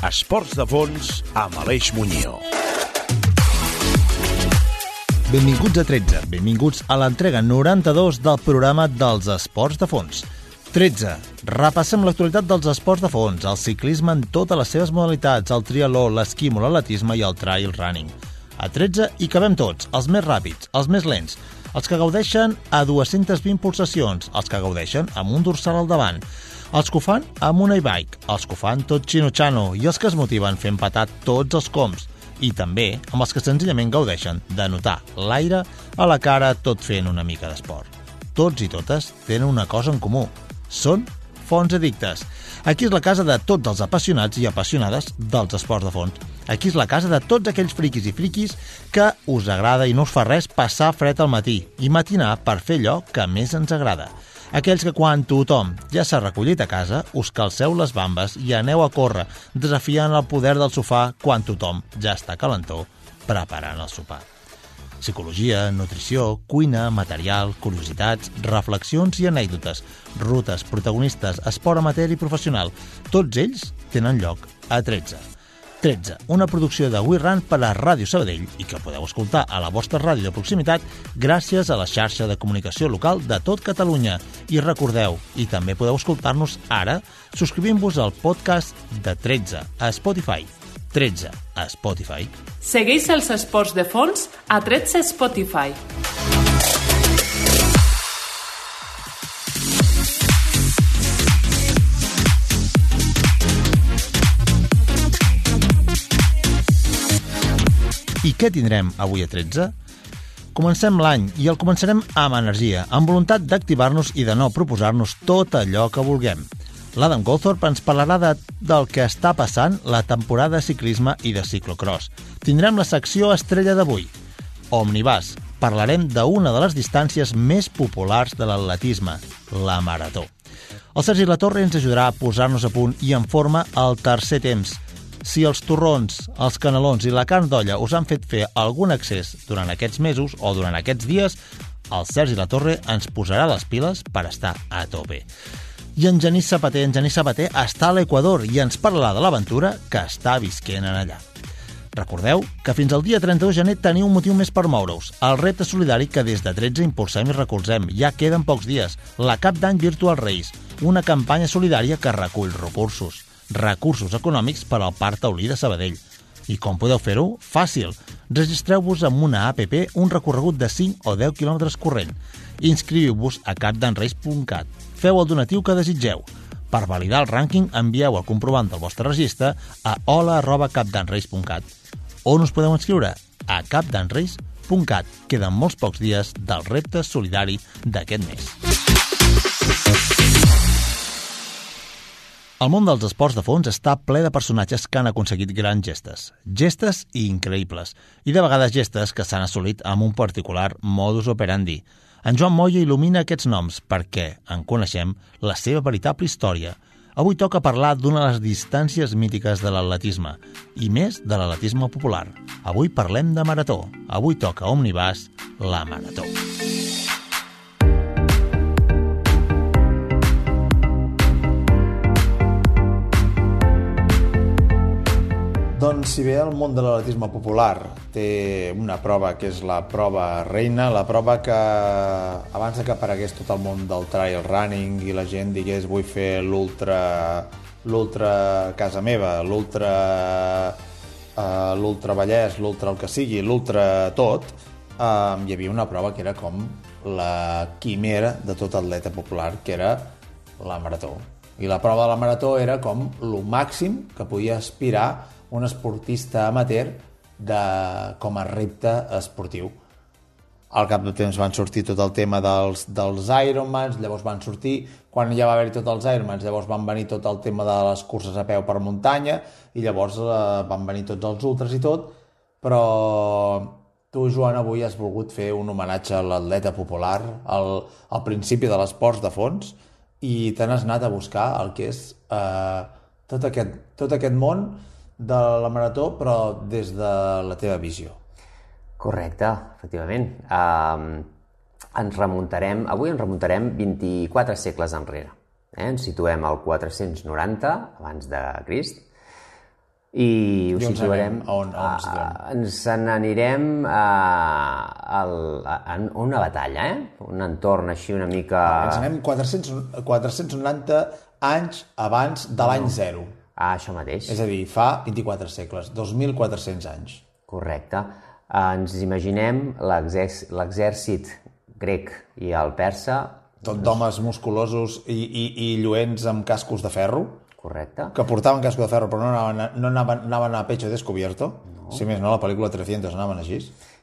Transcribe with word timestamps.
13. 0.00 0.08
Esports 0.08 0.54
de 0.56 0.64
fons 0.64 1.08
amb 1.36 1.56
Aleix 1.60 1.90
Muñoz. 1.92 2.40
Benvinguts 5.30 5.78
a 5.78 5.84
13, 5.84 6.22
benvinguts 6.32 6.82
a 6.88 6.96
l'entrega 6.96 7.42
92 7.44 8.20
del 8.24 8.40
programa 8.40 8.88
dels 8.88 9.28
esports 9.28 9.78
de 9.78 9.86
fons. 9.90 10.24
13. 10.72 11.12
Repassem 11.52 12.06
l'actualitat 12.06 12.48
dels 12.48 12.66
esports 12.72 13.04
de 13.04 13.10
fons, 13.12 13.44
el 13.44 13.58
ciclisme 13.60 14.16
en 14.16 14.24
totes 14.32 14.58
les 14.58 14.72
seves 14.72 14.92
modalitats, 14.94 15.52
el 15.52 15.66
trialó, 15.68 16.08
l'esquímol, 16.08 16.64
l'atletisme 16.64 17.18
i 17.18 17.24
el 17.26 17.36
trail 17.36 17.74
running. 17.76 18.08
A 18.56 18.70
13 18.72 19.10
hi 19.18 19.28
cabem 19.28 19.56
tots, 19.58 19.90
els 19.92 20.08
més 20.08 20.24
ràpids, 20.24 20.70
els 20.72 20.88
més 20.88 21.04
lents, 21.04 21.36
els 21.74 21.86
que 21.86 22.00
gaudeixen 22.00 22.56
a 22.70 22.86
220 22.88 23.60
pulsacions, 23.60 24.32
els 24.34 24.48
que 24.48 24.62
gaudeixen 24.64 25.12
amb 25.14 25.36
un 25.36 25.44
dorsal 25.44 25.82
al 25.82 25.90
davant, 25.90 26.24
els 26.72 26.90
que 26.90 26.98
ho 26.98 27.02
fan 27.02 27.24
amb 27.42 27.64
una 27.64 27.76
e-bike, 27.80 28.22
els 28.30 28.46
que 28.46 28.54
ho 28.54 28.58
fan 28.58 28.84
tot 28.86 29.06
xino-xano 29.10 29.72
i 29.74 29.86
els 29.90 29.98
que 29.98 30.06
es 30.10 30.16
motiven 30.18 30.58
fent 30.60 30.78
patar 30.78 31.08
tots 31.26 31.58
els 31.58 31.70
coms, 31.74 32.06
i 32.40 32.52
també 32.56 32.94
amb 33.10 33.24
els 33.24 33.34
que 33.34 33.42
senzillament 33.42 33.90
gaudeixen 33.92 34.40
de 34.56 34.68
notar 34.72 35.00
l'aire 35.16 35.64
a 35.96 36.06
la 36.08 36.18
cara 36.22 36.54
tot 36.54 36.82
fent 36.84 37.10
una 37.10 37.24
mica 37.26 37.50
d'esport. 37.50 37.98
Tots 38.34 38.62
i 38.62 38.70
totes 38.70 39.10
tenen 39.26 39.48
una 39.48 39.66
cosa 39.66 39.92
en 39.92 39.98
comú. 40.00 40.26
Són 40.70 41.04
fons 41.50 41.74
addictes. 41.74 42.22
Aquí 42.64 42.86
és 42.86 42.94
la 42.94 43.02
casa 43.02 43.24
de 43.26 43.36
tots 43.42 43.66
els 43.66 43.82
apassionats 43.82 44.38
i 44.38 44.46
apassionades 44.46 45.10
dels 45.18 45.56
esports 45.58 45.88
de 45.88 45.92
fons. 45.92 46.14
Aquí 46.50 46.70
és 46.70 46.78
la 46.78 46.86
casa 46.90 47.10
de 47.10 47.20
tots 47.20 47.50
aquells 47.50 47.74
friquis 47.76 48.06
i 48.06 48.14
friquis 48.14 48.54
que 48.94 49.10
us 49.26 49.48
agrada 49.50 49.88
i 49.90 49.94
no 49.94 50.06
us 50.06 50.14
fa 50.14 50.24
res 50.28 50.46
passar 50.48 50.92
fred 50.94 51.20
al 51.20 51.30
matí 51.32 51.60
i 51.78 51.90
matinar 51.90 52.36
per 52.46 52.60
fer 52.62 52.78
allò 52.80 53.00
que 53.12 53.26
més 53.26 53.54
ens 53.58 53.74
agrada. 53.74 54.08
Aquells 54.50 54.82
que 54.82 54.94
quan 54.96 55.22
tothom 55.30 55.76
ja 55.92 56.02
s'ha 56.04 56.18
recollit 56.24 56.60
a 56.60 56.66
casa, 56.70 57.04
us 57.14 57.30
calceu 57.30 57.76
les 57.78 57.94
bambes 57.94 58.34
i 58.40 58.52
aneu 58.58 58.82
a 58.82 58.90
córrer, 58.90 59.28
desafiant 59.54 60.16
el 60.16 60.26
poder 60.26 60.56
del 60.58 60.74
sofà 60.74 61.12
quan 61.22 61.46
tothom 61.46 61.84
ja 62.02 62.16
està 62.18 62.36
calentó, 62.40 62.84
preparant 63.28 63.78
el 63.80 63.90
sopar 63.92 64.20
psicologia, 65.00 65.70
nutrició, 65.72 66.40
cuina, 66.46 66.90
material, 66.92 67.54
curiositats, 67.64 68.30
reflexions 68.44 69.20
i 69.20 69.28
anècdotes, 69.30 69.82
rutes, 70.20 70.64
protagonistes, 70.68 71.40
esport 71.48 71.80
amateur 71.80 72.12
i 72.12 72.20
professional. 72.20 72.72
Tots 73.10 73.40
ells 73.40 73.70
tenen 73.96 74.20
lloc 74.22 74.44
a 74.68 74.84
13. 74.84 75.29
13, 75.80 76.16
una 76.28 76.46
producció 76.46 76.90
de 76.92 77.00
We 77.00 77.18
Run 77.18 77.40
per 77.48 77.58
a 77.64 77.72
Ràdio 77.76 78.06
Sabadell 78.08 78.44
i 78.60 78.66
que 78.68 78.80
podeu 78.84 79.06
escoltar 79.06 79.46
a 79.48 79.60
la 79.64 79.70
vostra 79.72 80.00
ràdio 80.02 80.28
de 80.28 80.34
proximitat 80.34 80.84
gràcies 81.16 81.70
a 81.72 81.78
la 81.80 81.88
xarxa 81.88 82.28
de 82.28 82.36
comunicació 82.36 82.88
local 82.92 83.24
de 83.24 83.40
tot 83.40 83.64
Catalunya. 83.64 84.18
I 84.52 84.60
recordeu, 84.60 85.18
i 85.40 85.48
també 85.48 85.74
podeu 85.74 85.96
escoltar-nos 85.96 86.58
ara 86.68 87.00
subscrivint-vos 87.32 87.98
al 87.98 88.12
podcast 88.12 88.76
de 89.04 89.16
13 89.16 89.64
a 89.80 89.92
Spotify 89.96 90.44
13 90.92 91.30
a 91.54 91.68
Spotify. 91.70 92.26
Segueix 92.60 93.08
els 93.14 93.30
esports 93.30 93.74
de 93.76 93.86
fons 93.86 94.28
a 94.48 94.60
13 94.64 95.04
Spotify. 95.12 95.70
Què 108.40 108.48
tindrem 108.48 108.88
avui 108.96 109.20
a 109.20 109.28
13? 109.28 109.66
Comencem 110.56 110.96
l'any 110.96 111.26
i 111.44 111.50
el 111.52 111.58
començarem 111.60 111.98
amb 112.16 112.38
energia, 112.38 112.86
amb 112.88 113.10
voluntat 113.10 113.44
d'activar-nos 113.44 114.14
i 114.16 114.24
de 114.24 114.32
no 114.32 114.46
proposar-nos 114.54 115.12
tot 115.28 115.58
allò 115.60 115.90
que 115.92 116.04
vulguem. 116.06 116.40
L'Adam 116.96 117.20
Goldthorpe 117.26 117.68
ens 117.68 117.84
parlarà 117.84 118.16
de, 118.22 118.32
del 118.64 118.88
que 118.88 119.04
està 119.04 119.34
passant 119.36 119.76
la 119.84 120.00
temporada 120.08 120.56
de 120.56 120.64
ciclisme 120.64 121.18
i 121.20 121.34
de 121.36 121.44
ciclocross. 121.44 122.08
Tindrem 122.40 122.80
la 122.80 122.88
secció 122.88 123.28
estrella 123.36 123.76
d'avui, 123.76 124.08
Omnibus. 124.72 125.34
Parlarem 125.60 126.08
d'una 126.08 126.54
de 126.56 126.64
les 126.64 126.72
distàncies 126.78 127.36
més 127.36 127.68
populars 127.68 128.32
de 128.40 128.48
l'atletisme, 128.48 129.18
la 129.52 129.82
marató. 129.84 130.24
El 130.96 131.04
Sergi 131.04 131.28
Latorre 131.28 131.60
ens 131.60 131.76
ajudarà 131.76 132.08
a 132.08 132.16
posar-nos 132.16 132.64
a 132.64 132.72
punt 132.72 132.96
i 133.04 133.12
en 133.12 133.28
forma 133.28 133.66
el 133.76 134.00
tercer 134.00 134.40
temps. 134.48 134.78
Si 135.22 135.44
els 135.44 135.60
torrons, 135.66 136.22
els 136.40 136.56
canelons 136.60 137.04
i 137.04 137.12
la 137.12 137.26
carn 137.28 137.48
d'olla 137.50 137.76
us 137.84 137.92
han 137.94 138.06
fet 138.08 138.24
fer 138.28 138.46
algun 138.58 138.94
excés 138.94 139.34
durant 139.48 139.68
aquests 139.70 140.00
mesos 140.00 140.36
o 140.40 140.54
durant 140.56 140.76
aquests 140.78 141.08
dies, 141.08 141.36
el 141.92 142.06
Sergi 142.08 142.38
Latorre 142.38 142.78
ens 142.88 143.10
posarà 143.12 143.46
les 143.50 143.66
piles 143.68 144.04
per 144.12 144.24
estar 144.30 144.54
a 144.70 144.86
tope. 144.88 145.22
I 146.00 146.06
en 146.08 146.20
Genís 146.22 146.48
Sabater, 146.48 146.86
en 146.86 146.94
Genís 146.94 147.18
Sabater 147.18 147.50
està 147.50 147.90
a 147.90 147.96
l'Equador 147.98 148.46
i 148.46 148.62
ens 148.62 148.78
parlarà 148.80 149.12
de 149.12 149.24
l'aventura 149.24 149.74
que 149.90 150.06
està 150.08 150.38
visquent 150.40 150.86
en 150.86 150.96
allà. 151.02 151.18
Recordeu 151.92 152.44
que 152.64 152.72
fins 152.78 152.92
al 152.94 153.02
dia 153.02 153.18
31 153.20 153.50
de 153.50 153.56
gener 153.56 153.76
teniu 153.82 154.06
un 154.06 154.14
motiu 154.14 154.34
més 154.38 154.52
per 154.54 154.68
moure-us. 154.70 155.10
El 155.26 155.40
repte 155.40 155.66
solidari 155.66 156.06
que 156.06 156.24
des 156.24 156.44
de 156.46 156.54
13 156.54 156.86
impulsem 156.86 157.28
i 157.28 157.34
recolzem. 157.34 157.90
Ja 157.90 158.12
queden 158.14 158.46
pocs 158.46 158.68
dies. 158.70 158.96
La 159.18 159.36
Cap 159.42 159.58
d'Any 159.58 159.82
Virtual 159.82 160.16
Race, 160.16 160.54
una 160.80 161.02
campanya 161.02 161.50
solidària 161.50 161.98
que 161.98 162.14
recull 162.14 162.54
recursos. 162.54 163.26
Recursos 163.50 164.14
econòmics 164.16 164.64
per 164.68 164.80
al 164.82 164.94
Parc 164.96 165.22
Taulí 165.24 165.48
de 165.50 165.56
Sabadell. 165.58 165.98
I 166.50 166.56
com 166.58 166.78
podeu 166.78 166.98
fer-ho? 166.98 167.36
Fàcil. 167.42 167.94
Registreu-vos 168.30 169.04
amb 169.06 169.22
una 169.26 169.48
APP 169.48 169.96
un 170.00 170.10
recorregut 170.10 170.58
de 170.58 170.68
5 170.68 171.10
o 171.10 171.16
10 171.16 171.36
km 171.38 171.70
corrent. 171.78 172.14
Inscriviu-vos 172.60 173.40
a 173.44 173.54
capdanreis.cat. 173.54 174.66
Feu 174.94 175.20
el 175.20 175.28
donatiu 175.28 175.62
que 175.62 175.78
desitgeu. 175.78 176.24
Per 176.70 176.86
validar 176.86 177.24
el 177.24 177.30
rànquing, 177.30 177.70
envieu 177.74 178.16
el 178.16 178.26
comprovant 178.26 178.70
del 178.70 178.82
vostre 178.82 179.08
registre 179.08 179.54
a 179.84 179.96
hola.capdanreis.cat 180.06 181.76
on 182.24 182.42
us 182.42 182.52
podeu 182.52 182.72
inscriure 182.74 183.14
a 183.46 183.62
capdanreis.cat. 183.62 185.06
Queden 185.28 185.56
molts 185.56 185.78
pocs 185.80 186.00
dies 186.02 186.32
del 186.38 186.64
repte 186.68 187.02
solidari 187.06 187.58
d'aquest 187.84 188.26
mes. 188.28 188.50
El 192.60 192.68
món 192.68 192.84
dels 192.84 193.06
esports 193.06 193.32
de 193.32 193.40
fons 193.40 193.70
està 193.70 193.94
ple 194.04 194.20
de 194.20 194.30
personatges 194.34 194.82
que 194.84 194.98
han 195.00 195.06
aconseguit 195.08 195.54
grans 195.56 195.80
gestes. 195.86 196.26
Gestes 196.44 197.06
i 197.16 197.22
increïbles. 197.30 197.94
I 198.28 198.34
de 198.36 198.42
vegades 198.44 198.74
gestes 198.74 199.14
que 199.16 199.24
s'han 199.24 199.46
assolit 199.46 199.80
amb 199.88 200.04
un 200.04 200.12
particular 200.12 200.74
modus 200.82 201.30
operandi. 201.32 201.78
En 202.20 202.36
Joan 202.36 202.52
Moya 202.52 202.84
il·lumina 202.84 203.24
aquests 203.24 203.48
noms 203.48 203.80
perquè 203.80 204.26
en 204.52 204.68
coneixem 204.68 205.16
la 205.40 205.56
seva 205.56 205.80
veritable 205.88 206.28
història. 206.28 206.76
Avui 207.16 207.40
toca 207.40 207.64
parlar 207.64 207.94
d'una 207.96 208.26
de 208.26 208.28
les 208.34 208.44
distàncies 208.44 209.16
mítiques 209.16 209.64
de 209.64 209.72
l'atletisme, 209.72 210.36
i 210.76 210.92
més 210.92 211.22
de 211.24 211.32
l'atletisme 211.40 211.88
popular. 211.88 212.26
Avui 212.60 212.92
parlem 212.92 213.32
de 213.32 213.48
marató. 213.48 213.86
Avui 214.12 214.36
toca 214.36 214.68
Omnibus, 214.68 215.30
la 215.64 215.86
marató. 215.88 216.28
Si 226.00 226.22
bé 226.24 226.36
el 226.40 226.54
món 226.56 226.72
de 226.72 226.80
l'atletisme 226.80 227.26
popular 227.28 227.74
té 228.14 228.72
una 228.72 228.96
prova 229.02 229.34
que 229.36 229.50
és 229.50 229.58
la 229.66 229.82
prova 229.90 230.42
reina, 230.46 230.88
la 230.92 231.02
prova 231.04 231.36
que 231.44 231.56
abans 232.56 232.78
que 232.80 232.92
aparegués 232.94 233.34
tot 233.36 233.50
el 233.52 233.60
món 233.60 233.82
del 233.90 234.06
trail 234.12 234.40
running 234.46 235.00
i 235.04 235.12
la 235.16 235.26
gent 235.28 235.50
digués 235.52 235.84
vull 235.90 236.06
fer 236.06 236.40
l'ultra 236.46 237.00
l'ultra 237.84 238.72
casa 238.76 239.02
meva, 239.04 239.40
l'ultra 239.42 239.90
uh, 240.70 241.74
l'ultra 241.76 242.16
Vallès, 242.16 242.56
l'ultra 242.60 242.94
el 242.94 243.00
que 243.00 243.08
sigui, 243.08 243.42
l'ultra 243.44 244.12
tot, 244.16 244.46
uh, 244.96 245.36
hi 245.44 245.56
havia 245.56 245.72
una 245.72 245.88
prova 245.90 246.14
que 246.14 246.24
era 246.24 246.36
com 246.38 246.64
la 247.04 247.76
quimera 247.80 248.36
de 248.44 248.56
tot 248.56 248.78
atleta 248.78 249.12
popular, 249.12 249.58
que 249.64 249.76
era 249.76 249.92
la 250.64 250.78
marató. 250.78 251.16
I 251.60 251.68
la 251.68 251.80
prova 251.80 252.06
de 252.06 252.14
la 252.14 252.16
marató 252.20 252.54
era 252.58 252.78
com 252.80 253.10
lo 253.20 253.42
màxim 253.44 254.06
que 254.16 254.24
podia 254.24 254.56
aspirar 254.56 255.39
un 255.50 255.64
esportista 255.66 256.46
amateur 256.48 256.92
de, 257.38 257.62
com 258.22 258.38
a 258.38 258.44
repte 258.46 258.92
esportiu. 259.18 259.70
Al 260.70 260.86
cap 260.86 261.02
de 261.02 261.10
temps 261.18 261.34
van 261.40 261.54
sortir 261.56 261.82
tot 261.88 261.98
el 261.98 262.12
tema 262.14 262.38
dels, 262.44 262.84
dels 262.94 263.26
Ironmans, 263.50 263.98
llavors 263.98 264.22
van 264.22 264.38
sortir, 264.44 264.84
quan 265.10 265.32
ja 265.34 265.48
va 265.48 265.56
haver-hi 265.56 265.74
tots 265.74 265.90
els 265.90 266.06
Ironmans, 266.12 266.44
llavors 266.46 266.68
van 266.70 266.84
venir 266.86 267.08
tot 267.10 267.26
el 267.26 267.40
tema 267.42 267.66
de 267.66 267.74
les 267.88 268.04
curses 268.06 268.36
a 268.38 268.44
peu 268.46 268.62
per 268.68 268.78
muntanya, 268.78 269.40
i 269.74 269.82
llavors 269.82 270.20
eh, 270.22 270.38
van 270.70 270.86
venir 270.86 271.08
tots 271.08 271.26
els 271.32 271.46
ultras 271.50 271.74
i 271.74 271.80
tot, 271.82 272.12
però 272.62 272.84
tu, 274.14 274.28
Joan, 274.30 274.60
avui 274.60 274.84
has 274.86 274.94
volgut 274.98 275.34
fer 275.34 275.50
un 275.56 275.72
homenatge 275.74 276.14
a 276.14 276.22
l'atleta 276.22 276.70
popular, 276.76 277.18
al, 277.50 277.72
al 278.14 278.22
principi 278.26 278.70
de 278.70 278.78
l'esports 278.78 279.24
de 279.24 279.34
fons, 279.34 279.74
i 280.22 280.52
te 280.54 280.68
n'has 280.68 280.86
anat 280.86 281.02
a 281.02 281.10
buscar 281.10 281.48
el 281.64 281.74
que 281.74 281.90
és 281.90 282.00
eh, 282.30 282.80
tot, 283.26 283.42
aquest, 283.48 283.74
tot 283.98 284.14
aquest 284.14 284.38
món 284.38 284.68
de 285.20 285.40
la 285.62 285.68
marató, 285.72 286.10
però 286.18 286.36
des 286.70 286.94
de 286.96 287.10
la 287.46 287.58
teva 287.60 287.76
visió. 287.82 288.14
Correcte, 289.00 289.50
efectivament. 289.76 290.26
Um, 290.52 291.04
ens 292.00 292.16
remuntarem, 292.16 292.86
avui 292.92 293.12
ens 293.12 293.20
remuntarem 293.20 293.70
24 293.78 294.56
segles 294.56 294.96
enrere. 294.96 295.30
Eh? 295.76 295.86
Ens 295.90 296.04
situem 296.08 296.44
al 296.44 296.60
490 296.64 297.70
abans 298.00 298.28
de 298.30 298.42
Crist 298.66 299.00
i 300.10 300.72
ho 300.74 300.80
I 300.82 300.86
situarem... 300.88 301.38
A 301.46 301.54
on, 301.54 301.70
a 301.70 301.82
on 301.94 302.06
a, 302.10 302.22
ens 302.56 302.78
anirem 302.90 303.66
eh, 303.86 303.90
a, 303.94 305.20
a, 305.22 305.76
a, 305.78 305.98
una 306.18 306.40
batalla, 306.42 306.88
eh? 306.90 307.26
un 307.30 307.44
entorn 307.46 307.92
així 307.94 308.16
una 308.16 308.26
mica... 308.30 308.62
Ens 308.88 308.98
anem 308.98 309.20
400, 309.26 310.02
490 310.06 311.04
anys 311.46 311.84
abans 312.08 312.48
de 312.50 312.66
l'any 312.72 312.88
no. 312.88 312.96
0 312.96 313.28
a 313.60 313.74
això 313.76 313.92
mateix. 313.92 314.30
És 314.32 314.40
a 314.40 314.48
dir, 314.48 314.62
fa 314.70 315.02
24 315.04 315.50
segles, 315.52 315.92
2.400 315.96 316.88
anys. 316.90 317.20
Correcte. 317.50 318.00
Ens 318.56 318.96
imaginem 319.04 319.74
l'exèrcit 319.84 321.28
grec 321.80 322.10
i 322.40 322.56
el 322.56 322.74
persa... 322.78 323.20
Tot 323.60 323.82
d'homes 323.84 324.16
musculosos 324.24 325.02
i, 325.12 325.18
i, 325.20 325.42
i 325.52 325.66
lluents 325.82 326.22
amb 326.30 326.46
cascos 326.48 326.80
de 326.80 326.88
ferro. 326.88 327.18
Correcte. 327.60 328.06
Que 328.16 328.24
portaven 328.24 328.62
cascos 328.64 328.86
de 328.86 328.88
ferro, 328.88 329.10
però 329.12 329.20
no 329.20 329.34
anaven, 329.34 329.74
no 329.82 329.90
anaven, 329.90 330.22
anaven 330.30 330.56
a 330.56 330.62
pecho 330.64 330.88
descobierto. 330.88 331.50
No. 331.74 331.90
Si 331.92 332.06
més 332.08 332.22
no, 332.24 332.30
la 332.32 332.38
pel·lícula 332.40 332.70
300 332.72 333.12
anaven 333.12 333.42
així. 333.42 333.58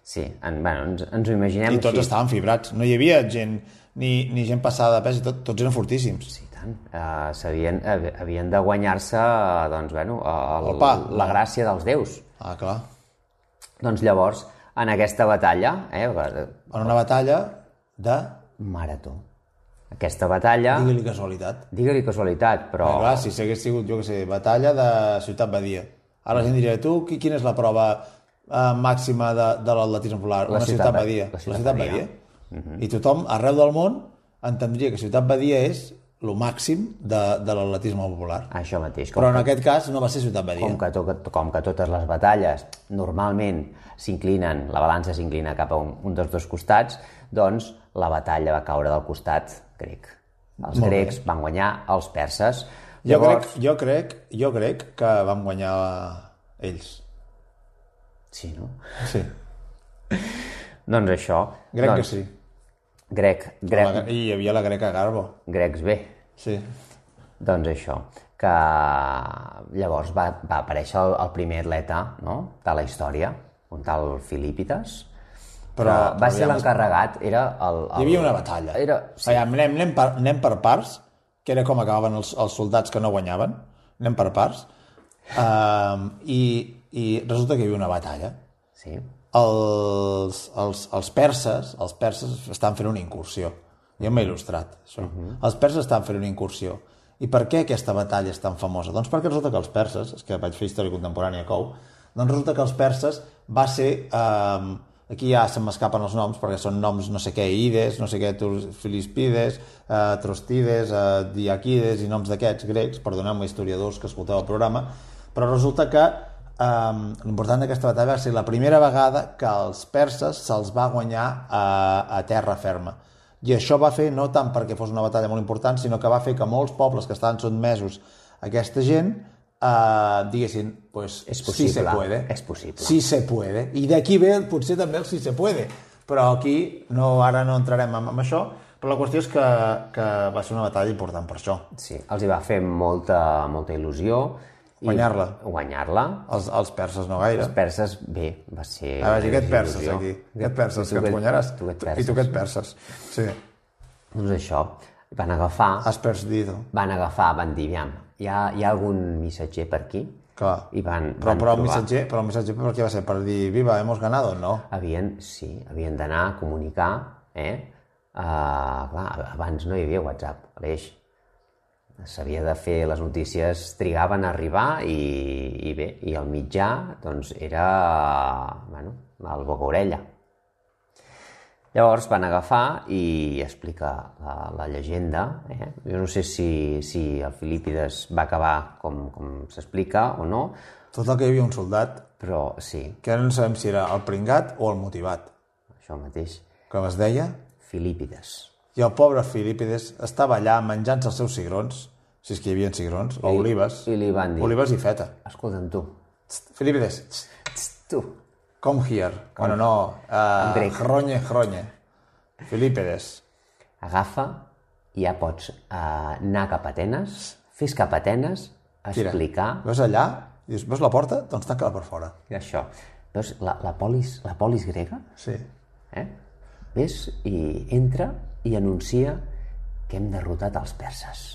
Sí, 0.05 0.27
en, 0.27 0.61
bueno, 0.61 0.83
ens, 0.91 1.07
ens 1.09 1.31
ho 1.31 1.33
imaginem 1.33 1.73
I 1.73 1.81
tots 1.81 1.95
així. 1.95 2.03
estaven 2.05 2.29
fibrats. 2.29 2.75
No 2.77 2.85
hi 2.85 2.93
havia 2.93 3.23
gent, 3.33 3.57
ni, 3.97 4.11
ni 4.29 4.45
gent 4.45 4.61
passada 4.61 4.99
de 4.99 5.07
pes, 5.09 5.23
i 5.23 5.25
tot, 5.25 5.41
tots 5.49 5.65
eren 5.65 5.73
fortíssims. 5.73 6.29
Sí 6.37 6.45
tant. 6.57 6.75
Uh, 6.91 7.33
sabien, 7.37 7.77
uh, 7.85 8.11
havien 8.21 8.49
de 8.51 8.59
guanyar-se 8.65 9.17
uh, 9.17 9.67
doncs, 9.71 9.93
bueno, 9.93 10.17
uh, 10.21 10.71
El 10.73 10.79
pa. 10.81 10.91
la 11.09 11.27
gràcia 11.31 11.65
dels 11.69 11.85
déus. 11.87 12.17
Ah, 12.39 12.55
clar. 12.59 12.79
Doncs 13.81 14.01
llavors, 14.05 14.43
en 14.77 14.89
aquesta 14.93 15.25
batalla, 15.25 15.87
eh, 15.91 16.03
En 16.05 16.81
una 16.81 16.93
batalla 16.93 17.39
de... 17.97 18.17
marató. 18.59 19.15
Aquesta 19.93 20.27
batalla, 20.27 20.79
Digue-li 20.83 21.03
casualitat. 21.05 21.67
digue-li 21.71 22.01
casualitat, 22.03 22.65
però... 22.73 22.87
Però... 22.89 22.99
Clar, 23.05 23.17
si 23.21 23.31
s'hagués 23.31 23.61
sigut, 23.63 23.85
jo 23.87 23.99
què 24.01 24.03
sé, 24.03 24.17
batalla 24.27 24.73
de 24.75 24.87
Ciutat 25.23 25.49
Badia. 25.53 25.85
Ara 26.27 26.41
la 26.41 26.43
gent 26.45 26.57
diria, 26.57 26.73
tu, 26.83 27.05
qui- 27.07 27.17
quina 27.23 27.37
és 27.39 27.45
la 27.45 27.53
prova 27.55 27.85
eh, 27.95 28.73
màxima 28.75 29.29
de, 29.37 29.45
de 29.63 29.75
l'atletisme 29.79 30.19
polar? 30.19 30.41
La 30.49 30.57
Una 30.57 30.65
Ciutat 30.65 30.89
Ciutat 30.89 30.93
Ba- 30.93 30.99
Badia. 31.05 31.29
la 31.31 31.39
Ciutat 31.39 31.77
Badia. 31.79 32.07
Mhm. 32.51 32.81
I 32.83 32.87
tothom, 32.91 33.23
arreu 33.31 33.55
del 33.61 33.71
món, 33.75 33.95
entendria 34.43 34.91
que 34.91 34.99
Ciutat 34.99 35.25
Badia 35.27 35.61
és 35.69 35.93
el 36.21 36.33
màxim 36.35 36.87
de, 36.99 37.19
de 37.45 37.53
l'atletisme 37.53 38.01
popular. 38.09 38.47
Això 38.57 38.79
mateix. 38.81 39.11
Però 39.13 39.29
en 39.29 39.35
que- 39.37 39.43
aquest 39.45 39.63
cas 39.63 39.89
no 39.93 40.01
va 40.01 40.09
ser 40.09 40.21
Ciutat 40.23 40.45
Badia. 40.45 40.65
com 40.65 40.77
que, 40.77 40.89
to 40.91 41.31
com 41.31 41.51
que 41.51 41.61
totes 41.61 41.89
les 41.89 42.07
batalles 42.09 42.65
normalment 42.89 43.63
s'inclinen, 43.97 44.67
la 44.73 44.79
balança 44.81 45.13
s'inclina 45.13 45.55
cap 45.55 45.71
a 45.71 45.75
un, 45.77 45.95
un 46.03 46.15
dels 46.17 46.31
dos 46.31 46.45
costats, 46.47 46.99
doncs 47.31 47.73
la 47.97 48.09
batalla 48.09 48.53
va 48.53 48.63
caure 48.65 48.89
del 48.89 49.03
costat 49.05 49.53
grec. 49.79 50.07
Els 50.57 50.79
Molt 50.79 50.89
bé. 50.89 51.03
grecs 51.03 51.21
van 51.25 51.39
guanyar 51.41 51.83
els 51.93 52.07
perses. 52.09 52.65
Jo, 53.05 53.19
crec, 53.21 53.45
jo, 53.61 53.75
crec, 53.77 54.15
jo 54.33 54.49
crec 54.53 54.95
que 54.97 55.11
vam 55.23 55.43
guanyar 55.45 55.73
ells. 56.59 57.03
Sí, 58.31 58.49
no? 58.57 58.69
Sí, 59.05 59.21
Doncs 60.87 61.11
això. 61.11 61.39
crec 61.75 61.89
doncs, 61.89 61.97
que 61.99 62.03
sí. 62.15 62.21
Grec, 63.09 63.45
grec, 63.61 63.87
La, 63.87 64.01
I 64.11 64.15
hi 64.25 64.31
havia 64.35 64.53
la 64.53 64.61
greca 64.65 64.91
Garbo. 64.91 65.23
grecs 65.47 65.81
bé. 65.81 65.97
Sí. 66.35 66.57
Doncs 67.39 67.69
això, 67.71 67.95
que 68.37 68.53
llavors 69.77 70.11
va, 70.15 70.25
va 70.49 70.57
aparèixer 70.63 70.99
el, 70.99 71.13
el 71.23 71.29
primer 71.35 71.61
atleta 71.63 72.01
no? 72.25 72.37
de 72.65 72.73
la 72.75 72.83
història, 72.83 73.31
un 73.71 73.83
tal 73.85 74.17
Filípides, 74.19 74.97
però, 75.77 75.95
va 76.17 76.29
ser 76.33 76.47
l'encarregat, 76.49 77.19
era 77.21 77.43
el, 77.61 77.83
el... 77.85 77.99
Hi 78.01 78.05
havia 78.07 78.21
una 78.23 78.33
batalla. 78.33 78.73
Era, 78.81 78.95
Sí. 79.15 79.29
Aviam, 79.29 79.53
anem, 79.53 79.75
anem, 79.77 79.91
per, 79.97 80.07
anem 80.17 80.39
per 80.41 80.55
parts, 80.63 80.95
que 81.45 81.53
era 81.53 81.63
com 81.63 81.79
acabaven 81.79 82.17
els, 82.17 82.33
els 82.33 82.55
soldats 82.57 82.91
que 82.91 82.99
no 82.99 83.11
guanyaven. 83.13 83.53
Anem 84.01 84.17
per 84.17 84.31
parts. 84.33 84.65
Um, 85.27 86.05
i, 86.23 86.39
I 86.95 87.05
resulta 87.27 87.57
que 87.57 87.65
hi 87.65 87.67
havia 87.67 87.75
una 87.75 87.89
batalla. 87.91 88.29
sí, 88.71 88.93
Els, 89.35 90.51
els, 90.55 90.83
els 90.93 91.09
perses, 91.11 91.75
els 91.79 91.93
perses 91.99 92.47
estan 92.53 92.75
fent 92.75 92.89
una 92.89 93.01
incursió. 93.01 93.51
Jo 93.99 94.11
m'he 94.13 94.23
il·lustrat, 94.23 94.77
això. 94.85 95.03
Uh 95.03 95.09
-huh. 95.09 95.37
Els 95.43 95.55
perses 95.55 95.79
estan 95.85 96.03
fent 96.03 96.17
una 96.17 96.27
incursió. 96.27 96.79
I 97.19 97.27
per 97.27 97.47
què 97.49 97.61
aquesta 97.61 97.93
batalla 97.93 98.29
és 98.29 98.39
tan 98.39 98.57
famosa? 98.57 98.91
Doncs 98.91 99.09
perquè 99.09 99.23
resulta 99.23 99.49
que 99.51 99.57
els 99.57 99.69
perses, 99.69 100.13
és 100.13 100.23
que 100.23 100.37
vaig 100.37 100.53
fer 100.53 100.67
història 100.67 100.91
contemporània 100.91 101.41
a 101.41 101.45
Cou, 101.45 101.73
doncs 102.15 102.31
resulta 102.31 102.53
que 102.53 102.61
els 102.61 102.73
perses 102.73 103.21
va 103.49 103.67
ser... 103.67 104.09
Eh, 104.11 104.77
aquí 105.09 105.29
ja 105.31 105.45
se 105.47 105.61
m'escapen 105.63 106.03
els 106.03 106.15
noms, 106.15 106.37
perquè 106.37 106.57
són 106.57 106.81
noms 106.81 107.09
no 107.09 107.19
sé 107.19 107.31
què, 107.31 107.45
Ides, 107.47 107.99
no 107.99 108.07
sé 108.11 108.19
què, 108.19 108.33
Filispides, 108.81 109.59
eh, 109.87 110.15
Trostides, 110.21 110.91
eh, 110.91 111.23
Diaquides 111.33 112.03
i 112.03 112.09
noms 112.11 112.27
d'aquests 112.29 112.67
grecs, 112.67 112.99
perdoneu-me 112.99 113.45
historiadors 113.45 113.99
que 113.99 114.07
escolteu 114.07 114.37
el 114.39 114.45
programa, 114.45 114.83
però 115.33 115.49
resulta 115.49 115.89
que 115.89 116.03
um, 116.59 117.01
l'important 117.23 117.63
d'aquesta 117.63 117.91
batalla 117.91 118.15
va 118.15 118.21
ser 118.21 118.33
la 118.35 118.45
primera 118.45 118.79
vegada 118.83 119.23
que 119.39 119.47
als 119.49 119.85
perses 119.85 120.39
se'ls 120.47 120.73
va 120.75 120.89
guanyar 120.93 121.27
a, 121.49 121.63
a 122.17 122.21
terra 122.29 122.55
ferma. 122.55 122.95
I 123.45 123.53
això 123.53 123.77
va 123.77 123.91
fer 123.93 124.09
no 124.11 124.29
tant 124.33 124.49
perquè 124.53 124.75
fos 124.75 124.91
una 124.91 125.03
batalla 125.05 125.29
molt 125.29 125.43
important, 125.43 125.77
sinó 125.77 125.99
que 126.01 126.09
va 126.09 126.21
fer 126.25 126.35
que 126.35 126.45
molts 126.49 126.73
pobles 126.77 127.05
que 127.05 127.13
estaven 127.13 127.39
sotmesos 127.39 127.99
a 128.41 128.47
aquesta 128.49 128.81
gent 128.81 129.11
uh, 129.61 130.25
diguessin, 130.31 130.71
pues, 130.91 131.23
És 131.27 131.37
sí 131.37 131.45
possible, 131.45 131.83
se 131.83 131.95
puede. 131.95 132.25
és 132.33 132.41
possible. 132.41 132.85
Sí 132.85 133.01
se 133.01 133.21
puede. 133.29 133.69
I 133.73 133.85
d'aquí 133.87 134.17
ve 134.17 134.39
potser 134.49 134.77
també 134.77 134.97
el 134.97 135.05
sí 135.05 135.19
se 135.19 135.33
puede. 135.37 135.67
Però 136.07 136.31
aquí 136.37 136.85
no, 136.95 137.21
ara 137.21 137.43
no 137.43 137.57
entrarem 137.59 137.93
en, 137.93 138.09
en 138.13 138.19
això, 138.23 138.45
però 138.79 138.93
la 138.93 138.99
qüestió 138.99 139.19
és 139.19 139.27
que, 139.27 139.45
que 139.93 140.05
va 140.33 140.43
ser 140.45 140.53
una 140.55 140.67
batalla 140.69 140.93
important 140.93 141.25
per 141.27 141.35
això. 141.39 141.57
sí, 141.77 141.97
els 141.99 142.23
hi 142.23 142.29
va 142.29 142.39
fer 142.39 142.61
molta, 142.61 143.19
molta 143.51 143.73
il·lusió. 143.75 144.21
I- 144.79 144.85
Guanyar-la. 144.85 145.25
Guanyar-la. 145.43 146.03
Els, 146.37 146.47
els 146.59 146.71
perses 146.77 147.07
no 147.09 147.19
gaire. 147.19 147.41
Els 147.43 147.53
perses, 147.55 147.97
bé, 148.07 148.43
va 148.53 148.63
ser... 148.63 149.03
A 149.03 149.15
veure, 149.15 149.27
i 149.27 149.31
què 149.33 149.37
et 149.41 149.47
una 149.47 149.55
perses 149.57 149.81
il·lusió. 149.81 149.95
aquí? 149.97 150.11
Què 150.37 150.45
et 150.45 150.55
perses? 150.55 150.89
Tu 150.89 150.95
Que 150.99 151.05
et 151.07 151.13
guanyaràs? 151.15 151.51
Tu 151.57 151.69
et 151.69 151.75
I 151.81 151.85
perses? 151.85 152.05
tu 152.05 152.13
què 152.17 152.25
et 152.27 152.31
perses? 152.33 152.75
Sí, 153.11 153.25
Doncs 154.13 154.31
això, 154.37 154.61
van 155.17 155.31
agafar, 155.31 155.71
has 155.85 155.97
perdido. 155.99 156.55
van 156.73 156.91
agafar, 156.91 157.35
van 157.35 157.53
dir, 157.55 157.67
aviam, 157.67 157.91
hi 158.19 158.27
ha, 158.27 158.51
hi 158.55 158.63
ha 158.63 158.69
algun 158.71 159.19
missatger 159.21 159.67
per 159.69 159.81
aquí? 159.85 160.03
Clar. 160.37 160.67
I 160.71 160.81
van, 160.85 161.15
Però, 161.19 161.31
van 161.31 161.37
però, 161.41 161.53
el 161.57 161.61
missatger, 161.65 162.07
però 162.07 162.19
el 162.21 162.27
missatger 162.27 162.55
per 162.55 162.73
què 162.73 162.83
va 162.85 162.89
ser? 162.93 163.03
Per 163.05 163.17
dir, 163.25 163.51
viva, 163.51 163.79
hemos 163.79 163.99
ganado? 163.99 164.35
No. 164.35 164.61
Havien, 164.71 165.15
sí, 165.19 165.49
havien 165.69 165.97
d'anar 165.97 166.21
a 166.27 166.35
comunicar, 166.39 166.91
eh? 167.33 167.73
Uh, 168.17 168.85
clar, 168.93 169.07
abans 169.33 169.65
no 169.69 169.75
hi 169.77 169.83
havia 169.83 170.01
WhatsApp, 170.01 170.45
Aleix. 170.57 170.87
S'havia 172.05 172.43
de 172.45 172.53
fer, 172.55 172.85
les 172.87 172.99
notícies 173.01 173.71
trigaven 173.79 174.25
a 174.25 174.29
arribar 174.29 174.83
i, 174.85 174.99
i 175.69 175.73
bé, 175.77 175.87
i 176.05 176.13
el 176.19 176.29
mitjà, 176.29 176.69
doncs, 177.01 177.33
era, 177.41 177.65
bueno, 178.69 178.93
el 179.23 179.45
boca-orella. 179.47 179.99
Llavors 181.73 182.07
van 182.09 182.23
agafar 182.25 182.87
i 182.93 183.41
explica 183.43 183.91
la, 184.23 184.35
la 184.57 184.67
llegenda. 184.71 185.43
Eh? 185.53 185.67
Jo 185.91 185.99
no 186.01 186.07
sé 186.09 186.23
si, 186.25 186.81
si 186.81 187.19
el 187.21 187.35
Filípides 187.37 188.07
va 188.09 188.23
acabar 188.23 188.55
com, 188.81 189.09
com 189.13 189.33
s'explica 189.53 190.13
o 190.17 190.25
no, 190.25 190.43
Tot 190.97 191.11
el 191.13 191.17
que 191.19 191.27
hi 191.27 191.29
havia 191.29 191.43
un 191.45 191.51
soldat, 191.53 191.99
però 192.17 192.41
sí, 192.63 192.79
que 193.05 193.11
ara 193.13 193.21
no 193.21 193.29
sabem 193.35 193.53
si 193.61 193.69
era 193.69 193.83
el 193.93 194.01
pringat 194.07 194.55
o 194.57 194.71
el 194.71 194.81
motivat, 194.81 195.29
això 195.77 195.99
mateix. 196.01 196.39
que 196.71 196.85
es 196.87 196.97
deia, 196.97 197.29
Filípides. 197.69 198.56
I 198.77 198.83
el 198.85 198.91
pobre 198.93 199.23
Filipides 199.25 199.93
estava 200.05 200.37
allà 200.37 200.59
menjant-se 200.61 201.09
els 201.09 201.17
seus 201.17 201.33
cigrons, 201.35 201.87
si 202.21 202.33
és 202.35 202.39
que 202.43 202.49
hi 202.51 202.53
havia 202.53 202.69
cigrons, 202.73 203.17
o 203.23 203.31
I- 203.31 203.39
olives, 203.39 203.83
i 203.87 203.95
li 203.97 204.11
van 204.13 204.35
dir- 204.35 204.43
olives 204.45 204.71
i 204.71 204.77
feta. 204.77 205.09
Escolta'm 205.25 205.69
tu, 205.73 205.81
Filipides, 206.53 207.27
tu, 207.89 208.01
come 208.59 208.83
here. 208.89 209.13
Bueno, 209.37 209.55
no, 209.55 209.71
uh, 210.09 210.53
grec. 210.53 210.73
hronye, 210.81 211.19
hronye. 211.29 211.63
Filipides. 212.49 213.23
agafa 213.81 214.23
i 214.97 215.03
ja 215.05 215.13
pots 215.19 215.49
uh, 215.49 216.17
anar 216.17 216.47
cap 216.49 216.65
a 216.65 216.69
Atenes, 216.73 217.37
fes 217.53 217.73
cap 217.77 217.93
a 217.93 217.97
Atenes, 218.01 218.51
Tira. 218.93 219.09
explicar 219.11 219.61
Veus 219.65 219.79
allà? 219.83 220.05
I 220.47 220.51
dius, 220.55 220.63
veus 220.67 220.79
la 220.81 220.89
porta? 220.89 221.21
Doncs 221.29 221.45
tanca-la 221.49 221.73
per 221.73 221.83
fora. 221.83 222.11
això. 222.31 222.63
Veus 223.13 223.33
la, 223.41 223.57
la, 223.63 223.73
polis, 223.77 224.21
la 224.23 224.33
polis 224.39 224.65
grega? 224.65 224.99
Sí. 225.15 225.33
Eh? 225.91 226.05
Ves 226.77 226.99
i 227.25 227.65
entra 227.75 228.11
i 228.47 228.55
anuncia 228.55 229.15
que 229.89 229.97
hem 229.97 230.09
derrotat 230.13 230.55
els 230.59 230.73
perses. 230.77 231.25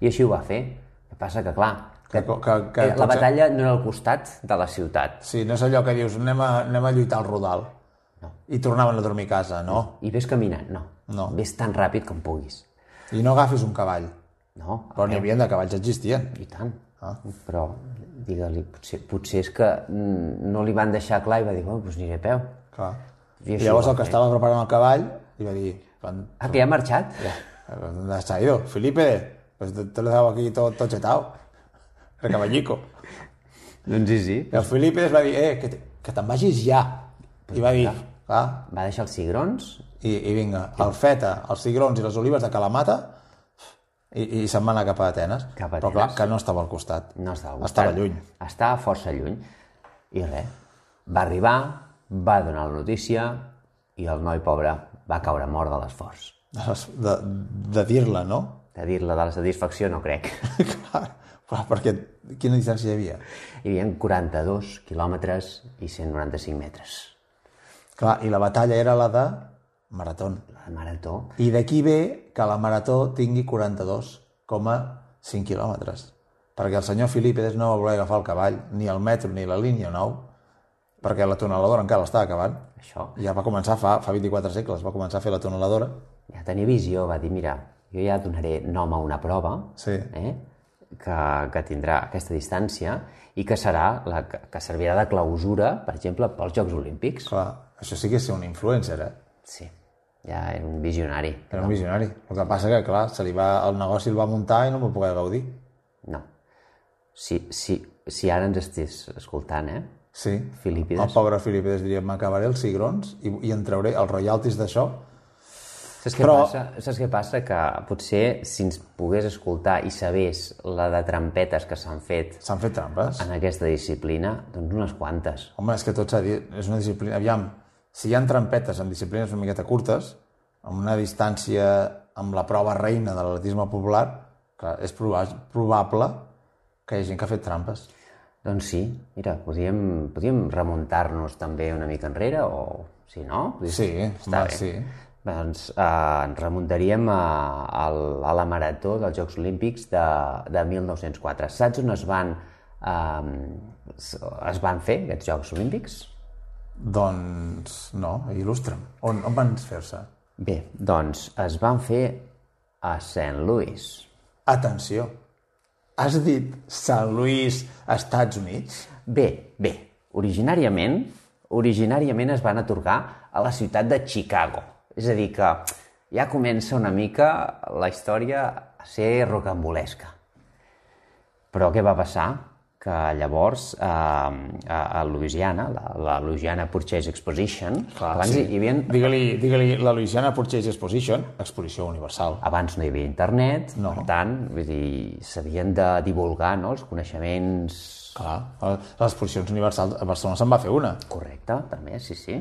I 0.00 0.08
així 0.10 0.24
ho 0.24 0.30
va 0.32 0.42
fer. 0.46 0.60
El 1.08 1.14
que 1.14 1.16
passa 1.20 1.42
que, 1.42 1.52
clar, 1.54 1.72
Que- 2.08 2.22
que- 2.24 2.36
que 2.72 2.84
eh, 2.84 2.86
la 2.88 2.94
potser- 2.94 3.08
batalla 3.08 3.48
no 3.50 3.60
era 3.64 3.70
al 3.74 3.82
costat 3.84 4.28
de 4.42 4.56
la 4.56 4.66
ciutat. 4.66 5.18
Sí, 5.22 5.44
no 5.44 5.54
és 5.58 5.62
allò 5.66 5.82
que 5.84 5.92
dius, 5.94 6.16
anem 6.16 6.40
a, 6.40 6.48
anem 6.62 6.84
a 6.84 6.92
lluitar 6.92 7.18
al 7.18 7.26
rodal. 7.26 7.66
No. 8.22 8.30
I 8.48 8.58
tornaven 8.58 8.96
a 8.98 9.02
dormir 9.04 9.26
a 9.26 9.28
casa, 9.28 9.62
no. 9.62 9.98
I 10.02 10.10
ves 10.10 10.26
caminant, 10.26 10.70
no. 10.70 10.82
No. 11.08 11.28
Ves 11.36 11.52
tan 11.56 11.74
ràpid 11.74 12.04
com 12.08 12.20
puguis. 12.24 12.62
I 13.12 13.22
no 13.22 13.32
agafis 13.32 13.62
un 13.62 13.74
cavall. 13.76 14.08
No, 14.58 14.88
Però 14.94 15.06
n'hi 15.06 15.16
havia 15.16 15.36
de 15.36 15.46
cavalls, 15.48 15.74
existien. 15.74 16.32
I 16.40 16.46
tant. 16.50 16.72
Ah. 17.00 17.12
Però, 17.46 17.68
digue-li, 18.26 18.62
potser, 18.72 18.98
potser 19.06 19.40
és 19.44 19.50
que 19.54 19.68
mm, 19.88 20.48
no 20.50 20.64
li 20.66 20.72
van 20.74 20.90
deixar 20.92 21.22
clar 21.22 21.40
i 21.40 21.44
va 21.46 21.52
dir, 21.54 21.62
bueno, 21.62 21.80
doncs 21.84 21.96
aniré 22.00 22.14
a 22.16 22.22
peu. 22.24 22.40
Clar. 22.74 22.94
I 23.46 23.54
I 23.54 23.58
llavors 23.58 23.86
el 23.86 23.94
que 23.96 24.02
fer. 24.04 24.08
estava 24.10 24.30
preparant 24.30 24.60
el 24.62 24.68
cavall 24.70 25.04
li 25.38 25.46
va 25.46 25.52
dir, 25.52 25.74
quan, 26.00 26.26
Ah, 26.38 26.48
que 26.50 26.58
ja 26.58 26.64
ha 26.64 26.66
marxat? 26.70 27.12
¿Dónde 27.68 28.14
has 28.14 28.30
ido? 28.42 28.58
Felipe, 28.60 29.36
pues 29.58 29.72
te, 29.74 29.84
te 29.84 30.02
lo 30.02 30.10
he 30.10 30.12
dado 30.12 30.28
aquí 30.30 30.50
todo, 30.50 30.70
todo 30.72 30.88
chetado. 30.88 31.32
El 32.22 32.30
caballico. 32.32 32.78
Doncs 33.86 34.08
sí, 34.10 34.18
sí. 34.24 34.36
I 34.52 34.56
el 34.56 34.64
Filipides 34.64 35.14
va 35.14 35.20
dir, 35.20 35.34
eh, 35.36 35.58
que, 35.60 35.68
te- 35.68 35.82
que 36.02 36.12
te'n 36.12 36.26
vagis 36.26 36.64
ja. 36.64 36.80
I 37.54 37.60
va 37.60 37.70
dir, 37.72 37.88
clar, 38.26 38.66
Va 38.74 38.84
deixar 38.84 39.04
els 39.06 39.12
cigrons 39.14 39.68
i, 40.02 40.16
i 40.30 40.34
vinga, 40.34 40.72
el 40.78 40.92
feta, 40.92 41.44
els 41.48 41.62
cigrons 41.62 41.98
i 41.98 42.02
les 42.04 42.16
olives 42.20 42.42
de 42.42 42.50
Calamata 42.50 42.96
i, 44.14 44.42
i 44.42 44.48
se'n 44.48 44.66
va 44.66 44.72
anar 44.74 44.84
cap 44.90 45.00
a 45.00 45.08
Atenes. 45.12 45.46
Cap 45.56 45.72
a 45.72 45.78
Però 45.80 45.90
clar, 45.92 46.04
Atenes. 46.10 46.16
que 46.18 46.26
no 46.26 46.36
estava 46.36 46.60
al 46.62 46.68
costat. 46.68 47.14
No 47.16 47.32
estava 47.32 47.56
al 47.56 47.64
Estava 47.64 47.92
costat. 47.92 48.02
lluny. 48.02 48.18
Estava 48.46 48.76
força 48.82 49.12
lluny. 49.12 49.38
I 50.12 50.24
res, 50.24 50.46
va 51.08 51.22
arribar, 51.22 51.56
va 52.08 52.40
donar 52.42 52.68
la 52.68 52.80
notícia 52.80 53.28
i 53.98 54.06
el 54.06 54.22
noi 54.24 54.40
pobre 54.44 54.74
va 55.08 55.20
caure 55.24 55.46
mort 55.50 55.72
de 55.72 55.80
l'esforç. 55.82 56.32
De, 56.54 56.74
de, 57.04 57.14
de 57.76 57.84
dir-la, 57.88 58.24
no? 58.24 58.40
De 58.76 58.86
dir-la 58.88 59.14
de 59.14 59.28
la 59.28 59.34
satisfacció 59.34 59.90
no 59.92 60.00
crec. 60.04 60.30
clar, 60.72 61.04
clar, 61.48 61.64
perquè 61.68 61.94
quina 62.40 62.56
distància 62.56 62.90
hi 62.90 62.96
havia? 62.96 63.18
Hi 63.64 63.74
havia 63.74 63.86
42 64.00 64.78
quilòmetres 64.88 65.50
i 65.80 65.88
195 65.88 66.58
metres. 66.58 66.98
Clar, 67.98 68.20
i 68.24 68.30
la 68.30 68.40
batalla 68.40 68.78
era 68.78 68.94
la 68.96 69.08
de 69.12 69.24
marató. 69.90 70.30
La 70.54 70.70
marató. 70.72 71.16
I 71.42 71.50
d'aquí 71.50 71.82
ve 71.82 71.98
que 72.34 72.46
la 72.46 72.58
marató 72.60 73.10
tingui 73.16 73.44
42,5 73.48 75.44
quilòmetres. 75.48 76.12
Perquè 76.58 76.78
el 76.80 76.86
senyor 76.86 77.10
Filipides 77.10 77.54
no 77.58 77.72
va 77.72 77.82
voler 77.82 77.96
agafar 77.98 78.18
el 78.20 78.26
cavall, 78.26 78.56
ni 78.74 78.88
el 78.90 79.00
metro 79.00 79.30
ni 79.30 79.44
la 79.46 79.58
línia 79.58 79.90
9, 79.94 80.27
perquè 81.02 81.26
la 81.26 81.36
tuneladora 81.38 81.82
encara 81.84 82.02
l'estava 82.02 82.24
acabant. 82.26 82.54
Això. 82.80 83.08
Ja 83.22 83.32
va 83.36 83.42
començar 83.46 83.76
fa, 83.78 83.98
fa 84.04 84.12
24 84.14 84.50
segles, 84.54 84.84
va 84.84 84.92
començar 84.94 85.18
a 85.18 85.24
fer 85.24 85.32
la 85.34 85.40
tuneladora. 85.42 85.88
Ja 86.34 86.42
tenia 86.44 86.66
visió, 86.68 87.06
va 87.08 87.18
dir, 87.18 87.30
mira, 87.32 87.54
jo 87.94 88.02
ja 88.04 88.18
donaré 88.22 88.60
nom 88.66 88.92
a 88.94 88.98
una 89.00 89.20
prova 89.20 89.54
Sí. 89.76 89.92
eh, 89.92 90.34
que, 90.98 91.16
que 91.52 91.62
tindrà 91.68 92.02
aquesta 92.08 92.34
distància 92.34 92.98
i 93.36 93.44
que 93.44 93.56
serà 93.56 94.02
la 94.08 94.24
que, 94.28 94.40
que 94.50 94.60
servirà 94.60 94.96
de 94.98 95.06
clausura, 95.08 95.74
per 95.86 95.94
exemple, 95.96 96.28
pels 96.36 96.54
Jocs 96.56 96.72
Olímpics. 96.74 97.28
Clar, 97.28 97.48
això 97.80 97.96
sí 97.96 98.08
que 98.10 98.16
és 98.18 98.26
ser 98.26 98.34
un 98.34 98.44
influencer, 98.44 98.98
eh? 99.00 99.12
Sí, 99.44 99.68
ja 100.26 100.42
era 100.52 100.66
un 100.66 100.80
visionari. 100.82 101.30
Era 101.50 101.62
un 101.62 101.68
visionari. 101.68 102.08
El 102.28 102.36
que 102.36 102.46
passa 102.50 102.68
que, 102.72 102.82
clar, 102.84 103.08
se 103.14 103.24
li 103.24 103.32
va, 103.32 103.62
el 103.68 103.78
negoci 103.78 104.10
el 104.10 104.18
va 104.18 104.26
muntar 104.26 104.66
i 104.66 104.72
no 104.74 104.80
va 104.82 104.90
poder 104.92 105.14
gaudir. 105.14 105.44
No. 106.08 106.22
Si, 107.14 107.46
si, 107.50 107.78
si 108.06 108.30
ara 108.30 108.46
ens 108.48 108.58
estigués 108.60 109.08
escoltant, 109.16 109.68
eh? 109.70 109.80
Sí. 110.18 110.32
Filipides. 110.64 111.04
El 111.04 111.12
pobre 111.14 111.38
Filipides 111.38 111.84
diria, 111.84 112.00
m'acabaré 112.02 112.48
els 112.50 112.58
cigrons 112.58 113.12
i, 113.22 113.30
i 113.46 113.52
en 113.54 113.60
trauré 113.66 113.92
els 113.94 114.10
royalties 114.10 114.56
d'això. 114.58 114.88
Saps 115.98 116.14
què, 116.16 116.22
Però- 116.24 116.40
passa? 116.40 116.62
Saps 116.82 116.98
què 116.98 117.06
passa? 117.10 117.40
Que 117.46 117.58
potser 117.86 118.22
si 118.46 118.64
ens 118.66 118.80
pogués 118.98 119.28
escoltar 119.28 119.76
i 119.86 119.92
sabés 119.94 120.56
la 120.64 120.88
de 120.90 121.04
trampetes 121.06 121.66
que 121.70 121.78
s'han 121.78 122.00
fet 122.02 122.34
S'han 122.42 122.58
fet 122.62 122.74
trampes. 122.74 123.20
en 123.22 123.30
aquesta 123.36 123.66
disciplina, 123.70 124.32
doncs 124.54 124.74
unes 124.74 124.94
quantes. 124.98 125.52
Home, 125.56 125.74
és 125.74 125.84
que 125.86 125.94
tot 125.94 126.10
s'ha 126.10 126.20
dit, 126.24 126.48
és 126.54 126.70
una 126.70 126.78
disciplina... 126.78 127.16
Aviam, 127.16 127.48
si 127.92 128.08
hi 128.10 128.14
ha 128.14 128.22
trampetes 128.26 128.80
en 128.80 128.90
disciplines 128.90 129.30
una 129.32 129.42
miqueta 129.42 129.64
curtes, 129.64 130.16
amb 130.62 130.78
una 130.82 130.96
distància 130.96 131.68
amb 132.18 132.34
la 132.34 132.46
prova 132.46 132.74
reina 132.74 133.14
de 133.14 133.22
l'atletisme 133.22 133.68
popular, 133.70 134.04
clar, 134.58 134.78
és 134.82 134.92
proba 134.92 135.22
probable 135.52 136.10
que 136.86 136.96
hi 136.96 137.04
hagi 137.04 137.12
gent 137.12 137.18
que 137.20 137.24
ha 137.28 137.30
fet 137.36 137.44
trampes. 137.46 137.86
Doncs 138.48 138.64
sí, 138.72 138.80
mira, 139.18 139.34
podríem, 139.44 139.78
podríem 140.14 140.46
remuntar-nos 140.54 141.36
també 141.36 141.68
una 141.74 141.86
mica 141.90 142.08
enrere, 142.08 142.40
o 142.48 142.86
si 143.12 143.20
no... 143.28 143.42
podria- 143.58 143.74
Sí, 143.76 143.88
està 144.08 144.40
home, 144.40 144.48
bé. 144.48 144.56
sí. 144.56 144.72
Doncs 145.28 145.64
eh, 145.74 145.84
ens 146.24 146.38
remuntaríem 146.40 147.08
a, 147.12 147.18
a, 147.68 147.86
a 148.30 148.32
la 148.38 148.44
marató 148.48 148.94
dels 149.02 149.18
Jocs 149.18 149.36
Olímpics 149.42 149.88
de, 149.92 150.04
de 150.54 150.62
1904. 150.70 151.50
Saps 151.52 151.82
on 151.82 151.92
es 151.92 152.04
van, 152.08 152.30
eh, 152.80 153.98
es 153.98 154.62
van 154.64 154.80
fer 154.86 155.02
aquests 155.04 155.28
Jocs 155.28 155.52
Olímpics? 155.58 155.98
Doncs 156.78 157.90
no, 157.98 158.14
il·lustra'm. 158.32 158.80
On, 159.02 159.20
on 159.26 159.34
van 159.36 159.52
fer-se? 159.58 159.98
Bé, 160.38 160.60
doncs 160.78 161.26
es 161.42 161.56
van 161.60 161.80
fer 161.82 162.04
a 162.86 162.94
St. 163.02 163.42
Louis. 163.44 163.88
Atenció, 164.48 165.08
has 165.98 166.18
dit 166.22 166.52
Sant 166.70 167.10
Louis, 167.10 167.64
Estats 167.90 168.38
Units? 168.38 168.84
Bé, 169.04 169.54
bé, 169.58 169.72
originàriament, 170.14 171.00
originàriament 171.58 172.30
es 172.36 172.44
van 172.44 172.60
atorgar 172.62 172.98
a 173.32 173.42
la 173.42 173.50
ciutat 173.52 173.88
de 173.90 173.98
Chicago. 174.06 174.62
És 174.94 175.08
a 175.10 175.16
dir, 175.18 175.32
que 175.34 175.50
ja 176.14 176.28
comença 176.30 176.76
una 176.78 176.92
mica 176.94 177.28
la 177.74 177.90
història 177.90 178.46
a 178.78 178.86
ser 178.86 179.26
rocambolesca. 179.26 180.14
Però 181.50 181.72
què 181.74 181.82
va 181.82 181.96
passar? 181.98 182.28
Que 182.78 182.94
llavors 183.18 183.72
eh, 183.74 183.84
a, 183.84 185.00
a 185.00 185.04
Louisiana, 185.04 185.64
la, 185.74 185.82
la 185.98 186.20
Louisiana 186.22 186.68
Purchase 186.70 187.10
Exposition, 187.10 187.74
abans 187.98 188.36
hi 188.38 188.44
havia, 188.54 188.74
Digue-li 188.86 189.22
digue 189.42 189.58
la 189.82 189.92
Louisiana 189.96 190.30
Purchase 190.32 190.70
Exposition, 190.70 191.24
exposició 191.42 191.88
universal. 191.90 192.38
abans 192.46 192.76
no 192.78 192.84
hi 192.86 192.92
havia 192.92 193.04
internet, 193.08 193.74
No. 193.82 193.96
per 193.96 194.04
tant, 194.06 194.36
vull 194.54 194.68
dir, 194.68 195.18
s'havien 195.26 195.74
de 195.74 195.88
divulgar 196.06 196.52
no, 196.62 196.70
els 196.76 196.84
coneixements 196.86 197.80
Clar, 198.18 198.38
a 198.62 198.70
les 198.78 199.10
exposicions 199.12 199.50
universals 199.50 199.98
a 199.98 200.06
Barcelona 200.06 200.38
se'n 200.38 200.50
va 200.54 200.58
fer 200.62 200.70
una. 200.70 200.94
Correcte, 201.10 201.58
també, 201.70 201.98
sí, 201.98 202.14
sí. 202.14 202.38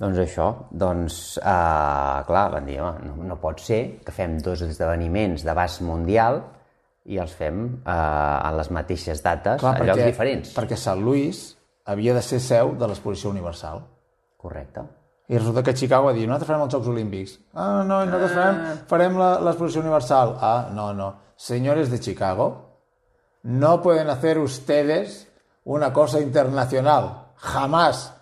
Doncs 0.00 0.18
això, 0.24 0.48
doncs, 0.72 1.20
eh, 1.38 2.24
clar, 2.26 2.48
van 2.56 2.64
dir, 2.66 2.80
home, 2.80 3.04
no, 3.12 3.28
no 3.28 3.36
pot 3.40 3.60
ser 3.60 4.00
que 4.04 4.12
fem 4.12 4.40
dos 4.42 4.64
esdeveniments 4.66 5.44
d'abast 5.44 5.84
mundial 5.86 6.40
i 7.04 7.18
els 7.20 7.32
fem 7.36 7.64
eh, 7.84 7.90
en 8.48 8.56
les 8.56 8.70
mateixes 8.70 9.22
dates, 9.22 9.60
Clar, 9.60 9.74
a 9.80 9.84
llocs 9.84 10.04
diferents. 10.04 10.54
perquè 10.56 10.76
Sant 10.80 11.02
Louis 11.04 11.40
havia 11.86 12.14
de 12.14 12.22
ser 12.22 12.40
seu 12.40 12.74
de 12.80 12.86
l'exposició 12.88 13.30
universal. 13.30 13.82
Correcte. 14.36 14.80
I 15.28 15.38
resulta 15.38 15.62
que 15.62 15.74
Chicago 15.74 16.06
va 16.06 16.12
dir, 16.12 16.26
nosaltres 16.28 16.48
farem 16.48 16.62
els 16.66 16.72
Jocs 16.74 16.88
Olímpics. 16.88 17.38
Ah, 17.54 17.82
no, 17.86 18.02
i 18.02 18.06
nosaltres 18.06 18.32
farem, 18.36 18.78
farem 18.88 19.18
la- 19.18 19.38
l'exposició 19.40 19.80
universal. 19.80 20.36
Ah, 20.40 20.68
no, 20.72 20.92
no. 20.92 21.14
Señores 21.36 21.90
de 21.90 21.98
Chicago, 22.00 22.78
no 23.42 23.80
pueden 23.82 24.08
hacer 24.10 24.38
ustedes 24.38 25.28
una 25.64 25.92
cosa 25.92 26.20
internacional. 26.20 27.32
Jamás. 27.36 28.12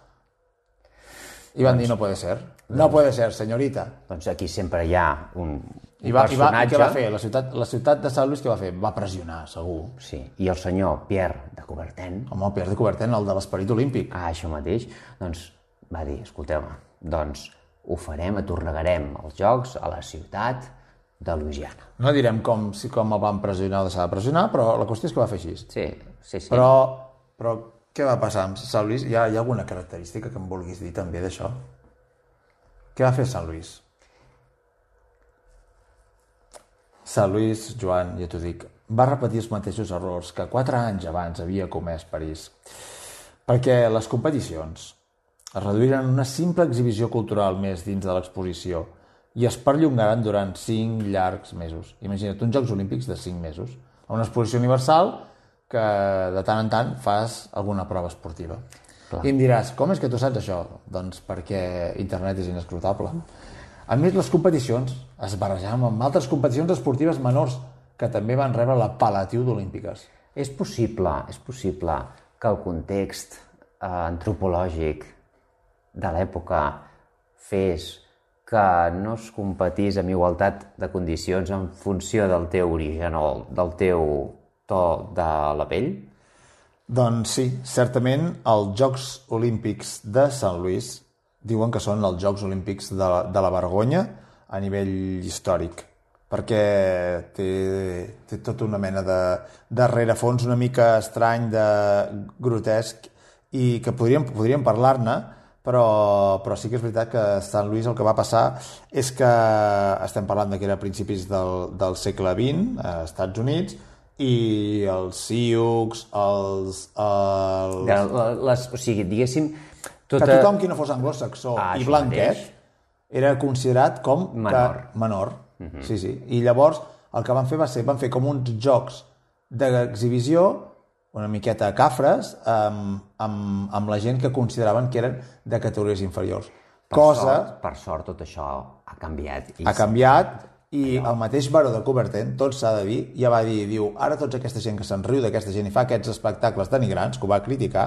I 1.54 1.62
van 1.64 1.78
dir, 1.78 1.88
no 1.88 1.98
puede 1.98 2.16
ser. 2.16 2.38
No 2.68 2.90
puede 2.90 3.12
ser, 3.12 3.32
señorita. 3.32 3.86
Doncs 4.08 4.28
aquí 4.28 4.48
sempre 4.48 4.86
hi 4.86 4.94
ha 4.94 5.30
un 5.34 5.58
I, 6.02 6.10
va, 6.10 6.24
i, 6.26 6.36
va, 6.38 6.50
i 6.64 6.70
què 6.70 6.78
va 6.80 6.88
fer? 6.90 7.06
La 7.14 7.18
ciutat, 7.22 7.52
la 7.54 7.66
ciutat 7.68 8.00
de 8.02 8.10
Sant 8.10 8.26
Louis 8.26 8.42
què 8.42 8.50
va 8.50 8.58
fer? 8.58 8.72
Va 8.82 8.90
pressionar, 8.96 9.44
segur. 9.50 9.80
Sí, 10.02 10.18
i 10.42 10.50
el 10.50 10.58
senyor 10.58 11.04
Pierre 11.06 11.52
de 11.54 11.62
Coubertin, 11.66 12.24
Home, 12.30 12.48
el 12.48 12.54
Pierre 12.56 12.74
de 12.74 12.78
Coubertin, 12.80 13.14
el 13.14 13.28
de 13.28 13.36
l'esperit 13.38 13.70
olímpic. 13.70 14.10
ah, 14.10 14.28
això 14.32 14.50
mateix, 14.50 14.88
doncs 15.20 15.44
va 15.94 16.02
dir, 16.08 16.18
escolteu 16.26 16.66
doncs 17.02 17.50
ho 17.82 17.98
farem, 17.98 18.38
atornegarem 18.38 19.12
els 19.22 19.36
jocs 19.38 19.76
a 19.78 19.90
la 19.90 20.00
ciutat 20.06 20.66
de 21.22 21.36
Louisiana. 21.38 21.90
No 22.02 22.12
direm 22.14 22.40
com, 22.42 22.70
si 22.74 22.90
com 22.90 23.14
el 23.14 23.22
van 23.22 23.40
pressionar 23.42 23.82
o 23.82 23.88
deixar 23.88 24.06
de 24.06 24.14
pressionar, 24.14 24.48
però 24.54 24.72
la 24.78 24.86
qüestió 24.88 25.10
és 25.10 25.14
que 25.14 25.22
va 25.22 25.28
fer 25.30 25.38
així. 25.38 25.54
Sí, 25.62 25.86
sí, 26.20 26.40
sí. 26.40 26.48
Però, 26.50 26.72
però 27.38 27.54
què 27.94 28.06
va 28.08 28.18
passar 28.22 28.48
amb 28.48 28.58
Sant 28.58 28.88
Lluís? 28.88 29.06
Hi 29.06 29.14
ha, 29.14 29.28
hi 29.28 29.38
ha 29.38 29.42
alguna 29.44 29.66
característica 29.68 30.30
que 30.30 30.40
em 30.40 30.50
vulguis 30.50 30.82
dir 30.82 30.92
també 30.96 31.22
d'això? 31.22 31.50
Què 32.96 33.06
va 33.06 33.14
fer 33.16 33.26
Sant 33.28 33.46
Lluís? 33.48 33.76
Sant 37.12 37.28
Lluís, 37.28 37.66
Joan, 37.76 38.14
ja 38.16 38.24
t'ho 38.30 38.38
dic, 38.40 38.62
va 38.96 39.04
repetir 39.04 39.42
els 39.42 39.50
mateixos 39.52 39.90
errors 39.92 40.30
que 40.32 40.48
quatre 40.48 40.78
anys 40.78 41.04
abans 41.10 41.42
havia 41.44 41.68
comès 41.68 42.06
París. 42.08 42.46
Perquè 43.44 43.82
les 43.92 44.08
competicions 44.08 44.86
es 45.52 45.60
reduiran 45.60 46.08
a 46.08 46.12
una 46.14 46.24
simple 46.24 46.64
exhibició 46.64 47.10
cultural 47.12 47.58
més 47.60 47.84
dins 47.84 48.06
de 48.06 48.14
l'exposició 48.16 48.86
i 49.36 49.44
es 49.48 49.58
perllongaran 49.60 50.24
durant 50.24 50.54
cinc 50.56 51.04
llargs 51.12 51.52
mesos. 51.52 51.92
Imagina't, 52.00 52.40
uns 52.46 52.56
Jocs 52.56 52.72
Olímpics 52.72 53.10
de 53.10 53.18
cinc 53.20 53.36
mesos. 53.44 53.76
A 54.08 54.16
una 54.16 54.24
exposició 54.24 54.60
universal 54.62 55.12
que 55.72 55.84
de 56.32 56.42
tant 56.48 56.64
en 56.64 56.72
tant 56.72 56.96
fas 57.00 57.42
alguna 57.52 57.84
prova 57.88 58.08
esportiva. 58.12 58.56
Clar. 59.10 59.20
I 59.20 59.32
em 59.34 59.40
diràs, 59.40 59.74
com 59.76 59.92
és 59.92 60.00
que 60.00 60.08
tu 60.08 60.20
saps 60.20 60.40
això? 60.40 60.62
Doncs 60.88 61.20
perquè 61.28 61.92
internet 62.00 62.40
és 62.40 62.48
inescrutable. 62.48 63.12
A 63.86 63.96
més, 63.98 64.14
les 64.14 64.30
competicions 64.30 64.94
es 65.26 65.38
barrejaven 65.38 65.88
amb 65.88 66.04
altres 66.06 66.28
competicions 66.30 66.70
esportives 66.74 67.18
menors 67.22 67.58
que 67.98 68.10
també 68.10 68.36
van 68.38 68.54
rebre 68.54 68.76
l'apel·latiu 68.78 69.44
d'olímpiques. 69.46 70.06
És 70.34 70.50
possible, 70.50 71.12
és 71.28 71.38
possible 71.38 71.96
que 72.40 72.50
el 72.50 72.60
context 72.62 73.36
eh, 73.36 73.86
antropològic 73.86 75.04
de 75.92 76.12
l'època 76.14 76.62
fes 77.36 77.90
que 78.52 78.64
no 78.96 79.16
es 79.16 79.30
competís 79.32 79.98
amb 80.00 80.12
igualtat 80.12 80.64
de 80.80 80.88
condicions 80.92 81.50
en 81.50 81.68
funció 81.72 82.28
del 82.28 82.48
teu 82.52 82.72
origen 82.74 83.14
o 83.16 83.26
del 83.50 83.74
teu 83.80 84.02
to 84.68 84.82
de 85.16 85.28
la 85.58 85.68
pell? 85.68 85.92
Doncs 86.92 87.36
sí, 87.38 87.46
certament 87.64 88.28
els 88.48 88.74
Jocs 88.78 89.06
Olímpics 89.32 90.00
de 90.04 90.26
Sant 90.34 90.60
Lluís 90.60 90.98
diuen 91.42 91.72
que 91.74 91.82
són 91.82 92.04
els 92.06 92.20
Jocs 92.22 92.44
Olímpics 92.46 92.92
de 92.94 93.02
la, 93.02 93.22
de 93.32 93.42
la 93.42 93.50
vergonya 93.54 94.02
a 94.52 94.60
nivell 94.62 95.24
històric, 95.26 95.84
perquè 96.32 96.62
té, 97.36 97.50
té 98.28 98.38
tota 98.44 98.66
una 98.68 98.80
mena 98.80 99.02
de, 99.06 99.20
de 99.68 99.88
rerefons 99.90 100.46
una 100.46 100.56
mica 100.60 100.96
estrany, 101.00 101.50
de 101.52 101.66
grotesc, 102.40 103.08
i 103.52 103.78
que 103.84 103.92
podríem, 103.96 104.26
podríem 104.32 104.64
parlar-ne, 104.64 105.16
però, 105.62 106.42
però 106.42 106.56
sí 106.58 106.68
que 106.70 106.78
és 106.78 106.82
veritat 106.82 107.10
que 107.12 107.20
a 107.20 107.40
Sant 107.44 107.68
Lluís 107.70 107.86
el 107.86 107.94
que 107.94 108.06
va 108.06 108.16
passar 108.18 108.58
és 108.90 109.12
que 109.14 109.30
estem 110.02 110.26
parlant 110.26 110.50
de 110.50 110.58
que 110.58 110.66
era 110.66 110.74
a 110.78 110.82
principis 110.82 111.28
del, 111.30 111.72
del 111.78 111.98
segle 112.00 112.34
XX, 112.38 112.78
als 112.82 113.12
Estats 113.12 113.42
Units, 113.42 113.76
i 114.22 114.86
els 114.90 115.20
Sioux, 115.26 116.06
els... 116.12 116.86
els... 117.00 117.76
De, 117.88 118.00
les, 118.48 118.66
o 118.72 118.80
sigui, 118.80 119.06
diguéssim... 119.08 119.52
Tota... 120.12 120.26
Que 120.28 120.38
tothom 120.38 120.58
qui 120.60 120.68
no 120.70 120.76
fos 120.78 120.92
anglosaxó 120.94 121.56
Ah, 121.58 121.72
i 121.80 121.84
blanquet 121.88 122.36
mateix. 122.36 122.50
era 123.22 123.34
considerat 123.40 124.02
com... 124.04 124.28
Menor. 124.34 124.76
Que, 124.92 124.98
menor, 125.00 125.32
sí, 125.86 125.96
sí. 125.98 126.12
I 126.36 126.42
llavors 126.44 126.80
el 127.16 127.24
que 127.24 127.34
van 127.36 127.48
fer 127.48 127.58
va 127.60 127.68
ser, 127.68 127.82
van 127.88 127.98
fer 128.00 128.08
com 128.12 128.24
uns 128.30 128.52
jocs 128.60 129.02
d'exhibició 129.52 130.44
una 131.12 131.28
miqueta 131.28 131.68
cafres 131.76 132.30
amb, 132.48 133.02
amb, 133.20 133.68
amb 133.76 133.90
la 133.92 133.98
gent 134.00 134.20
que 134.20 134.30
consideraven 134.32 134.88
que 134.88 135.02
eren 135.02 135.18
de 135.44 135.60
categories 135.60 136.00
inferiors. 136.00 136.48
Per 136.88 136.96
Cosa 136.96 137.20
Sort, 137.26 137.50
per 137.60 137.74
sort, 137.76 138.06
tot 138.08 138.22
això 138.24 138.46
ha 138.88 138.96
canviat. 139.00 139.52
I 139.60 139.66
ha 139.68 139.74
canviat 139.76 140.32
i 140.72 140.96
el 140.96 141.18
mateix 141.20 141.50
Baró 141.52 141.68
de 141.72 141.82
Coubertin, 141.84 142.30
tot 142.40 142.56
s'ha 142.56 142.70
de 142.78 142.86
dir, 142.88 143.00
ja 143.20 143.28
va 143.32 143.42
dir, 143.44 143.66
diu, 143.68 143.90
ara 144.00 144.16
tota 144.16 144.38
aquesta 144.40 144.60
gent 144.64 144.78
que 144.80 144.86
se'n 144.88 145.04
riu 145.04 145.20
d'aquesta 145.20 145.52
gent 145.52 145.68
i 145.68 145.72
fa 145.74 145.84
aquests 145.84 146.14
espectacles 146.14 146.72
denigrants, 146.72 147.20
que 147.20 147.28
ho 147.28 147.32
va 147.32 147.42
criticar, 147.44 147.84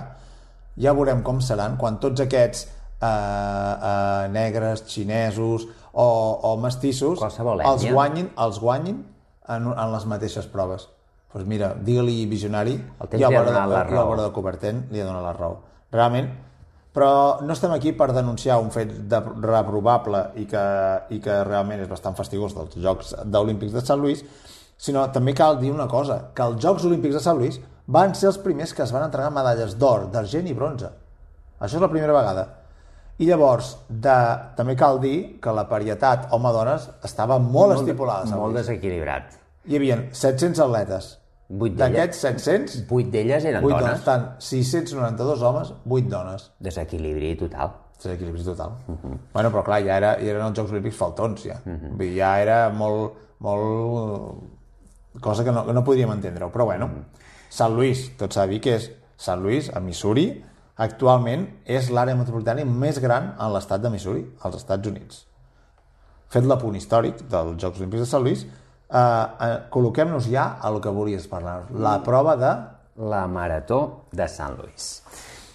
ja 0.77 0.93
veurem 0.95 1.23
com 1.23 1.41
seran 1.41 1.77
quan 1.81 1.99
tots 2.03 2.23
aquests 2.25 2.65
eh, 2.65 3.07
eh, 3.07 4.27
negres, 4.33 4.85
xinesos 4.91 5.67
o, 5.93 6.07
o 6.43 6.55
mestissos 6.61 7.19
Qualsevol 7.19 7.63
els 7.65 7.85
guanyin, 7.87 8.31
els 8.45 8.59
guanyin 8.59 9.03
en, 9.47 9.69
en 9.71 9.91
les 9.93 10.05
mateixes 10.09 10.47
proves. 10.51 10.87
Doncs 11.35 11.43
pues 11.43 11.51
mira, 11.51 11.73
digue-li 11.75 12.23
visionari 12.31 12.77
i 12.79 13.23
ha 13.23 13.29
Baró 13.29 13.51
de, 13.51 13.61
la 13.67 14.23
de 14.23 14.31
Coubertin 14.31 14.85
li 14.91 15.01
ha 15.01 15.07
donat 15.07 15.25
la 15.25 15.33
raó. 15.35 15.57
Realment, 15.91 16.29
però 16.95 17.41
no 17.43 17.51
estem 17.51 17.73
aquí 17.75 17.91
per 17.91 18.13
denunciar 18.15 18.55
un 18.63 18.71
fet 18.71 18.93
de, 19.11 19.19
reprobable 19.43 20.21
i 20.39 20.45
que, 20.47 20.63
i 21.11 21.19
que 21.19 21.41
realment 21.43 21.83
és 21.83 21.91
bastant 21.91 22.15
fastigós 22.15 22.55
dels 22.55 22.77
Jocs 22.79 23.11
Olímpics 23.35 23.75
de 23.75 23.83
Sant 23.83 23.99
Lluís, 23.99 24.23
sinó 24.79 25.03
també 25.11 25.35
cal 25.35 25.59
dir 25.59 25.73
una 25.75 25.89
cosa, 25.91 26.29
que 26.35 26.47
els 26.47 26.63
Jocs 26.63 26.87
Olímpics 26.87 27.19
de 27.19 27.23
Sant 27.23 27.41
Lluís 27.41 27.59
van 27.87 28.15
ser 28.15 28.29
els 28.31 28.37
primers 28.41 28.73
que 28.73 28.83
es 28.83 28.91
van 28.91 29.05
entregar 29.05 29.31
medalles 29.33 29.75
d'or, 29.77 30.07
d'argent 30.11 30.47
i 30.47 30.53
bronze. 30.53 30.89
Això 31.59 31.77
és 31.77 31.83
la 31.83 31.91
primera 31.91 32.13
vegada. 32.13 32.47
I 33.17 33.29
llavors, 33.29 33.75
de, 33.87 34.15
també 34.57 34.75
cal 34.75 34.99
dir 34.99 35.39
que 35.41 35.53
la 35.55 35.63
parietat 35.69 36.27
home-dones 36.35 36.89
estava 37.07 37.37
molt, 37.39 37.77
estipulada. 37.77 38.25
a 38.25 38.31
Sant 38.31 38.41
Molt 38.41 38.57
desequilibrat. 38.59 39.37
Hi 39.65 39.77
havia 39.79 40.01
700 40.11 40.59
atletes. 40.65 41.13
D'aquests 41.47 42.23
700, 42.25 42.75
Vuit 42.89 43.07
d'elles 43.13 43.45
eren 43.45 43.63
8 43.63 43.69
dones. 43.69 43.85
dones. 43.85 44.03
Tant 44.03 44.25
692 44.41 45.43
homes, 45.45 45.71
8 45.85 46.09
dones. 46.11 46.49
Desequilibri 46.59 47.35
total. 47.39 47.71
Desequilibri 48.01 48.43
total. 48.43 48.75
Uh 48.87 48.95
-huh. 48.95 49.17
Bueno, 49.33 49.51
però 49.51 49.63
clar, 49.63 49.81
ja, 49.85 49.97
era, 49.97 50.17
ja 50.19 50.31
eren 50.31 50.47
els 50.47 50.57
Jocs 50.57 50.71
Olímpics 50.71 50.97
faltons, 50.97 51.45
ja. 51.45 51.61
Uh 51.65 51.71
-huh. 51.71 52.15
Ja 52.17 52.41
era 52.41 52.69
molt, 52.69 53.13
molt... 53.39 54.43
cosa 55.21 55.43
que 55.43 55.51
no, 55.51 55.65
que 55.65 55.73
no 55.73 55.83
podríem 55.83 56.11
entendre-ho. 56.11 56.51
Però 56.51 56.65
bueno, 56.65 56.89
Sant 57.49 57.75
Lluís, 57.75 58.09
tot 58.19 58.33
s'ha 58.33 58.45
de 58.45 58.55
dir 58.55 58.61
que 58.65 58.75
és 58.79 58.89
Sant 59.17 59.41
Lluís, 59.43 59.69
a 59.73 59.79
Missouri, 59.79 60.27
actualment 60.75 61.47
és 61.65 61.87
l'àrea 61.93 62.17
metropolitana 62.19 62.65
més 62.67 62.99
gran 62.99 63.33
en 63.39 63.53
l'estat 63.53 63.83
de 63.83 63.91
Missouri, 63.93 64.25
als 64.43 64.59
Estats 64.59 64.91
Units. 64.91 65.23
Fet 66.33 66.47
l'apunt 66.47 66.75
històric 66.75 67.21
dels 67.31 67.55
Jocs 67.61 67.79
Olímpics 67.79 68.03
de 68.03 68.09
Sant 68.09 68.25
Lluís, 68.25 68.45
eh, 68.45 68.99
eh, 68.99 69.53
col·loquem-nos 69.71 70.27
ja 70.31 70.55
a 70.59 70.71
lo 70.71 70.81
que 70.81 70.91
volies 70.91 71.27
parlar. 71.31 71.63
La 71.71 71.99
prova 72.03 72.35
de... 72.35 72.55
La 72.95 73.25
Marató 73.27 74.07
de 74.15 74.23
Sant 74.31 74.53
Lluís. 74.55 75.01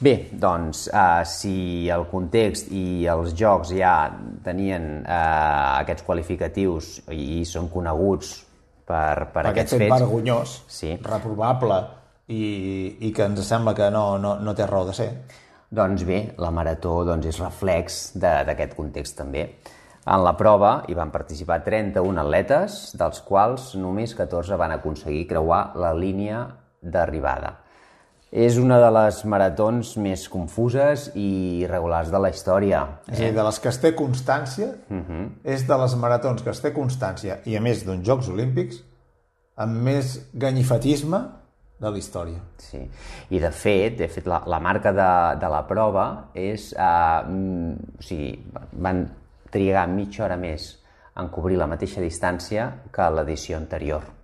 Bé, 0.00 0.28
doncs, 0.32 0.90
eh, 0.92 1.22
si 1.24 1.88
el 1.88 2.06
context 2.08 2.68
i 2.72 3.06
els 3.08 3.32
jocs 3.36 3.72
ja 3.76 4.10
tenien 4.44 4.86
eh, 5.00 5.16
aquests 5.80 6.04
qualificatius 6.04 6.90
i 7.16 7.42
són 7.48 7.70
coneguts 7.72 8.34
per, 8.90 9.28
per 9.32 9.46
aquest 9.46 9.54
aquests 9.54 9.76
fet 9.76 9.86
fets... 9.86 9.94
vergonyós, 10.00 10.56
Sí. 10.68 10.96
reprobable 11.06 11.78
i, 12.30 12.42
i 13.06 13.12
que 13.14 13.24
ens 13.30 13.40
sembla 13.46 13.74
que 13.78 13.88
no, 13.94 14.18
no, 14.18 14.36
no 14.42 14.54
té 14.58 14.66
raó 14.66 14.84
de 14.90 14.94
ser. 14.98 15.10
Doncs 15.70 16.02
bé, 16.02 16.20
la 16.42 16.50
marató 16.50 17.04
doncs, 17.06 17.28
és 17.30 17.38
reflex 17.38 18.00
de- 18.18 18.40
d'aquest 18.48 18.74
context 18.74 19.16
també. 19.22 19.44
En 20.10 20.24
la 20.24 20.32
prova 20.34 20.80
hi 20.88 20.94
van 20.98 21.12
participar 21.14 21.60
31 21.62 22.18
atletes, 22.24 22.80
dels 22.98 23.20
quals 23.22 23.74
només 23.78 24.14
14 24.18 24.56
van 24.58 24.72
aconseguir 24.74 25.26
creuar 25.30 25.70
la 25.78 25.92
línia 25.94 26.46
d'arribada. 26.82 27.59
És 28.30 28.58
una 28.62 28.78
de 28.78 28.90
les 28.94 29.24
maratons 29.26 29.96
més 29.98 30.28
confuses 30.30 31.08
i 31.18 31.64
irregulars 31.64 32.12
de 32.12 32.18
la 32.22 32.30
història. 32.30 32.84
És 33.08 33.18
a 33.18 33.24
dir, 33.24 33.32
de 33.34 33.42
les 33.42 33.58
que 33.58 33.68
es 33.72 33.80
té 33.82 33.90
constància, 33.98 34.68
és 35.42 35.66
de 35.66 35.78
les 35.82 35.96
maratons 35.98 36.42
que 36.42 36.50
es 36.50 36.62
té 36.62 36.70
constància, 36.72 37.40
i 37.44 37.56
a 37.56 37.60
més 37.60 37.82
d'uns 37.82 38.06
Jocs 38.06 38.28
Olímpics, 38.30 38.84
amb 39.56 39.82
més 39.82 40.14
ganyifatisme 40.32 41.18
de 41.80 41.90
la 41.90 41.98
història. 41.98 42.38
Sí. 42.60 42.84
I 43.30 43.40
de 43.40 43.50
fet, 43.50 43.96
de 43.98 44.08
fet 44.08 44.26
la, 44.28 44.42
la 44.46 44.60
marca 44.60 44.92
de, 44.92 45.10
de 45.40 45.50
la 45.50 45.64
prova 45.66 46.06
és... 46.36 46.70
Uh, 46.76 47.74
o 47.98 48.04
sigui, 48.04 48.36
van 48.78 49.06
trigar 49.50 49.88
mitja 49.90 50.24
hora 50.26 50.36
més 50.38 50.76
en 51.18 51.28
cobrir 51.34 51.58
la 51.58 51.66
mateixa 51.66 52.00
distància 52.04 52.70
que 52.92 53.10
l'edició 53.10 53.58
anterior. 53.58 54.19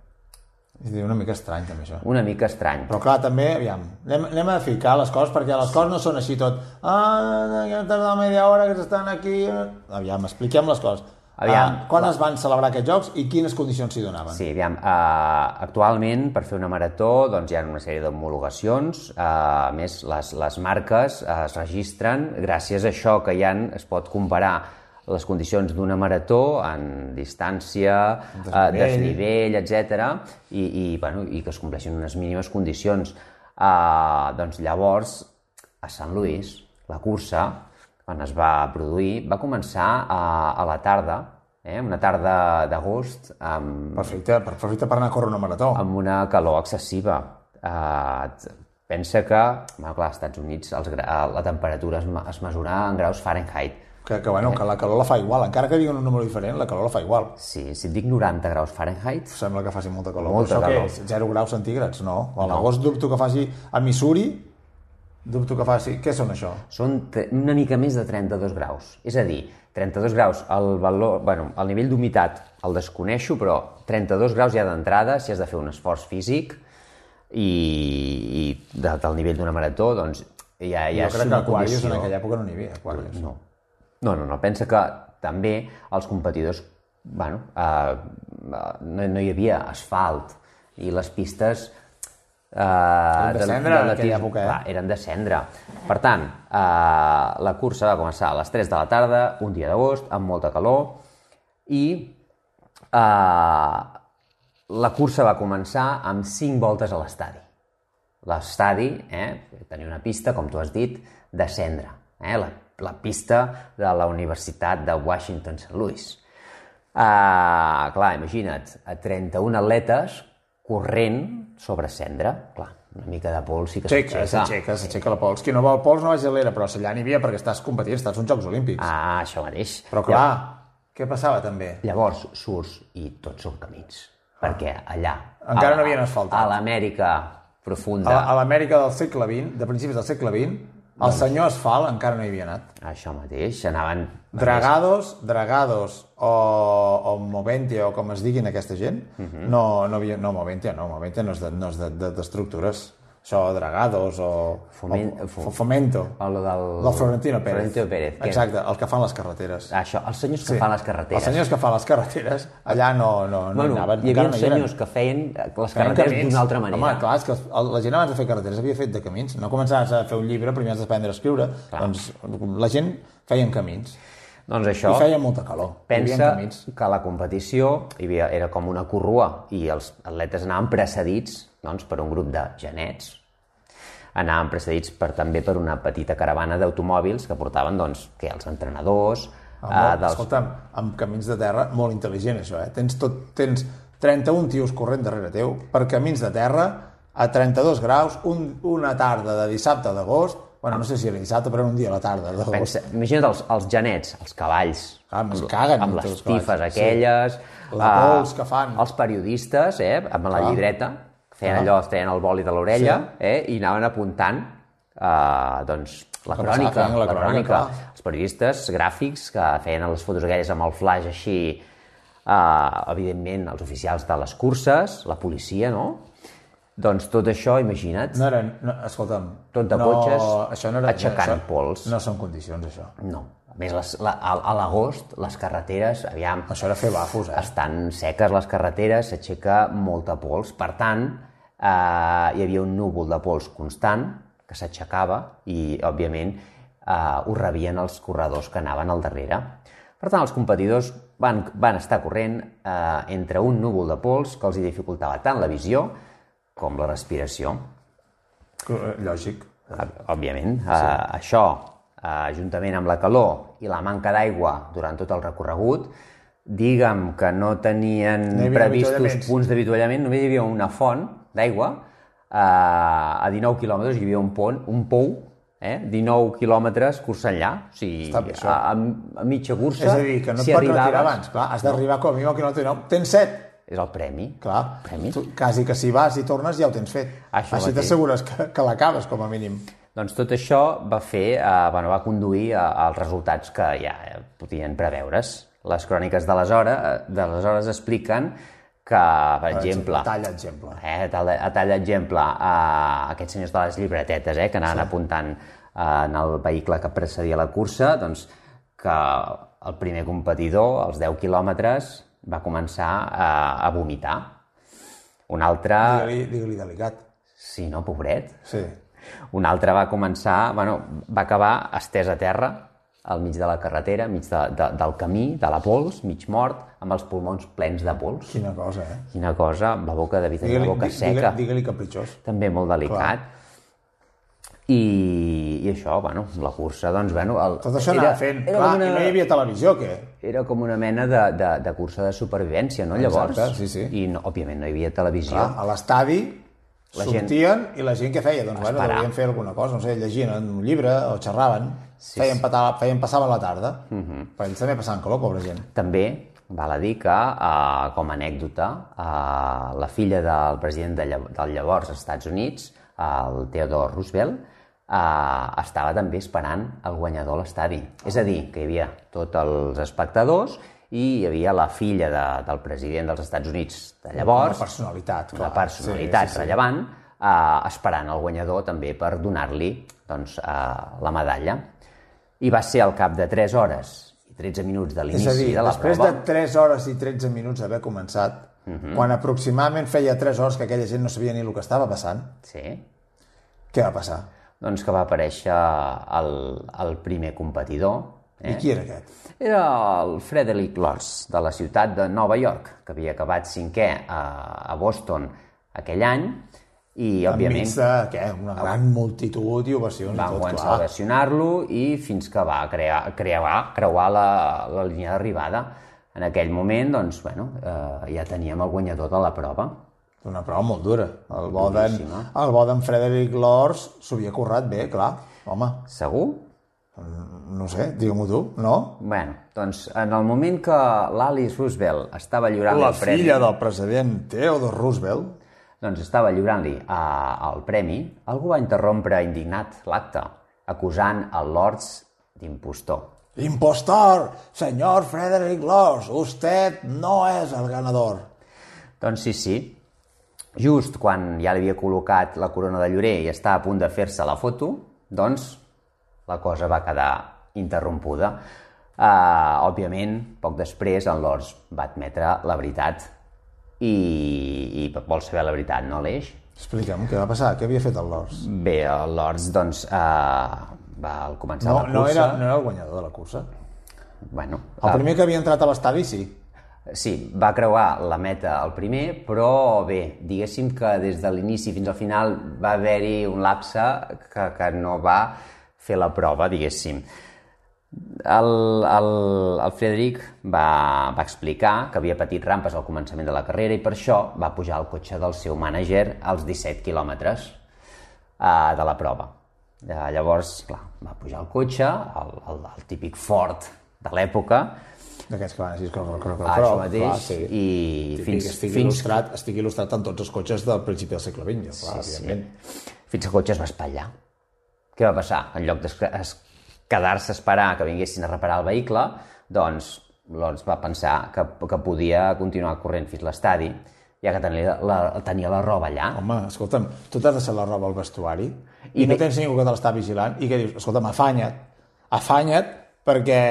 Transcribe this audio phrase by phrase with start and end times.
[0.85, 1.99] És dir, una mica estrany, també, això.
[2.05, 2.85] Una mica estrany.
[2.89, 6.19] Però clar, també, aviam, anem, anem a ficar les coses, perquè les coses no són
[6.21, 6.61] així tot.
[6.83, 9.39] Ah, que hem tardat media hora, que estan aquí...
[9.89, 11.05] Aviam, expliquem les coses.
[11.37, 14.33] Aviam, ah, quan es van celebrar aquests jocs i quines condicions s'hi donaven?
[14.33, 19.21] Sí, aviam, uh, actualment per fer una marató doncs, hi ha una sèrie d'homologacions, uh,
[19.67, 23.85] a més les, les marques uh, es registren gràcies a això que hi ha, es
[23.85, 24.55] pot comparar
[25.07, 28.77] les condicions d'una marató en distància, uh, Desnivell.
[28.81, 30.03] desnivell, etc.
[30.51, 33.13] I, i, bueno, i que es compleixin unes mínimes condicions.
[33.57, 35.21] Uh, doncs llavors,
[35.81, 36.51] a Sant Lluís,
[36.91, 37.45] la cursa,
[38.05, 40.19] quan es va produir, va començar a,
[40.59, 41.17] a la tarda,
[41.63, 41.79] eh?
[41.81, 45.73] una tarda d'agost, amb, Perfecte, perfecte per anar a córrer una marató.
[45.75, 47.17] amb una calor excessiva.
[47.57, 48.29] Uh,
[48.87, 49.41] pensa que,
[49.79, 53.83] bueno, clar, als Estats Units els, eh, la temperatura es, es mesura en graus Fahrenheit.
[54.07, 55.43] Que, que, bueno, que la calor la fa igual.
[55.49, 57.33] Encara que diguin un número diferent, la calor la fa igual.
[57.43, 60.31] Sí, si et dic 90 graus Fahrenheit, Sembla que faci molta calor.
[60.31, 60.91] Molta Però això calor.
[60.93, 60.99] és?
[61.09, 61.99] 0 graus centígrads?
[62.07, 62.13] No.
[62.39, 63.43] A l'agost dubto que faci...
[63.75, 64.29] A Missouri,
[65.27, 65.97] dubto que faci...
[65.99, 66.53] Què són això?
[66.71, 67.01] són
[67.35, 68.93] una mica més de 32 graus.
[69.03, 69.41] És a dir,
[69.75, 73.57] 32 graus, el, valor, bueno, el nivell d'humitat el desconeixo, però
[73.91, 76.55] 32 graus ja d'entrada, si has de fer un esforç físic
[77.35, 80.23] i, i de, del nivell d'una marató, doncs
[80.63, 81.91] ja, ja jo crec que Aquarius condició...
[81.91, 82.79] en aquella època no n'hi havia.
[82.79, 83.19] Aquarius.
[83.21, 83.35] No.
[84.01, 84.37] No, no, no.
[84.41, 84.81] Pensa que
[85.23, 85.55] també
[85.91, 86.61] els competidors,
[87.03, 87.95] bueno, eh,
[88.47, 90.35] no, no hi havia asfalt
[90.77, 91.67] i les pistes
[92.51, 94.47] eh, de cendra en aquella època, eh?
[94.47, 95.41] clar, eren de cendra.
[95.87, 99.71] Per tant, eh, la cursa va començar a les 3 de la tarda, un dia
[99.71, 100.85] d'agost, amb molta calor,
[101.73, 101.83] i
[102.91, 103.81] eh,
[104.67, 107.43] la cursa va començar amb 5 voltes a l'estadi.
[108.27, 109.29] L'estadi eh,
[109.69, 110.97] tenia una pista, com tu has dit,
[111.31, 111.93] de cendra.
[112.19, 115.73] Eh, la, la pista de la Universitat de Washington St.
[115.73, 116.03] Louis.
[116.97, 120.23] Uh, clar, imagina't, a 31 atletes
[120.65, 122.31] corrent sobre cendra.
[122.55, 124.75] Clar, una mica de pols sí que S'aixeca, s'aixeca.
[124.77, 125.43] s'aixeca, la pols.
[125.45, 127.97] Qui no vol pols no vagi a l'era, però allà n'hi havia perquè estàs competint,
[127.99, 128.81] estàs uns Jocs Olímpics.
[128.85, 129.79] Ah, això mateix.
[129.91, 130.29] Però clar,
[130.97, 131.75] què passava també?
[131.85, 134.07] Llavors surts i tots són camins.
[134.41, 135.15] Perquè allà...
[135.47, 136.37] Encara a- no havien asfaltat.
[136.39, 137.11] A l'Amèrica
[137.65, 138.09] profunda...
[138.13, 140.57] A, a l'Amèrica del segle XX, de principis del segle XX,
[141.01, 142.71] el senyor Asfalt encara no hi havia anat.
[142.81, 144.07] Això mateix, anaven...
[144.37, 150.31] Dragados, Dragados o, o Moventia o com es diguin aquesta gent, no, no, havia, no,
[150.33, 152.93] Moventia no, Moventia no és de- no és de- de- d'estructures.
[153.27, 154.59] Això, Dragados o...
[154.71, 156.03] Fomen- o, fo- o Fomento.
[156.21, 156.61] El del...
[156.85, 157.55] Del Florentino Pérez.
[157.73, 158.13] Florentino Pérez.
[158.21, 159.67] que- Exacte, el que fan les carreteres.
[159.75, 161.17] Això, els senyors que fan les carreteres.
[161.19, 164.05] Els senyors que fan les carreteres, allà no, no, no bueno, anaven.
[164.07, 164.39] hi havia no eren.
[164.39, 166.79] senyors que feien les Feien carreteres d'una altra manera.
[166.79, 167.35] Home, clar, és que
[167.73, 169.35] la gent abans de fer carreteres havia fet de camins.
[169.43, 171.49] No començaves a fer un llibre, primer has d'aprendre a escriure.
[171.73, 172.13] Doncs
[172.63, 172.93] la gent
[173.27, 173.97] feien camins.
[174.47, 174.93] Doncs això...
[174.95, 175.73] I feia molta calor.
[175.89, 181.41] Pensa que la competició hi havia, era com una corrua i els atletes anaven precedits
[181.63, 183.17] doncs, per un grup de genets,
[184.15, 189.27] anaven precedits per, també per una petita caravana d'automòbils que portaven doncs, que els entrenadors,
[189.61, 190.13] Ah, eh, dels...
[190.13, 192.69] Escolta'm, amb camins de terra, molt intel·ligent això, eh?
[192.75, 193.65] Tens, tot, tens
[194.03, 196.67] 31 tios corrent darrere teu per camins de terra
[197.17, 201.49] a 32 graus, un, una tarda de dissabte d'agost, bueno, no sé si era dissabte,
[201.49, 202.33] però era un dia a la tarda.
[202.51, 206.65] Pensa, imagina't els, els genets, els cavalls, Ah, es caguen amb les tifes sí.
[206.65, 207.37] aquelles...
[207.71, 208.75] La eh, pols que fan.
[208.79, 210.49] Els periodistes, eh, amb la Clar.
[210.49, 210.89] llibreta,
[211.35, 211.63] feien Clar.
[211.63, 216.87] allò, es treien el boli de l'orella eh, i anaven apuntant eh, doncs, la crònica,
[216.91, 217.89] la la crònica, crònica.
[217.93, 223.63] Els periodistes gràfics que feien les fotos aquelles amb el flash així, eh, evidentment, els
[223.63, 225.87] oficials de les curses, la policia, no?
[226.77, 229.31] Doncs tot això, imagina't, No eren, no, escolta'm...
[229.55, 231.87] Tot de no, cotxes això no era, aixecant això, pols.
[231.89, 232.91] No són condicions, això.
[233.09, 233.23] no.
[233.49, 237.39] A més, les, la, a, a l'agost, les carreteres, aviam, Això era fer bafos, eh?
[237.41, 240.51] estan seques les carreteres, s'aixeca molta pols.
[240.53, 241.07] Per tant,
[241.57, 244.05] eh, hi havia un núvol de pols constant
[244.45, 245.17] que s'aixecava
[245.49, 249.41] i, òbviament, eh, ho rebien els corredors que anaven al darrere.
[249.97, 254.45] Per tant, els competidors van, van estar corrent eh, entre un núvol de pols que
[254.45, 255.87] els hi dificultava tant la visió
[256.57, 257.53] com la respiració.
[258.67, 259.45] Eh, Lògic.
[260.07, 260.61] Òbviament.
[260.61, 260.67] Sí.
[260.69, 261.43] Uh, això,
[261.99, 265.89] uh, juntament amb la calor i la manca d'aigua durant tot el recorregut,
[266.47, 271.03] diguem que no tenien No previstos punts d'avituallament, només hi havia una font
[271.35, 271.71] d'aigua,
[272.31, 275.11] uh, a 19 quilòmetres hi havia un pont, un pou,
[275.59, 275.81] eh?
[275.91, 278.23] 19 quilòmetres cursa enllà, o sigui, a,
[278.55, 281.33] a, a mitja cursa, És a dir, que no et si pots retirar arribaves, abans.
[281.35, 282.87] Clar, has d'arribar com a mínim al quilòmetre 19.
[282.95, 283.46] Tens 7.
[283.67, 284.29] És el premi.
[284.39, 285.11] Clar, Premi.
[285.11, 287.09] tu, quasi que si vas i tornes ja ho tens fet.
[287.35, 289.59] Això Així t'assegures que, que l'acabes, com a mínim.
[289.97, 294.21] Doncs tot això va fer, eh, bueno, va conduir a, als resultats que ja eh,
[294.39, 295.33] podien preveure's.
[295.67, 298.29] Les cròniques d'aleshores d'aleshores expliquen
[298.87, 299.01] que,
[299.41, 300.71] per exemple, Tall exemple.
[300.79, 304.79] eh, a tall, a tall d'exemple, eh, aquests senyors de les llibretetes eh, que anaven
[304.79, 304.85] sí.
[304.87, 308.29] apuntant eh, en el vehicle que precedia la cursa, doncs
[308.79, 308.95] que
[309.67, 313.29] el primer competidor, als 10 quilòmetres, va començar a,
[313.65, 314.17] a vomitar.
[315.29, 316.93] Un altre, Digue-li digue delicat.
[317.37, 318.61] sí, no, pobret, Sí.
[319.31, 322.49] un altre va començar, bueno, va acabar estès a terra,
[323.07, 326.57] al mig de la carretera, mig de, de, del camí, de la pols, mig mort,
[326.79, 328.27] amb els pulmons plens de pols.
[328.33, 328.97] Quina cosa, eh?
[329.13, 332.17] Quina cosa, amb la boca de tenia Digue-li la boca digue, seca, digue capritxós.
[332.25, 333.19] també molt delicat.
[334.67, 337.37] I, I això, bueno, la cursa, doncs, bueno...
[337.39, 338.41] El, Tot això anava fent.
[338.43, 339.93] Era, Clar, com i una, no hi havia televisió, què?
[340.27, 343.31] era com una mena de, de, de cursa de supervivència, no, llavors?
[343.37, 343.85] Exacte, sí, sí.
[344.03, 345.37] I, no, òbviament, no hi havia televisió.
[345.37, 346.17] Clar, a l'estadi
[346.97, 348.43] La gent- sortien i la gent què feia?
[348.47, 352.37] Doncs, bueno, devien fer alguna cosa, no sé, llegien un llibre o xerraven, Sí, feien,
[352.43, 353.71] patar, feien passaven la tarda.
[353.89, 354.25] Uh -huh.
[354.37, 355.63] Però ells també passaven calor, pobra gent.
[355.73, 356.03] També
[356.49, 358.67] val a dir que, eh, com a anècdota,
[358.99, 364.39] eh, la filla del president de llav del llavors Estats Units, el Theodore Roosevelt,
[364.89, 367.81] eh, estava també esperant el guanyador a l'estadi.
[368.05, 370.57] És a dir, que hi havia tots els espectadors
[370.91, 375.31] i hi havia la filla de, del president dels Estats Units de llavors, Una personalitat,
[375.31, 375.41] clar.
[375.41, 376.39] una personalitat Sí, sí, sí.
[376.39, 376.77] rellevant,
[377.19, 379.71] eh, esperant el guanyador també per donar-li
[380.07, 381.57] doncs, eh, la medalla.
[382.39, 385.37] I va ser al cap de 3 hores i 13 minuts de És a l'inici
[385.43, 386.11] dir, de la després prova.
[386.11, 388.33] de 3 hores i 13 minuts d'haver començat,
[388.67, 388.95] uh -huh.
[388.95, 392.21] quan aproximadament feia 3 hores que aquella gent no sabia ni el que estava passant,
[392.43, 392.59] Sí,
[393.73, 394.36] què va passar?
[394.63, 395.55] Doncs que va aparèixer
[396.19, 396.31] el,
[396.83, 398.03] el primer competidor.
[398.41, 398.53] Eh?
[398.53, 399.33] I qui era aquest?
[399.37, 399.63] Era
[400.03, 404.21] el Frederick Lors, de la ciutat de Nova York, que havia acabat cinquè a,
[404.73, 405.27] a Boston
[405.77, 406.25] aquell any,
[406.97, 410.69] i, òbviament, Enmig de, què, una gran multitud i ovacions i van tot, començar a
[410.71, 410.77] clar.
[410.79, 414.29] ovacionar-lo i fins que va crear, crear, creuar la,
[414.73, 415.61] la línia d'arribada.
[416.17, 419.67] En aquell moment, doncs, bueno, eh, ja teníem el guanyador de la prova.
[420.27, 421.07] Una prova molt dura.
[421.31, 422.25] El bo d'en Duríssima.
[422.43, 425.13] el bo d'en Frederick Lors s'ho havia currat bé, clar.
[425.47, 426.27] Home, Segur?
[426.97, 428.97] no sé, digue-m'ho tu, no?
[428.99, 430.77] Bueno, doncs en el moment que
[431.13, 435.27] l'Alice Roosevelt estava lliurant La el premi, filla del president Theodore Roosevelt
[435.79, 437.99] doncs estava lliurant-li el premi,
[438.33, 440.23] algú va interrompre indignat l'acte,
[440.73, 441.91] acusant el Lords
[442.41, 443.03] d'impostor.
[443.37, 448.23] Impostor, señor Frederick Lors, usted no es el ganador.
[448.99, 449.76] Doncs sí, sí.
[450.57, 453.89] Just quan ja li havia col·locat la corona de llorer i estava a punt de
[453.93, 454.71] fer-se la foto,
[455.09, 455.51] doncs
[456.27, 457.11] la cosa va quedar
[457.61, 458.31] interrompuda.
[458.97, 463.05] Uh, òbviament, poc després, en Lors va admetre la veritat
[463.85, 463.93] i,
[464.81, 466.31] i vol saber la veritat, no, Aleix?
[466.57, 467.51] Explica'm, què va passar?
[467.59, 468.41] Què havia fet el Lors?
[468.65, 472.15] Bé, el Lords, doncs, uh, va al començar No, la no, cursa...
[472.15, 473.43] era, no era el guanyador de la cursa.
[474.31, 476.23] Bueno, El ah, primer que havia entrat a l'estadi, sí.
[476.93, 481.89] Sí, va creuar la meta el primer, però bé, diguéssim que des de l'inici fins
[481.91, 483.83] al final va haver-hi un lapse
[484.31, 485.19] que, que no va
[485.87, 487.01] fer la prova, diguéssim.
[488.27, 488.49] El,
[488.83, 489.09] el,
[489.63, 490.19] el Frederic
[490.53, 494.19] va, va explicar que havia patit rampes al començament de la carrera i per això
[494.39, 499.31] va pujar al cotxe del seu mànager als 17 quilòmetres eh, de la prova.
[499.87, 501.87] Eh, llavors, clar, va pujar al cotxe,
[502.21, 503.67] el, el, el típic Ford
[504.03, 504.61] de l'època,
[505.29, 507.35] D'aquests que van així, croc, croc, Ah, croc, això mateix, clar, sí.
[507.49, 507.63] i
[508.17, 511.43] Típic, fins, estic, fins, il·lustrat, estic il·lustrat en tots els cotxes del principi del segle
[511.43, 512.37] XX, clar, Sí, sí.
[513.07, 514.07] fins que el cotxe es va espatllar.
[514.97, 515.41] Què va passar?
[515.55, 515.87] En lloc de
[516.21, 516.37] es-
[516.87, 519.03] quedar-se a esperar que vinguessin a reparar el vehicle,
[519.49, 523.69] doncs Lors va pensar que, que podia continuar corrent fins a l'estadi,
[524.21, 526.09] ja que tenia la, tenia la roba allà.
[526.19, 528.43] Home, escolta'm, tu t'has deixat la roba al vestuari
[528.93, 531.55] i, I no tens ningú que te l'està vigilant i que dius, escolta'm, afanya't,
[532.11, 532.67] afanya't
[533.07, 533.41] perquè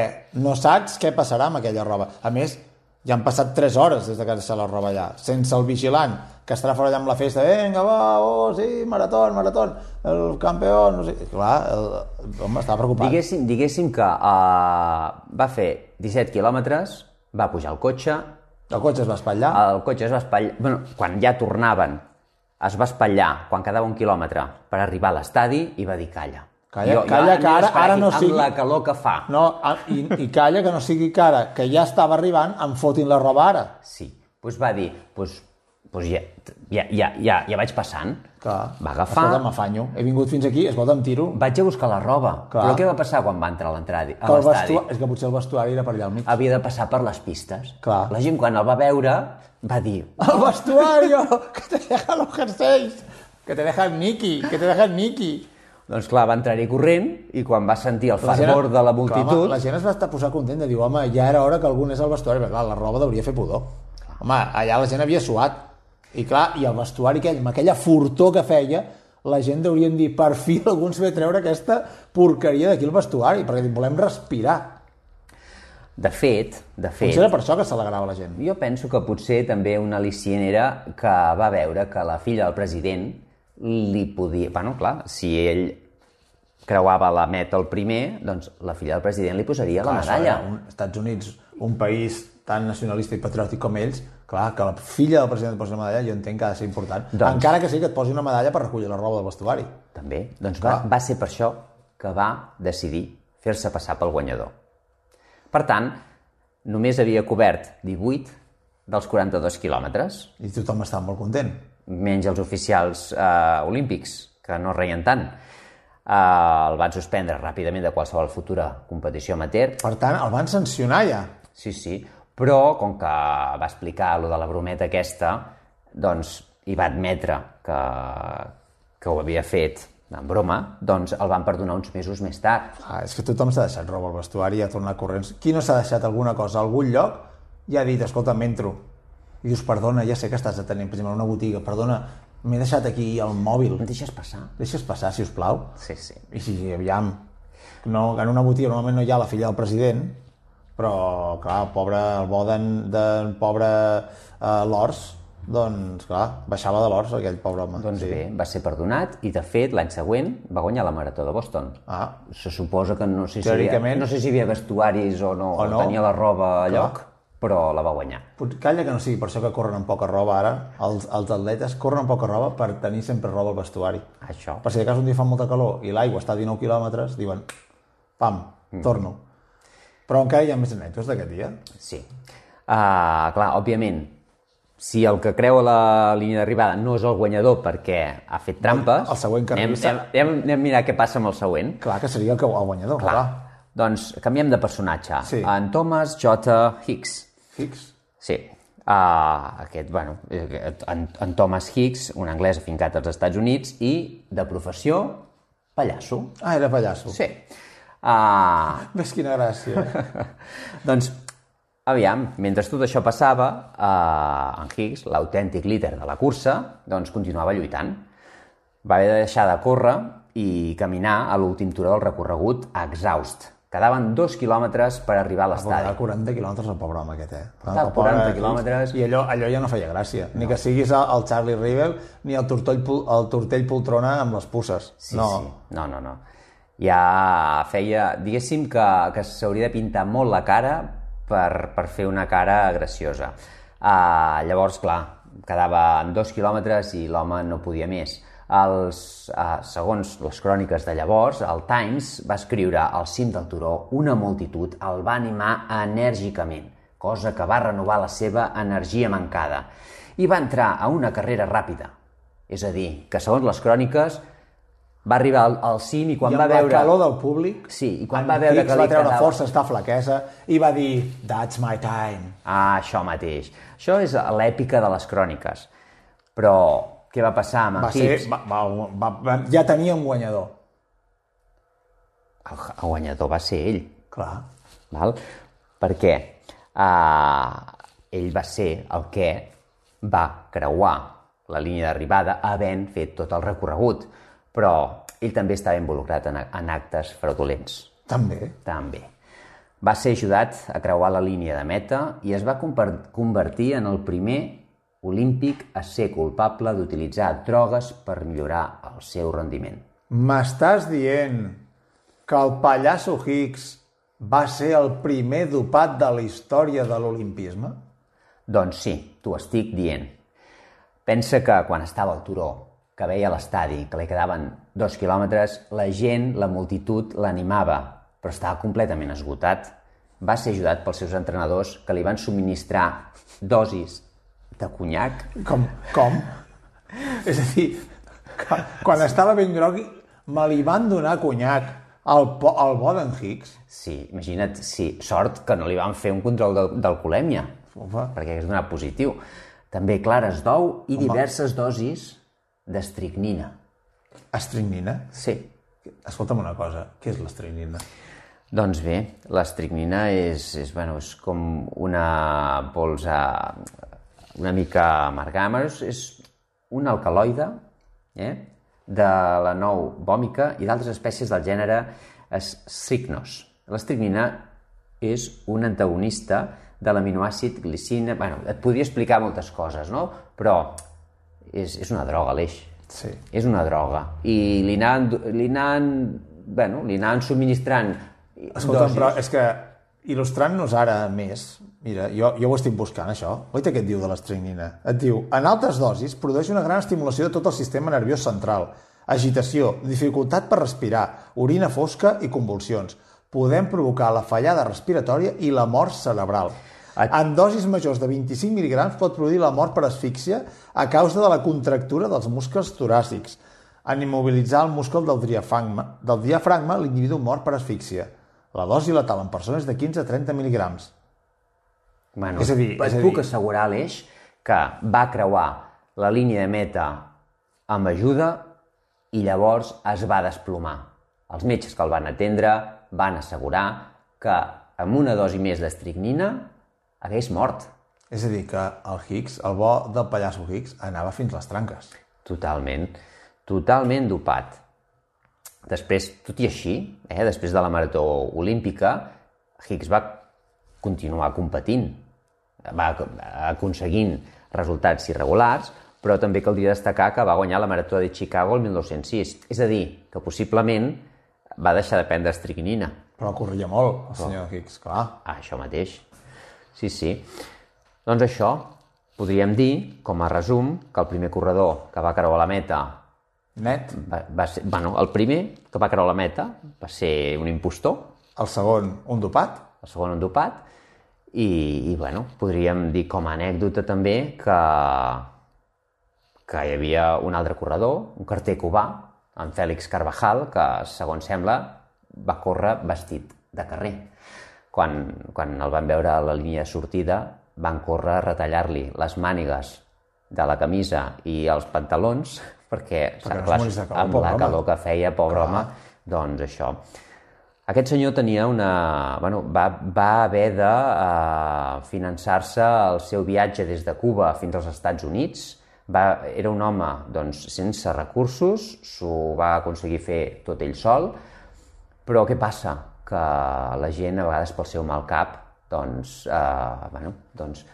[0.43, 2.11] no saps què passarà amb aquella roba.
[2.23, 2.59] A més,
[3.07, 6.17] ja han passat 3 hores des de que deixat la roba allà, sense el vigilant,
[6.47, 9.67] que estarà fora allà amb la festa, vinga, va, oh, sí, marató, marató,
[10.05, 11.17] el campió, no sé...
[11.31, 11.87] Clar, el,
[12.45, 13.09] home, estava preocupat.
[13.09, 15.07] Diguéssim, diguéssim que uh,
[15.41, 15.71] va fer
[16.03, 16.99] 17 quilòmetres,
[17.37, 18.19] va pujar al cotxe,
[18.67, 19.51] El cotxe es va espatllar.
[19.77, 20.57] el cotxe es va espatllar...
[20.59, 22.01] Bueno, quan ja tornaven,
[22.67, 26.43] es va espatllar quan quedava un quilòmetre per arribar a l'estadi i va dir calla.
[26.77, 29.17] Calla, calla, que ara- ara no amb sigui- la calor que fa.
[29.33, 29.47] No,
[29.89, 33.17] i, i calla que no sigui que ara, que ja estava arribant, em fotin la
[33.23, 33.63] roba ara.
[33.83, 34.11] Sí,
[34.45, 35.39] doncs va dir, doncs,
[35.93, 36.21] doncs ja,
[36.71, 38.13] ja, ja, ja, ja vaig passant.
[38.47, 38.77] Clar.
[38.85, 39.87] Va agafar, Escolta, m'afanyo.
[39.97, 41.31] He vingut fins aquí, escolta, em tiro.
[41.35, 42.35] vaig a buscar la roba.
[42.53, 42.67] Clar.
[42.69, 44.15] Però què va passar quan va entrar a l'estadi?
[44.21, 44.77] vestuari...
[44.93, 46.25] És que potser el vestuari era per allà al mig.
[46.29, 47.73] Havia de passar per les pistes.
[47.83, 48.05] Clar.
[48.13, 49.17] La gent quan el va veure
[49.67, 51.25] va dir, ¡El vestuario!
[51.57, 53.03] ¡Que te deja los jerseys!
[53.47, 54.43] ¡Que te deja el Nicky!
[54.51, 55.49] ¡Que te deja el Nicky!
[55.87, 59.45] Doncs clar, va entrar-hi corrent i quan va sentir el fervor de la Clar, multitud...
[59.45, 61.85] home, la gent es va estar posar contenta, diu, home, ja era hora que algú
[61.87, 63.63] anés al vestuari, perquè clar, la roba hauria fer pudor.
[64.19, 65.63] Home, allà la gent havia suat.
[66.17, 68.81] I clar, i el vestuari aquell, amb aquella fortor que feia,
[69.27, 71.81] la gent haurien dir, per fi algú ens ve treure aquesta
[72.15, 74.57] porqueria d'aquí al vestuari, perquè volem respirar.
[75.97, 78.35] De fet, de fet, Potser era per això que s'alegrava la gent.
[78.45, 82.55] jo penso que potser també un al·licient era que va veure que la filla del
[82.55, 83.07] president
[83.63, 84.51] li podia...
[84.53, 85.65] Bueno, clar, si ell
[86.67, 90.17] creuava la meta el primer, doncs la filla del president li posaria la Clar, això
[90.19, 90.33] medalla.
[90.41, 91.29] era Un, Estats Units,
[91.63, 95.61] un país tan nacionalista i patriòtic com ells, clar, que la filla del president et
[95.61, 97.07] posi una medalla, jo entenc que ha de ser important.
[97.13, 99.65] Doncs- Encara que sí que et posi una medalla per recollir la roba del vestuari.
[99.95, 100.25] També.
[100.41, 101.53] Doncs va, va ser per això
[101.99, 103.05] que va decidir
[103.43, 104.51] fer-se passar pel guanyador.
[105.51, 105.93] Per tant,
[106.67, 108.35] només havia cobert 18
[108.91, 111.51] dels 42 quilòmetres, I tothom estava molt content.
[111.87, 115.25] Menys els oficials eh, olímpics, que no reien tant.
[115.27, 119.75] Eh, el van suspendre ràpidament de qualsevol futura competició amateur.
[119.83, 121.25] Per tant, el van sancionar ja.
[121.57, 121.99] Sí, sí,
[122.37, 123.11] però com que
[123.61, 125.33] va explicar lo de la brometa aquesta,
[125.93, 127.83] doncs hi va admetre que,
[129.01, 132.77] que ho havia fet en broma, doncs el van perdonar uns mesos més tard.
[132.87, 135.33] Ah, és que tothom s'ha deixat roba al vestuari i ha tornat corrents.
[135.43, 137.17] Qui no s'ha deixat alguna cosa a algun lloc
[137.67, 138.75] ja ha dit, escolta, m'entro.
[139.47, 142.01] I dius, perdona, ja sé que estàs atenent, per exemple, una botiga, perdona,
[142.43, 143.77] m'he deixat aquí el mòbil.
[143.79, 144.41] Em deixes passar?
[144.59, 145.69] Deixes passar, si us plau.
[145.79, 146.17] Sí, sí.
[146.35, 147.13] I si, aviam,
[147.87, 150.03] no, en una botiga normalment no hi ha la filla del president,
[150.77, 155.05] però, clar, el pobre, el bo d'en d'en pobre eh, Lors,
[155.47, 157.79] doncs, clar, baixava de l'Ors aquell pobre home.
[157.85, 158.11] Doncs sí.
[158.11, 161.71] bé, va ser perdonat i, de fet, l'any següent va guanyar la Marató de Boston.
[161.87, 165.53] Ah, Se suposa que no sé si, havia, no sé si havia vestuaris o no,
[165.55, 165.79] O o no.
[165.87, 166.75] tenia la roba a Clar.
[166.75, 167.05] lloc,
[167.41, 168.23] però la va guanyar.
[168.61, 171.77] calla que no sigui per això que corren amb poca roba ara, els, els atletes
[171.77, 174.01] corren amb poca roba per tenir sempre roba al vestuari.
[174.29, 174.57] Això.
[174.63, 177.17] Per si de cas un dia fa molta calor i l'aigua està a 19 quilòmetres,
[177.21, 177.45] diuen,
[178.19, 178.43] pam,
[178.83, 179.17] torno.
[180.07, 181.51] Però encara hi ha més anècdotes d'aquest dia.
[181.79, 181.99] Sí.
[182.67, 184.05] Uh, clar, òbviament,
[184.77, 185.81] si el que creu a la
[186.19, 190.33] línia d'arribada no és el guanyador perquè ha fet trampes, El següent arribi anem, anem,
[190.45, 191.77] anem a mirar què passa amb el següent.
[191.83, 193.15] Clar que seria el, que, el guanyador, clar.
[193.17, 193.46] Clar.
[193.77, 195.21] Doncs canviem de personatge.
[195.29, 195.43] Sí.
[195.45, 196.57] En Thomas J.
[196.87, 197.17] Hicks.
[197.59, 197.83] Hicks.
[198.19, 198.39] Sí.
[198.87, 203.93] Uh, aquest, bueno, en, en Thomas Hicks, un anglès afincat als Estats Units i
[204.31, 205.01] de professió
[205.77, 206.33] pallasso.
[206.41, 207.13] Ah, era pallasso.
[207.13, 207.27] Sí.
[208.01, 209.85] Uh, Ves quina gràcia.
[210.89, 211.11] doncs,
[211.91, 216.57] aviam, mentre tot això passava, eh, en Higgs, l'autèntic líder de la cursa,
[216.89, 217.93] doncs continuava lluitant.
[218.87, 219.99] Va haver de deixar de córrer
[220.39, 223.51] i caminar a l'últim turó del recorregut exhaust.
[223.77, 225.91] Quedaven dos quilòmetres per arribar a l'estadi.
[225.99, 227.43] 40 quilòmetres el pobre home aquest, eh?
[227.63, 228.37] Pobre 40 Hicks.
[228.39, 228.95] quilòmetres.
[228.97, 230.31] I allò, allò ja no feia gràcia.
[230.35, 231.93] Ni que siguis el, el Charlie Rivel
[232.25, 234.95] ni el tortell, pul- el tortell poltrona amb les pusses.
[234.97, 235.29] Sí, no.
[235.29, 235.53] sí.
[235.77, 236.17] No, no, no.
[236.81, 238.15] Ja feia...
[238.21, 240.75] Diguéssim que, que s'hauria de pintar molt la cara
[241.29, 243.33] per, per fer una cara graciosa.
[243.77, 244.99] Uh, llavors, clar,
[245.47, 248.23] quedava en dos quilòmetres i l'home no podia més.
[248.47, 248.99] Els,
[249.35, 254.15] uh, segons les cròniques de llavors, el Times va escriure al cim del turó una
[254.15, 259.65] multitud el va animar enèrgicament, cosa que va renovar la seva energia mancada,
[260.17, 261.91] i va entrar a una carrera ràpida.
[262.49, 264.21] És a dir, que segons les cròniques
[265.11, 266.71] va arribar al, al cim i quan I va veure...
[266.71, 269.53] la calor del públic, Sí, i quan va veure Hicks que va treure quedava- forces
[269.55, 272.37] de flaquesa i va dir That's my time.
[272.45, 273.51] Ah, això mateix.
[273.75, 275.69] Això és l'èpica de les cròniques.
[276.39, 276.55] Però
[277.17, 278.61] què va passar amb Va ser, va, va,
[279.01, 280.51] va, va, ja tenia un guanyador.
[282.51, 283.81] El, el guanyador va ser ell.
[284.13, 284.35] Clar.
[284.93, 285.17] Val?
[285.81, 286.15] Per què?
[286.77, 287.57] Uh,
[288.17, 289.31] ell va ser el que
[290.13, 290.95] va creuar
[291.49, 294.05] la línia d'arribada havent fet tot el recorregut.
[294.53, 294.73] Però
[295.21, 297.81] ell també estava involucrat en, en actes fraudulents.
[298.13, 298.53] També.
[298.67, 299.01] També.
[299.87, 304.01] Va ser ajudat a creuar la línia de meta i es va convertir en el
[304.05, 304.41] primer
[305.07, 309.79] olímpic a ser culpable d'utilitzar drogues per millorar el seu rendiment.
[310.11, 311.41] M'estàs dient
[312.27, 313.67] que el pallasso Hicks
[314.21, 317.73] va ser el primer dopat de la història de l'olimpisme?
[318.47, 320.07] Doncs sí, t'ho estic dient.
[321.07, 322.49] Pensa que quan estava al turó,
[322.97, 327.79] que veia l'estadi, que li quedaven dos quilòmetres, la gent, la multitud, l'animava,
[328.21, 329.69] però estava completament esgotat.
[330.27, 332.89] Va ser ajudat pels seus entrenadors que li van subministrar
[333.41, 334.01] dosis
[334.59, 335.67] de conyac Com?
[335.95, 336.17] Com?
[337.29, 337.67] És a dir,
[338.85, 339.83] quan estava ben grogui,
[340.33, 341.67] me li van donar conyac
[342.07, 343.57] al, al Boden Hicks.
[343.67, 347.43] Sí, imagina't, sí, sort que no li van fer un control de- d'alcoholèmia,
[347.75, 349.17] perquè hagués donat positiu.
[349.71, 352.07] També clares d'ou i diverses dosis
[352.67, 353.51] d'estricnina.
[354.33, 355.01] Estricnina?
[355.13, 355.35] Sí.
[356.07, 357.79] Escolta'm una cosa, què és l'estricnina?
[358.57, 358.97] Doncs bé,
[359.29, 363.05] l'estricnina és, és, bueno, és com una pols
[364.39, 366.03] una mica amargama, és, és
[366.77, 367.49] un alcaloide
[368.17, 368.35] eh,
[368.87, 369.09] de
[369.47, 371.81] la nou vòmica i d'altres espècies del gènere
[372.37, 373.41] Strychnos.
[373.73, 374.27] L'estricnina
[375.03, 376.45] és un antagonista
[376.81, 378.15] de l'aminoàcid glicina...
[378.19, 380.07] Bueno, et podria explicar moltes coses, no?
[380.37, 380.57] Però
[381.53, 382.59] és, és una droga, l'eix.
[382.93, 383.11] Sí.
[383.35, 384.05] És una droga.
[384.29, 385.49] I li anaven, li
[386.47, 387.95] bueno, li anaven subministrant
[388.37, 388.97] Escolta'm, dosis.
[388.99, 389.43] però és que
[390.07, 391.45] il·lustrant-nos ara més,
[391.83, 393.33] mira, jo, jo ho estic buscant, això.
[393.57, 394.69] Oita què et diu de l'estricnina?
[394.87, 398.69] Et diu, en altes dosis produeix una gran estimulació de tot el sistema nerviós central,
[399.11, 401.05] agitació, dificultat per respirar,
[401.43, 402.95] orina fosca i convulsions.
[403.35, 406.53] Podem provocar la fallada respiratòria i la mort cerebral.
[406.97, 410.39] En dosis majors de 25 mg pot produir la mort per asfíxia
[410.73, 413.37] a causa de la contractura dels muscles toràcics.
[413.87, 418.07] En immobilitzar el múscul del diafragma, del diafragma l'individu mor per asfíxia.
[418.57, 420.89] La dosi letal en persones de 15 a 30 mil·ligrams.
[422.17, 423.99] Bueno, És a dir, et és a puc dir- assegurar, Aleix,
[424.47, 425.47] que va creuar
[426.01, 426.87] la línia de meta
[427.69, 428.31] amb ajuda
[429.13, 430.77] i llavors es va desplomar.
[431.35, 432.55] Els metges que el van atendre
[432.97, 433.67] van assegurar
[434.23, 434.37] que
[434.79, 436.31] amb una dosi més d'estricnina
[437.01, 437.67] hagués mort.
[438.11, 441.91] És a dir, que el Higgs, el bo del pallasso Higgs, anava fins les tranques.
[442.25, 442.87] Totalment,
[443.45, 444.55] totalment dopat.
[445.67, 446.77] Després, tot i així,
[447.09, 448.03] eh, després de la marató
[448.39, 448.93] olímpica,
[449.69, 450.03] Higgs va
[450.81, 451.89] continuar competint,
[452.77, 452.93] va
[453.51, 454.15] aconseguint
[454.55, 459.37] resultats irregulars, però també caldria destacar que va guanyar la marató de Chicago el 1906.
[459.51, 460.93] És a dir, que possiblement
[461.59, 462.93] va deixar de prendre estricnina.
[463.17, 465.03] Però corria molt, el senyor Higgs, clar.
[465.25, 465.97] Ah, això mateix.
[466.77, 467.15] Sí, sí.
[468.07, 468.53] Doncs això,
[469.17, 469.73] podríem dir,
[470.05, 472.81] com a resum, que el primer corredor que va creuar la meta
[473.57, 473.95] Net.
[474.13, 475.39] va, va ser, bueno, el primer
[475.73, 476.45] que va creuar la meta
[476.83, 479.63] va ser un impostor, El segon, un dopat.
[479.83, 480.65] el segon un dopat,
[481.33, 484.57] I, i bueno, podríem dir com a anècdota també que,
[486.49, 488.85] que hi havia un altre corredor, un carter cubà,
[489.37, 491.57] en Fèlix Carvajal, que, segons sembla,
[492.29, 493.95] va córrer vestit de carrer.
[494.71, 497.19] Quan, quan el van veure a la línia de sortida,
[497.57, 499.75] van córrer a retallar-li les mànigues
[500.31, 502.41] de la camisa i els pantalons,
[502.71, 504.39] perquè, Perquè clar, de calor, amb la home.
[504.45, 505.65] calor que feia, pobre home,
[506.05, 506.73] doncs això.
[507.67, 509.19] Aquest senyor tenia una...
[509.21, 514.69] Bueno, va, va haver de uh, finançar-se el seu viatge des de Cuba fins als
[514.71, 515.49] Estats Units.
[515.91, 516.05] Va,
[516.35, 521.13] era un home doncs, sense recursos, s'ho va aconseguir fer tot ell sol,
[522.07, 522.75] però què passa?
[523.07, 523.23] Que
[523.83, 525.37] la gent, a vegades pel seu mal cap,
[525.71, 527.67] doncs, uh, bueno, doncs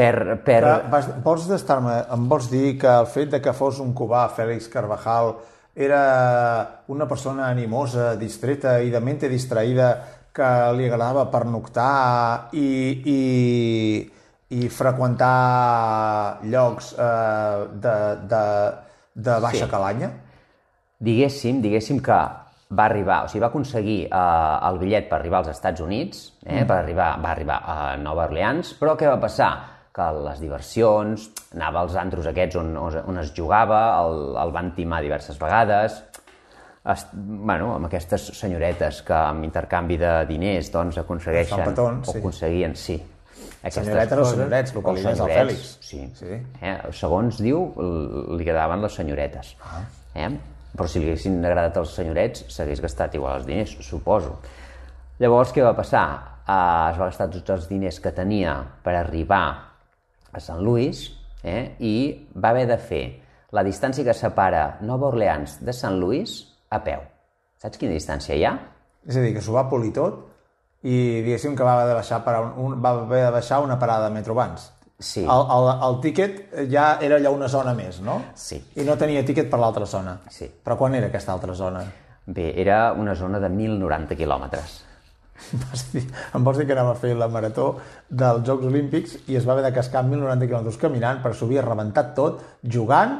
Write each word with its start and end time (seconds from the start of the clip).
per, 0.00 0.38
per... 0.46 0.60
Vas, 0.92 1.08
vols 1.24 1.48
estar-me, 1.52 1.98
em 2.16 2.28
vols 2.30 2.48
dir 2.50 2.78
que 2.80 2.90
el 3.02 3.08
fet 3.10 3.34
de 3.36 3.40
que 3.44 3.52
fos 3.56 3.80
un 3.84 3.92
cubà, 3.96 4.24
Félix 4.32 4.68
Carvajal, 4.72 5.34
era 5.76 6.00
una 6.88 7.06
persona 7.08 7.48
animosa, 7.48 8.14
distreta 8.20 8.78
i 8.82 8.90
de 8.90 9.00
mente 9.00 9.28
distraïda 9.30 9.90
que 10.34 10.48
li 10.78 10.86
agradava 10.86 11.26
pernoctar 11.30 12.48
i, 12.54 12.70
i, 13.12 13.20
i 14.56 14.68
freqüentar 14.70 16.42
llocs 16.50 16.92
eh, 16.98 17.64
de, 17.86 17.96
de, 18.30 18.44
de 19.14 19.38
baixa 19.46 19.66
Sí. 19.66 19.70
calanya? 19.70 20.10
diguéssim, 21.00 21.62
diguéssim 21.64 22.00
que 22.04 22.16
va 22.70 22.84
arribar, 22.84 23.24
o 23.24 23.28
sigui, 23.28 23.40
va 23.40 23.48
aconseguir 23.48 24.00
eh, 24.04 24.68
el 24.68 24.78
bitllet 24.82 25.08
per 25.08 25.16
arribar 25.18 25.38
als 25.40 25.48
Estats 25.54 25.80
Units, 25.80 26.26
eh, 26.44 26.64
per 26.68 26.76
arribar, 26.76 27.14
va 27.22 27.30
arribar 27.32 27.56
a 27.64 27.76
Nova 27.96 28.26
Orleans, 28.28 28.74
però 28.78 28.94
què 29.00 29.08
va 29.08 29.16
passar? 29.22 29.48
Que 29.90 30.06
les 30.22 30.38
diversions, 30.38 31.24
anava 31.56 31.82
als 31.82 31.96
antros 31.98 32.28
aquests 32.30 32.60
on, 32.60 32.76
on 32.78 33.18
es 33.18 33.32
jugava, 33.34 33.80
el, 34.04 34.36
el 34.38 34.52
van 34.54 34.70
timar 34.76 35.00
diverses 35.02 35.38
vegades, 35.40 35.96
es, 36.88 37.06
bueno, 37.12 37.74
amb 37.74 37.88
aquestes 37.90 38.30
senyoretes 38.38 39.02
que 39.04 39.16
amb 39.16 39.44
intercanvi 39.44 39.98
de 40.00 40.12
diners 40.30 40.70
doncs 40.72 41.00
aconsegueixen 41.02 41.64
petons, 41.66 42.08
o 42.08 42.14
sí. 42.14 42.22
aconseguien, 42.22 42.76
sí. 42.78 42.96
aquestes 43.60 43.84
Senyoretes 43.84 44.22
o 44.22 44.28
senyorets, 44.30 44.72
el 44.74 44.86
que 44.86 44.94
li 44.94 45.02
deies 45.02 45.10
al 45.10 45.34
senyorets, 45.34 45.40
Fèlix. 45.40 45.74
Sí. 45.84 46.00
Sí. 46.16 46.40
Eh? 46.62 46.76
Segons 46.96 47.42
diu, 47.42 47.66
li 48.30 48.46
agradaven 48.46 48.86
les 48.86 48.96
senyoretes. 49.02 49.52
Ah. 49.66 49.84
Eh? 50.14 50.30
Però 50.70 50.86
si 50.88 51.02
li 51.02 51.10
haguessin 51.10 51.40
agradat 51.44 51.76
els 51.82 51.92
senyorets, 51.98 52.46
s'hagués 52.54 52.80
gastat 52.80 53.16
igual 53.18 53.40
els 53.40 53.48
diners, 53.48 53.74
suposo. 53.84 54.38
Llavors, 55.20 55.52
què 55.52 55.64
va 55.66 55.74
passar? 55.76 56.06
Uh, 56.40 56.90
es 56.90 56.96
va 56.98 57.10
gastar 57.10 57.28
tots 57.30 57.52
els 57.52 57.66
diners 57.68 58.00
que 58.02 58.14
tenia 58.16 58.54
per 58.82 58.94
arribar 58.96 59.42
a 60.32 60.40
Sant 60.40 60.62
Louis 60.64 61.02
eh? 61.42 61.76
i 61.78 61.94
va 62.34 62.52
haver 62.54 62.66
de 62.70 62.78
fer 62.78 63.04
la 63.56 63.64
distància 63.66 64.06
que 64.06 64.14
separa 64.14 64.78
Nova 64.86 65.08
Orleans 65.10 65.58
de 65.64 65.74
Sant 65.74 65.98
Louis 65.98 66.34
a 66.70 66.80
peu. 66.84 67.02
Saps 67.60 67.80
quina 67.80 67.96
distància 67.96 68.36
hi 68.36 68.44
ha? 68.46 68.54
És 69.06 69.16
a 69.16 69.24
dir, 69.24 69.32
que 69.34 69.42
s'ho 69.44 69.56
va 69.56 69.68
polir 69.70 69.92
tot 69.96 70.26
i 70.82 71.22
diguéssim 71.24 71.56
que 71.56 71.64
va 71.66 71.74
haver 71.76 71.88
de 71.90 71.96
baixar, 71.98 72.20
per 72.24 72.36
un, 72.40 72.52
un, 72.64 72.76
va 72.82 72.94
haver 73.02 73.24
de 73.26 73.32
baixar 73.34 73.60
una 73.64 73.78
parada 73.78 74.08
de 74.08 74.14
metro 74.14 74.36
abans. 74.36 74.70
Sí. 75.00 75.24
El, 75.24 75.42
el, 75.56 75.68
el 75.86 75.98
tíquet 76.04 76.38
ja 76.72 76.86
era 77.00 77.16
allà 77.16 77.32
una 77.32 77.48
zona 77.48 77.74
més, 77.76 78.00
no? 78.04 78.18
Sí. 78.36 78.60
I 78.76 78.84
no 78.84 78.96
tenia 79.00 79.24
tíquet 79.26 79.48
per 79.52 79.60
l'altra 79.60 79.88
zona. 79.88 80.18
Sí. 80.32 80.48
Però 80.64 80.76
quan 80.80 80.96
era 80.96 81.08
aquesta 81.08 81.32
altra 81.32 81.56
zona? 81.56 81.84
Bé, 82.26 82.52
era 82.60 82.92
una 82.92 83.16
zona 83.16 83.40
de 83.40 83.48
1.090 83.48 84.16
quilòmetres. 84.16 84.76
Vas 85.64 85.86
dir, 85.92 86.04
em 86.34 86.44
vols 86.44 86.58
dir 86.60 86.66
que 86.68 86.74
anava 86.76 86.92
a 86.92 86.98
fer 87.00 87.14
la 87.18 87.28
marató 87.28 87.72
dels 88.08 88.44
Jocs 88.46 88.66
Olímpics 88.68 89.16
i 89.28 89.36
es 89.40 89.46
va 89.48 89.52
haver 89.56 89.64
de 89.68 89.72
cascar 89.76 90.04
1.090 90.04 90.46
quilòmetres 90.48 90.78
caminant 90.78 91.22
per 91.24 91.34
s'ho 91.34 91.46
havia 91.48 91.64
rebentat 91.66 92.14
tot, 92.14 92.42
jugant, 92.62 93.16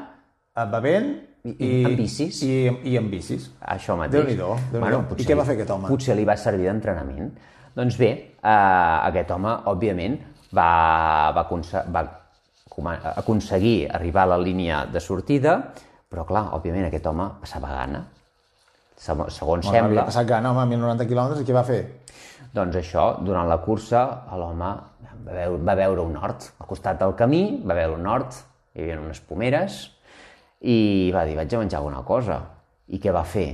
eh, 0.56 0.66
bevent 0.70 1.10
I- 1.44 1.54
i 1.64 1.84
amb 1.88 1.96
bicis. 1.96 2.42
I, 2.44 2.52
i 2.92 2.96
amb 3.00 3.08
bicis. 3.10 3.46
Això 3.64 3.96
mateix. 3.96 4.12
Déu-n'hi-do, 4.20 4.50
Déu-n'hi-do. 4.74 5.16
I 5.16 5.24
què 5.24 5.36
va 5.38 5.44
fer 5.48 5.54
aquest 5.56 5.70
home? 5.72 5.88
Potser 5.88 6.16
li 6.18 6.26
va 6.28 6.36
servir 6.36 6.66
d'entrenament. 6.68 7.30
Doncs 7.74 7.96
bé, 7.96 8.10
eh, 8.42 8.48
aquest 9.08 9.30
home, 9.30 9.54
òbviament, 9.72 10.18
va, 10.52 11.32
va, 11.32 11.46
va 11.88 12.04
aconseguir 13.16 13.88
arribar 13.90 14.22
a 14.24 14.32
la 14.34 14.38
línia 14.38 14.84
de 14.92 15.00
sortida, 15.00 15.56
però 16.10 16.24
clar, 16.26 16.50
òbviament 16.56 16.86
aquest 16.88 17.06
home 17.06 17.26
passava 17.40 17.68
gana. 17.72 18.04
Segons, 19.00 19.40
Bueno, 19.40 19.62
sembla, 19.64 20.04
passat 20.04 20.26
gana, 20.28 20.50
home, 20.52 20.66
1.090 20.76 21.08
quilòmetres, 21.08 21.40
i 21.40 21.48
què 21.48 21.56
va 21.56 21.64
fer? 21.64 21.80
doncs 22.52 22.76
això, 22.80 23.04
durant 23.22 23.46
la 23.48 23.60
cursa, 23.62 24.02
l'home 24.34 24.58
va, 24.66 25.32
veure, 25.32 25.58
va 25.64 25.74
veure 25.78 26.02
un 26.02 26.16
hort. 26.18 26.50
Al 26.58 26.66
costat 26.66 26.98
del 27.00 27.14
camí 27.18 27.42
va 27.66 27.76
veure 27.78 27.94
un 27.94 28.06
hort, 28.10 28.40
hi 28.74 28.82
havia 28.82 28.98
unes 28.98 29.20
pomeres, 29.26 29.80
i 30.60 31.10
va 31.14 31.24
dir, 31.28 31.36
vaig 31.38 31.54
a 31.54 31.62
menjar 31.62 31.78
alguna 31.80 32.02
cosa. 32.06 32.40
I 32.90 32.98
què 32.98 33.12
va 33.14 33.22
fer? 33.22 33.48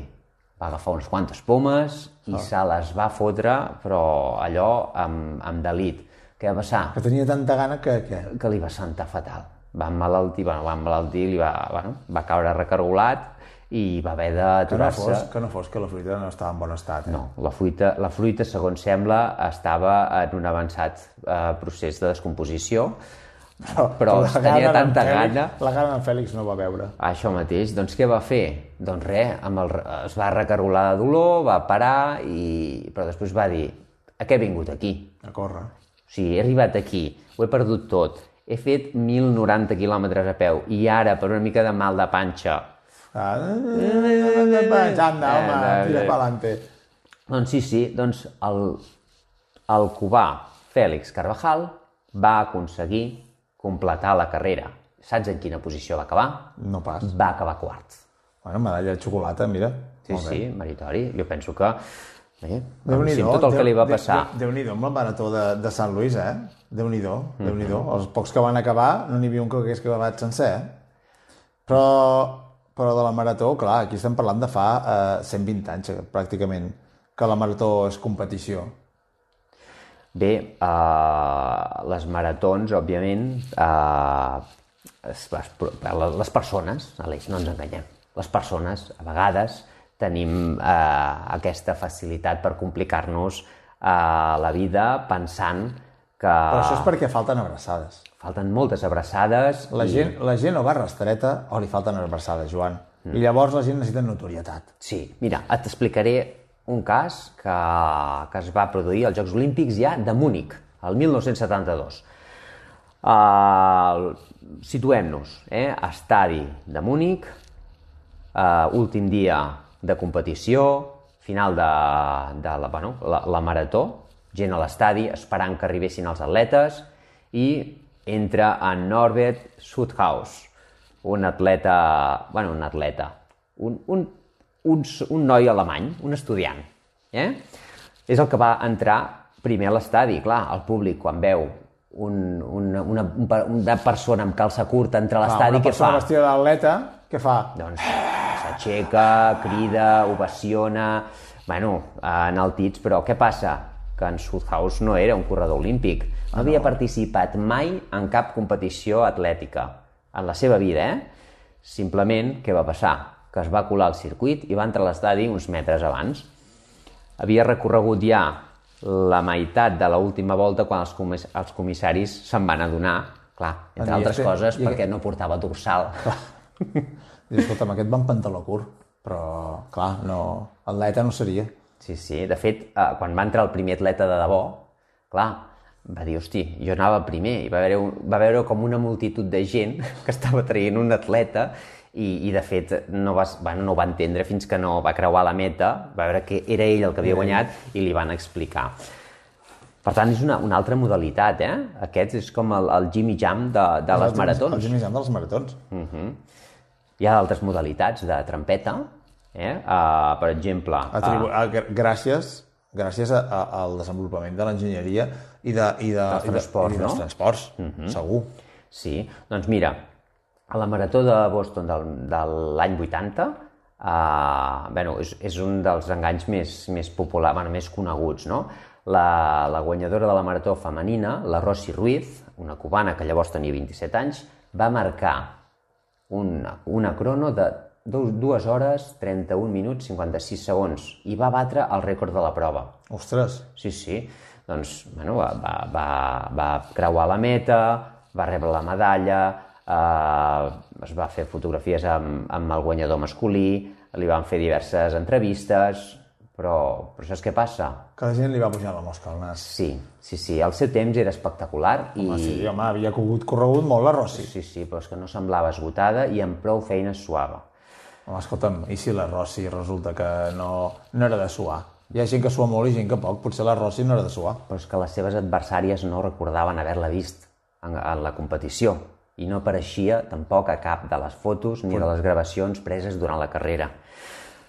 Va 0.56 0.70
agafar 0.70 0.94
unes 0.96 1.10
quantes 1.12 1.42
pomes 1.44 2.06
i 2.32 2.38
se 2.40 2.62
les 2.70 2.94
va 2.96 3.10
fotre, 3.12 3.56
però 3.82 4.40
allò 4.40 4.70
amb, 4.96 5.42
amb 5.44 5.62
delit. 5.62 6.00
Què 6.40 6.48
va 6.48 6.62
passar? 6.62 6.86
Que 6.94 7.04
tenia 7.04 7.26
tanta 7.28 7.56
gana 7.56 7.76
que... 7.84 8.00
que... 8.08 8.22
Que 8.40 8.48
li 8.52 8.58
va 8.60 8.72
sentar 8.72 9.06
fatal. 9.08 9.44
Va 9.76 9.90
emmalaltir, 9.92 10.44
bueno, 10.44 10.64
va 10.64 10.72
emmalaltir, 10.72 11.26
li 11.34 11.38
va, 11.40 11.52
bueno, 11.72 11.92
va 12.08 12.24
caure 12.28 12.56
recargolat 12.56 13.36
i 13.70 14.00
va 14.00 14.12
haver 14.12 14.28
Que 14.30 14.36
no, 14.38 14.46
d'aturar-se. 14.46 15.02
fos, 15.02 15.22
que 15.32 15.40
no 15.40 15.48
fos 15.50 15.68
que 15.68 15.80
la 15.82 15.88
fruita 15.90 16.18
no 16.20 16.28
estava 16.28 16.52
en 16.52 16.58
bon 16.60 16.72
estat. 16.72 17.08
Eh? 17.08 17.10
No, 17.10 17.30
la 17.42 17.50
fruita, 17.50 17.94
la 17.98 18.10
fruita, 18.10 18.44
segons 18.46 18.80
sembla, 18.80 19.36
estava 19.48 19.96
en 20.22 20.36
un 20.38 20.46
avançat 20.46 21.00
eh, 21.26 21.54
procés 21.60 21.98
de 22.00 22.08
descomposició, 22.12 22.92
però 23.98 24.20
la 24.20 24.28
tenia 24.42 24.70
tanta 24.72 25.02
Fèlix- 25.02 25.32
gana... 25.32 25.46
La 25.64 25.72
gana 25.72 25.94
d'en 25.94 26.04
Fèlix 26.04 26.34
no 26.36 26.44
va 26.46 26.54
veure. 26.58 26.90
Això 27.08 27.32
mateix, 27.34 27.72
doncs 27.74 27.96
què 27.96 28.06
va 28.06 28.20
fer? 28.20 28.44
Doncs 28.78 29.06
res, 29.08 29.34
amb 29.42 29.62
el, 29.64 29.72
es 30.04 30.14
va 30.20 30.30
recargolar 30.34 30.90
de 30.92 30.98
dolor, 31.00 31.42
va 31.48 31.58
parar, 31.66 32.20
i... 32.22 32.84
però 32.94 33.06
després 33.08 33.32
va 33.34 33.48
dir, 33.48 33.66
a 34.18 34.24
què 34.28 34.36
he 34.36 34.42
vingut 34.44 34.70
aquí? 34.74 34.92
A 35.24 35.32
córrer. 35.34 35.64
O 36.06 36.12
sigui, 36.12 36.36
he 36.36 36.40
arribat 36.44 36.76
aquí, 36.78 37.04
ho 37.36 37.42
he 37.44 37.50
perdut 37.50 37.88
tot, 37.90 38.20
he 38.46 38.54
fet 38.60 38.92
1.090 38.94 39.74
quilòmetres 39.80 40.28
a 40.30 40.36
peu, 40.38 40.62
i 40.70 40.84
ara, 40.86 41.16
per 41.18 41.32
una 41.32 41.40
mica 41.42 41.64
de 41.66 41.72
mal 41.74 41.96
de 41.98 42.06
panxa, 42.12 42.60
anda, 45.08 45.30
home, 45.38 45.86
tira 45.88 46.06
pa'lante. 46.08 46.52
Doncs 47.28 47.50
sí, 47.50 47.60
sí, 47.64 47.80
doncs 47.96 48.24
el, 48.46 48.60
el 49.74 49.88
cubà 49.98 50.24
Fèlix 50.74 51.12
Carvajal 51.16 51.66
va 52.14 52.34
aconseguir 52.44 53.04
completar 53.56 54.14
la 54.16 54.28
carrera. 54.30 54.68
Saps 55.06 55.28
en 55.32 55.38
quina 55.42 55.58
posició 55.62 55.96
va 55.98 56.04
acabar? 56.06 56.26
No 56.58 56.82
pas. 56.82 57.04
Va 57.16 57.28
acabar 57.34 57.56
quart. 57.58 57.96
Bueno, 58.44 58.58
medalla 58.60 58.94
de 58.94 59.00
xocolata, 59.02 59.46
mira. 59.46 59.70
Sí, 60.06 60.12
Molt 60.12 60.28
bé. 60.28 60.36
sí, 60.36 60.46
meritori. 60.54 61.12
Jo 61.18 61.24
penso 61.26 61.54
que... 61.54 61.72
Eh, 62.46 62.60
Déu-n'hi-do. 62.84 63.30
amb 63.32 63.40
tot 63.40 63.44
el 63.50 63.56
que 63.56 63.64
li 63.64 63.72
va 63.74 63.86
Déu- 63.88 63.96
passar. 63.96 64.16
Déu- 64.34 64.38
Déu-n'hi-do 64.44 64.72
amb 64.76 64.84
el 64.84 64.92
marató 64.92 65.30
de, 65.32 65.44
de 65.62 65.70
Sant 65.72 65.94
Luís, 65.96 66.14
eh? 66.20 66.34
Déu-n'hi-do, 66.70 67.14
Déu-n'hi-do. 67.38 67.78
Els 67.96 68.06
pocs 68.14 68.30
que 68.34 68.42
van 68.44 68.56
acabar, 68.60 69.06
no 69.10 69.18
n'hi 69.18 69.26
havia 69.32 69.42
un 69.42 69.48
que 69.48 69.56
hagués 69.62 69.80
acabat 69.80 70.20
sencer, 70.20 70.50
eh? 70.52 70.60
Però, 71.66 71.80
però 72.76 72.92
de 72.96 73.04
la 73.06 73.12
marató, 73.16 73.54
clar, 73.56 73.86
aquí 73.86 73.96
estem 73.96 74.16
parlant 74.18 74.42
de 74.42 74.48
fa 74.52 74.66
eh, 74.78 75.24
120 75.24 75.72
anys, 75.72 75.92
eh, 75.94 76.02
pràcticament, 76.12 76.68
que 77.16 77.28
la 77.28 77.38
marató 77.40 77.70
és 77.88 77.96
competició. 78.02 78.66
Bé, 80.16 80.32
eh, 80.60 81.86
les 81.92 82.04
maratons, 82.12 82.74
òbviament, 82.76 83.24
eh, 83.66 84.36
es, 85.08 85.24
es, 85.40 85.48
les, 85.62 86.18
les 86.20 86.32
persones, 86.34 86.90
Aleix, 87.04 87.30
no 87.32 87.40
ens 87.40 87.48
enganyem, 87.54 87.86
les 88.20 88.28
persones, 88.32 88.90
a 89.00 89.08
vegades, 89.08 89.62
tenim 90.00 90.58
eh, 90.60 91.36
aquesta 91.38 91.76
facilitat 91.80 92.42
per 92.44 92.58
complicar-nos 92.60 93.40
eh, 93.40 94.34
la 94.44 94.52
vida 94.52 94.90
pensant 95.08 95.70
que 96.16 96.28
Però 96.28 96.60
això 96.60 96.76
és 96.76 96.84
perquè 96.84 97.08
falten 97.12 97.40
abraçades. 97.40 98.02
Falten 98.22 98.50
moltes 98.52 98.82
abraçades 98.86 99.68
La 99.72 99.86
i... 99.86 99.92
gent, 99.92 100.16
la 100.24 100.36
gent 100.40 100.56
o 100.56 100.64
va 100.66 100.74
rastreta 100.78 101.36
o 101.50 101.60
li 101.60 101.70
falten 101.70 101.98
abraçades, 102.00 102.50
Joan. 102.52 102.78
I 103.06 103.20
llavors 103.22 103.54
la 103.54 103.62
gent 103.62 103.78
necessita 103.78 104.02
notorietat. 104.02 104.72
Sí, 104.82 105.04
mira, 105.22 105.44
et 105.52 105.66
explicaré 105.68 106.16
un 106.66 106.82
cas 106.82 107.20
que, 107.38 107.56
que 108.32 108.40
es 108.42 108.50
va 108.54 108.66
produir 108.72 109.04
als 109.06 109.18
Jocs 109.20 109.36
Olímpics 109.36 109.76
ja 109.78 109.94
de 109.96 110.14
Múnich, 110.16 110.56
el 110.82 110.98
1972. 110.98 112.00
Uh, 113.06 114.10
Situem-nos, 114.66 115.30
eh? 115.54 115.70
estadi 115.86 116.42
de 116.66 116.82
Múnich, 116.82 117.26
uh, 118.34 118.74
últim 118.74 119.06
dia 119.10 119.38
de 119.82 119.94
competició, 119.98 120.66
final 121.22 121.54
de, 121.54 121.70
de 122.42 122.58
la, 122.62 122.68
bueno, 122.70 122.96
la, 123.06 123.22
la 123.30 123.40
marató, 123.42 123.84
gent 124.36 124.52
a 124.52 124.60
l'estadi 124.60 125.06
esperant 125.10 125.56
que 125.58 125.66
arribessin 125.66 126.06
els 126.10 126.20
atletes 126.22 126.82
i 127.32 127.48
entra 128.06 128.56
en 128.70 128.88
Norbert 128.88 129.58
Sudhaus, 129.58 130.38
un 131.02 131.24
atleta, 131.24 132.28
bueno, 132.32 132.52
un 132.52 132.62
atleta, 132.62 133.10
un, 133.56 133.80
un, 133.86 134.08
un, 134.64 134.82
un 135.10 135.26
noi 135.26 135.48
alemany, 135.48 135.92
un 136.02 136.14
estudiant. 136.14 136.62
Eh? 137.12 137.28
És 138.06 138.18
el 138.18 138.28
que 138.30 138.38
va 138.38 138.56
entrar 138.66 138.98
primer 139.42 139.70
a 139.70 139.76
l'estadi, 139.76 140.20
clar, 140.22 140.46
el 140.54 140.64
públic 140.66 140.98
quan 141.02 141.20
veu 141.22 141.46
un, 141.96 142.42
una, 142.42 142.82
una, 142.82 143.04
una 143.44 143.76
persona 143.82 144.26
amb 144.26 144.36
calça 144.36 144.66
curta 144.68 145.00
entre 145.02 145.22
l'estadi, 145.22 145.60
què 145.64 145.72
fa? 145.72 145.90
Una 145.90 145.94
persona 145.94 146.00
vestida 146.00 146.24
d'atleta, 146.26 146.74
què 147.10 147.22
fa? 147.22 147.36
Doncs 147.58 147.86
s'aixeca, 148.42 149.08
crida, 149.44 149.88
ovaciona... 150.12 150.90
Bueno, 151.46 151.76
enaltits, 152.02 152.80
però 152.82 153.04
què 153.06 153.14
passa? 153.14 153.52
Que 153.96 154.04
en 154.04 154.18
Sudhaus 154.20 154.80
no 154.84 154.96
era 154.96 155.14
un 155.16 155.22
corredor 155.24 155.58
olímpic. 155.60 156.04
No 156.34 156.42
havia 156.42 156.60
participat 156.60 157.36
mai 157.40 157.70
en 157.96 158.08
cap 158.12 158.34
competició 158.34 159.04
atlètica 159.06 159.68
en 160.16 160.26
la 160.26 160.34
seva 160.34 160.58
vida, 160.60 160.84
eh? 160.92 161.00
Simplement, 161.62 162.42
què 162.44 162.52
va 162.54 162.64
passar? 162.66 162.94
Que 163.32 163.40
es 163.42 163.48
va 163.52 163.64
colar 163.68 163.88
al 163.90 163.96
circuit 163.98 164.44
i 164.50 164.54
va 164.54 164.64
entrar 164.68 164.84
a 164.84 164.88
l'estadi 164.90 165.26
uns 165.28 165.48
metres 165.52 165.82
abans. 165.82 166.22
Havia 167.18 167.44
recorregut 167.44 168.04
ja 168.04 168.20
la 168.84 169.22
meitat 169.24 169.78
de 169.80 169.88
l'última 169.88 170.36
volta 170.36 170.66
quan 170.68 170.84
els, 170.84 170.92
comiss 170.94 171.26
els 171.32 171.52
comissaris 171.56 172.12
se'n 172.28 172.46
van 172.46 172.60
adonar, 172.66 172.96
clar, 173.36 173.54
entre 173.74 173.90
I 173.92 173.96
altres 173.96 174.18
este- 174.18 174.26
coses, 174.28 174.58
i 174.60 174.64
perquè 174.66 174.84
aquest- 174.84 174.90
no 174.92 175.00
portava 175.00 175.38
dorsal. 175.40 175.88
Dius, 177.28 177.42
escolta'm, 177.42 177.72
aquest 177.72 177.88
va 177.90 177.98
pantaló 178.06 178.44
curt, 178.44 178.68
però, 179.02 179.22
clar, 179.72 180.04
no, 180.06 180.18
atleta 180.64 181.02
no 181.02 181.10
seria. 181.10 181.46
Sí, 181.86 181.94
sí. 181.96 182.24
De 182.26 182.36
fet, 182.40 182.64
eh, 182.74 182.88
quan 182.98 183.14
va 183.16 183.22
entrar 183.28 183.44
el 183.46 183.52
primer 183.54 183.76
atleta 183.78 184.06
de 184.10 184.16
debò, 184.18 184.40
clar, 185.12 185.28
va 185.96 186.04
dir, 186.04 186.16
hosti, 186.18 186.42
jo 186.66 186.74
anava 186.74 187.04
primer, 187.06 187.36
i 187.46 187.48
va 187.52 187.60
veure, 187.62 187.76
un- 187.78 187.94
va 188.10 188.18
veure 188.18 188.42
com 188.48 188.64
una 188.66 188.78
multitud 188.82 189.24
de 189.30 189.44
gent 189.46 189.76
que 190.04 190.10
estava 190.10 190.42
traient 190.48 190.76
un 190.80 190.90
atleta 190.96 191.52
i, 191.94 192.26
i 192.28 192.32
de 192.34 192.42
fet, 192.42 192.72
no, 192.92 193.14
va, 193.16 193.24
bueno, 193.40 193.62
no 193.62 193.72
ho 193.72 193.78
va 193.78 193.86
entendre 193.88 194.24
fins 194.28 194.48
que 194.50 194.58
no 194.58 194.80
va 194.84 194.92
creuar 194.98 195.22
la 195.24 195.32
meta, 195.32 195.70
va 195.96 196.08
veure 196.10 196.24
que 196.26 196.42
era 196.46 196.64
ell 196.66 196.82
el 196.90 196.92
que 196.96 197.00
havia 197.04 197.14
guanyat 197.16 197.54
i 197.78 197.80
li 197.86 197.94
van 197.96 198.10
explicar. 198.12 198.66
Per 199.86 199.94
tant, 199.94 200.10
és 200.10 200.20
una, 200.26 200.36
una 200.42 200.56
altra 200.58 200.74
modalitat, 200.76 201.40
eh? 201.46 201.54
Aquest 201.86 202.16
és 202.18 202.32
com 202.34 202.50
el, 202.52 202.66
el 202.74 202.88
Jimmy 202.92 203.14
Jam 203.16 203.46
de, 203.54 203.64
de 203.86 203.96
les 204.02 204.10
El 204.12 204.18
maratons. 204.18 204.58
Jimmy 204.66 204.80
Jam 204.82 204.92
dels 204.98 205.10
maratons. 205.14 205.54
Hi 206.98 207.06
ha 207.06 207.14
altres 207.20 207.40
modalitats 207.46 208.02
de 208.08 208.16
trampeta, 208.26 208.74
eh? 209.36 209.54
Uh, 209.60 210.16
per 210.20 210.32
exemple... 210.34 210.80
Atribu 210.96 211.30
uh, 211.30 211.70
gràcies 211.76 212.42
gràcies 212.76 213.12
a, 213.14 213.22
a, 213.22 213.40
al 213.62 213.78
desenvolupament 213.80 214.36
de 214.36 214.44
l'enginyeria 214.44 215.06
i, 215.42 215.54
de, 215.54 215.66
i, 215.80 215.92
de, 215.94 216.02
Dels 216.02 216.26
i, 216.26 216.28
de, 216.28 216.32
transports, 216.32 216.76
i 216.76 216.80
dels 216.82 216.92
no? 216.92 216.98
transports, 217.00 217.44
segur. 217.94 218.22
Sí, 218.68 218.98
doncs 219.30 219.48
mira, 219.48 219.72
a 220.46 220.60
la 220.60 220.66
Marató 220.68 221.02
de 221.06 221.16
Boston 221.32 221.70
del, 221.70 221.86
de 222.10 222.22
l'any 222.58 222.76
80, 222.84 223.26
uh, 223.80 224.68
bueno, 224.74 224.96
és, 225.02 225.14
és 225.24 225.38
un 225.42 225.62
dels 225.64 225.88
enganys 225.94 226.28
més, 226.32 226.56
més 226.74 226.90
populars, 226.92 227.38
bueno, 227.38 227.54
més 227.54 227.70
coneguts, 227.72 228.28
no? 228.30 228.44
La, 228.86 229.48
la 229.50 229.62
guanyadora 229.66 230.06
de 230.06 230.14
la 230.14 230.22
Marató 230.26 230.54
femenina, 230.62 231.16
la 231.26 231.40
Rosy 231.42 231.72
Ruiz, 231.74 232.20
una 232.42 232.54
cubana 232.60 232.94
que 232.94 233.06
llavors 233.08 233.32
tenia 233.34 233.54
27 233.54 233.98
anys, 233.98 234.22
va 234.56 234.68
marcar 234.70 235.16
una, 236.14 236.60
una 236.70 236.92
crono 236.94 237.32
de 237.34 237.48
2 237.86 238.46
hores, 238.50 238.92
31 239.00 239.52
minuts, 239.52 239.88
56 239.90 240.46
segons 240.50 240.86
i 241.06 241.16
va 241.18 241.30
batre 241.30 241.66
el 241.70 241.84
rècord 241.84 242.14
de 242.14 242.22
la 242.24 242.32
prova. 242.34 242.66
Ostres, 242.90 243.44
Sí, 243.56 243.70
sí. 243.70 244.00
Doncs, 244.46 244.86
bueno, 244.94 245.16
va, 245.18 245.32
va, 245.42 245.54
va, 245.74 245.86
va 246.30 246.48
creuar 246.74 247.08
la 247.10 247.16
meta, 247.18 247.58
va 248.14 248.26
rebre 248.28 248.52
la 248.54 248.62
medalla, 248.62 249.20
eh, 249.66 250.50
es 250.86 250.92
va 250.94 251.08
fer 251.10 251.26
fotografies 251.26 251.84
amb, 251.90 252.28
amb 252.30 252.54
el 252.54 252.62
guanyador 252.62 253.00
masculí, 253.02 253.48
li 253.96 254.06
van 254.06 254.26
fer 254.28 254.38
diverses 254.38 254.94
entrevistes, 254.94 255.88
però, 256.36 256.92
però 256.94 257.08
saps 257.08 257.24
què 257.24 257.32
passa? 257.34 257.70
que 257.96 258.04
la 258.04 258.14
gent 258.14 258.32
li 258.34 258.40
va 258.42 258.50
pujar 258.52 258.74
la 258.76 258.84
mosca 258.84 259.10
al 259.10 259.20
nas. 259.22 259.40
Sí, 259.40 259.70
sí, 260.04 260.18
sí, 260.20 260.38
el 260.44 260.52
seu 260.52 260.68
temps 260.72 260.98
era 261.00 261.10
espectacular 261.10 261.92
i... 261.96 262.04
Home, 262.04 262.18
sí, 262.20 262.34
home, 262.46 262.64
havia 262.66 262.92
corregut, 262.92 263.24
corregut 263.24 263.64
molt 263.64 263.86
la 263.88 263.94
Rossi. 263.96 264.26
Sí, 264.28 264.42
sí, 264.44 264.66
però 264.68 264.82
és 264.84 264.90
que 264.90 264.98
no 265.00 265.08
semblava 265.08 265.54
esgotada 265.54 266.04
i 266.12 266.20
amb 266.20 266.42
prou 266.44 266.60
feines 266.60 267.00
suava. 267.00 267.40
Home, 268.06 268.18
escolta'm, 268.22 268.60
i 268.70 268.76
si 268.78 268.92
la 268.94 269.08
Rossi 269.10 269.48
resulta 269.50 269.92
que 269.94 270.08
no, 270.36 270.50
no 270.92 271.06
era 271.06 271.16
de 271.18 271.28
suar? 271.28 271.62
Hi 271.94 272.00
ha 272.02 272.06
gent 272.10 272.22
que 272.22 272.30
sua 272.30 272.46
molt 272.50 272.70
i 272.70 272.74
gent 272.74 272.88
que 272.90 272.98
poc. 273.02 273.20
Potser 273.22 273.46
la 273.46 273.54
Rossi 273.58 273.84
no 273.86 273.94
era 273.94 274.04
de 274.06 274.10
suar. 274.10 274.36
però 274.48 274.58
és 274.58 274.66
que 274.66 274.78
les 274.82 274.94
seves 274.94 275.14
adversàries 275.18 275.84
no 275.86 276.02
recordaven 276.02 276.58
haver-la 276.58 276.90
vist 276.90 277.26
en, 277.62 277.74
en 277.74 278.02
la 278.02 278.14
competició 278.14 278.76
i 279.16 279.26
no 279.26 279.40
apareixia 279.40 280.02
tampoc 280.10 280.50
a 280.52 280.58
cap 280.60 280.88
de 280.90 280.98
les 281.02 281.14
fotos 281.14 281.64
ni 281.64 281.78
de 281.78 281.86
les 281.86 282.02
gravacions 282.04 282.60
preses 282.60 282.98
durant 283.00 283.18
la 283.18 283.30
carrera. 283.32 283.70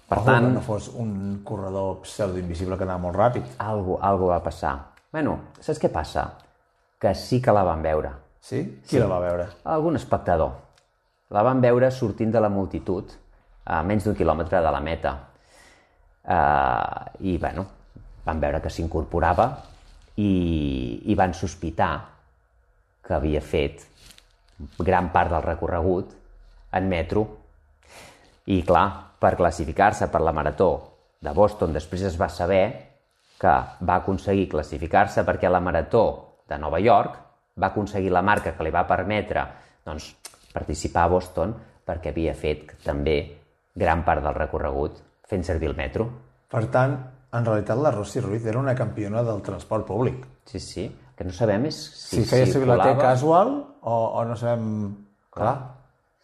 Per 0.08 0.18
Per 0.18 0.24
tant, 0.24 0.46
que 0.46 0.54
no 0.54 0.60
fos 0.64 0.88
un 0.94 1.40
corredor 1.44 2.02
pseudo-invisible 2.04 2.76
que 2.76 2.84
anava 2.84 2.98
molt 2.98 3.16
ràpid. 3.16 3.44
algo, 3.58 3.98
algo 4.02 4.28
va 4.28 4.42
passar. 4.42 4.74
Bueno, 5.12 5.38
saps 5.60 5.80
què 5.80 5.90
passa? 5.92 6.28
Que 7.00 7.14
sí 7.14 7.40
que 7.42 7.52
la 7.52 7.62
van 7.64 7.82
veure. 7.82 8.10
Sí? 8.40 8.80
Qui 8.86 8.98
la 8.98 9.06
va 9.06 9.18
veure? 9.20 9.48
Algun 9.64 9.96
espectador. 9.96 10.52
La 11.30 11.42
van 11.42 11.60
veure 11.60 11.90
sortint 11.90 12.30
de 12.32 12.40
la 12.40 12.48
multitud 12.48 13.10
a 13.68 13.82
menys 13.84 14.06
d'un 14.06 14.16
quilòmetre 14.16 14.62
de 14.64 14.72
la 14.72 14.80
meta. 14.80 15.14
Uh, 16.28 17.24
I, 17.24 17.36
bueno, 17.40 17.64
van 18.24 18.40
veure 18.40 18.60
que 18.64 18.72
s'incorporava 18.72 19.48
i, 20.20 21.04
i 21.08 21.16
van 21.16 21.32
sospitar 21.36 21.92
que 23.04 23.14
havia 23.16 23.40
fet 23.40 23.86
gran 24.84 25.08
part 25.14 25.32
del 25.32 25.44
recorregut 25.44 26.12
en 26.76 26.88
metro. 26.88 27.24
I, 28.48 28.62
clar, 28.64 28.86
per 29.20 29.36
classificar-se 29.36 30.08
per 30.12 30.20
la 30.24 30.32
marató 30.32 30.70
de 31.20 31.32
Boston, 31.34 31.72
després 31.76 32.04
es 32.08 32.18
va 32.20 32.28
saber 32.32 32.64
que 33.38 33.54
va 33.86 34.00
aconseguir 34.00 34.48
classificar-se 34.50 35.24
perquè 35.26 35.50
la 35.50 35.62
marató 35.62 36.04
de 36.48 36.58
Nova 36.58 36.80
York 36.82 37.18
va 37.60 37.70
aconseguir 37.70 38.10
la 38.14 38.22
marca 38.22 38.54
que 38.56 38.64
li 38.66 38.74
va 38.74 38.86
permetre 38.86 39.44
doncs, 39.86 40.10
participar 40.52 41.04
a 41.06 41.12
Boston 41.12 41.54
perquè 41.86 42.12
havia 42.12 42.34
fet 42.34 42.74
també 42.84 43.37
gran 43.78 44.04
part 44.06 44.24
del 44.24 44.34
recorregut 44.36 44.98
fent 45.28 45.44
servir 45.46 45.70
el 45.70 45.76
metro. 45.78 46.08
Per 46.50 46.64
tant, 46.72 46.96
en 47.36 47.44
realitat 47.44 47.78
la 47.78 47.92
Rossi 47.94 48.20
Ruiz 48.24 48.46
era 48.48 48.58
una 48.58 48.74
campiona 48.74 49.22
del 49.22 49.42
transport 49.44 49.86
públic. 49.86 50.24
Sí, 50.48 50.60
sí. 50.60 50.86
Que 51.18 51.26
no 51.26 51.34
sabem 51.34 51.66
és 51.68 51.76
Si, 51.76 52.22
feia 52.24 52.46
servir 52.46 52.68
la 52.70 52.78
T 52.84 52.94
casual 53.00 53.50
o, 53.82 53.96
o 54.20 54.24
no 54.24 54.36
sabem... 54.38 54.94
Clar, 55.34 55.56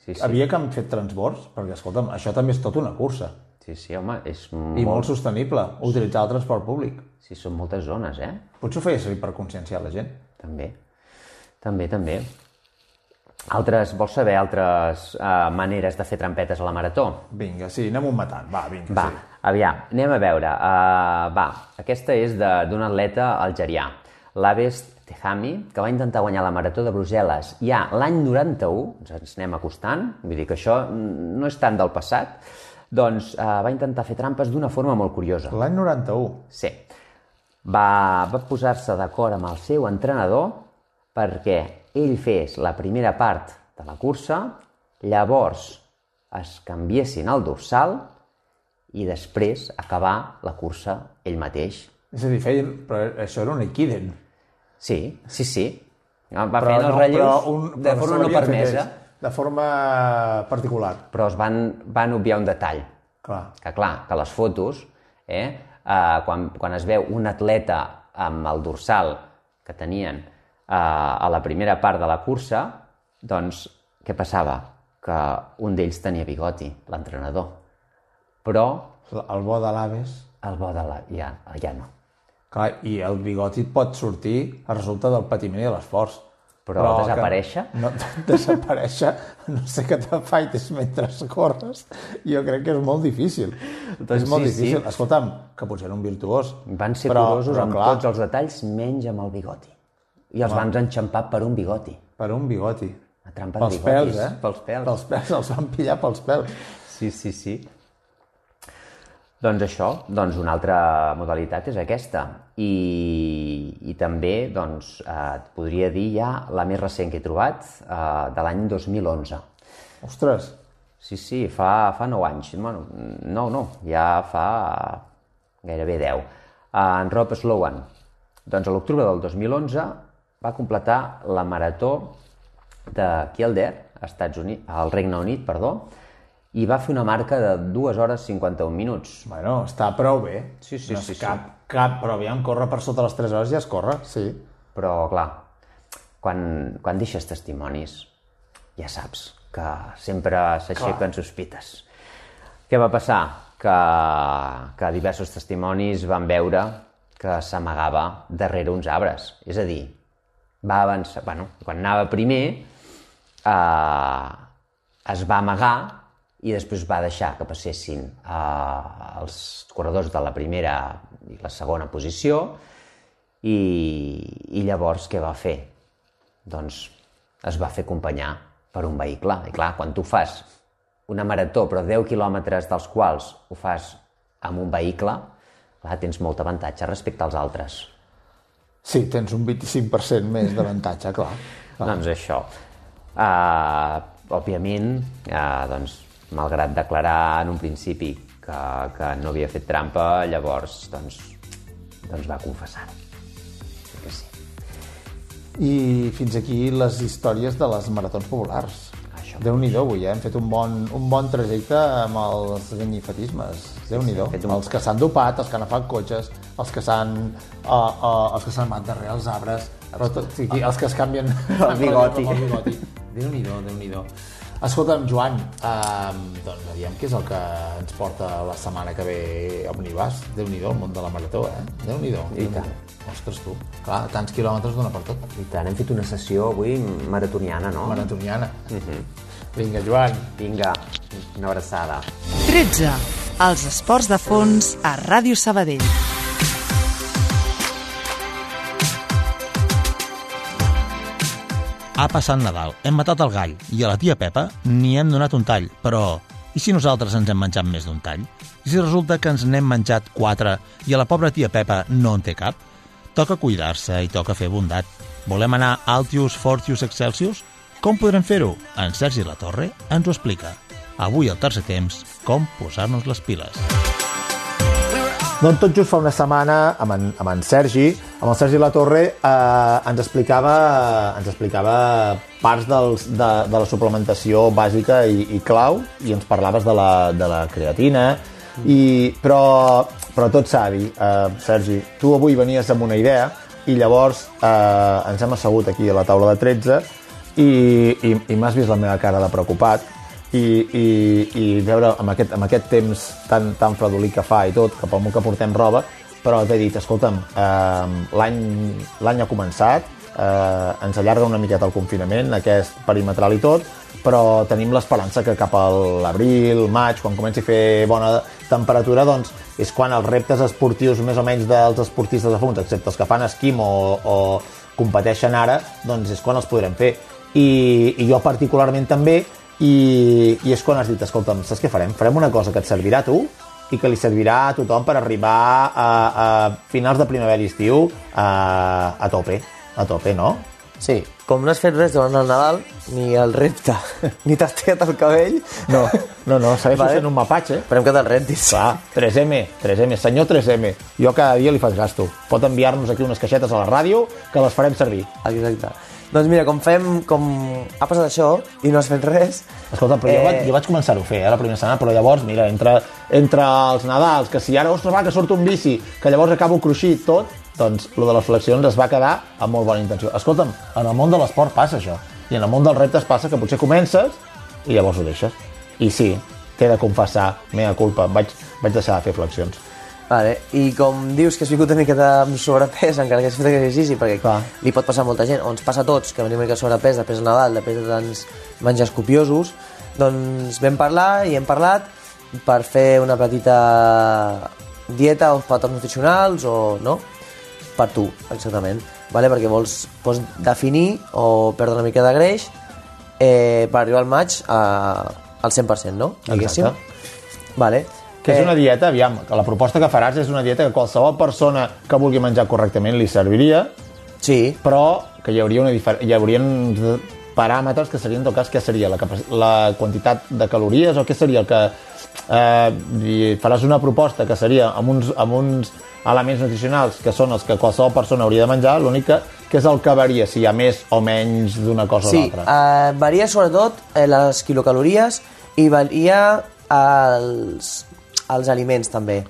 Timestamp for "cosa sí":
431.91-432.17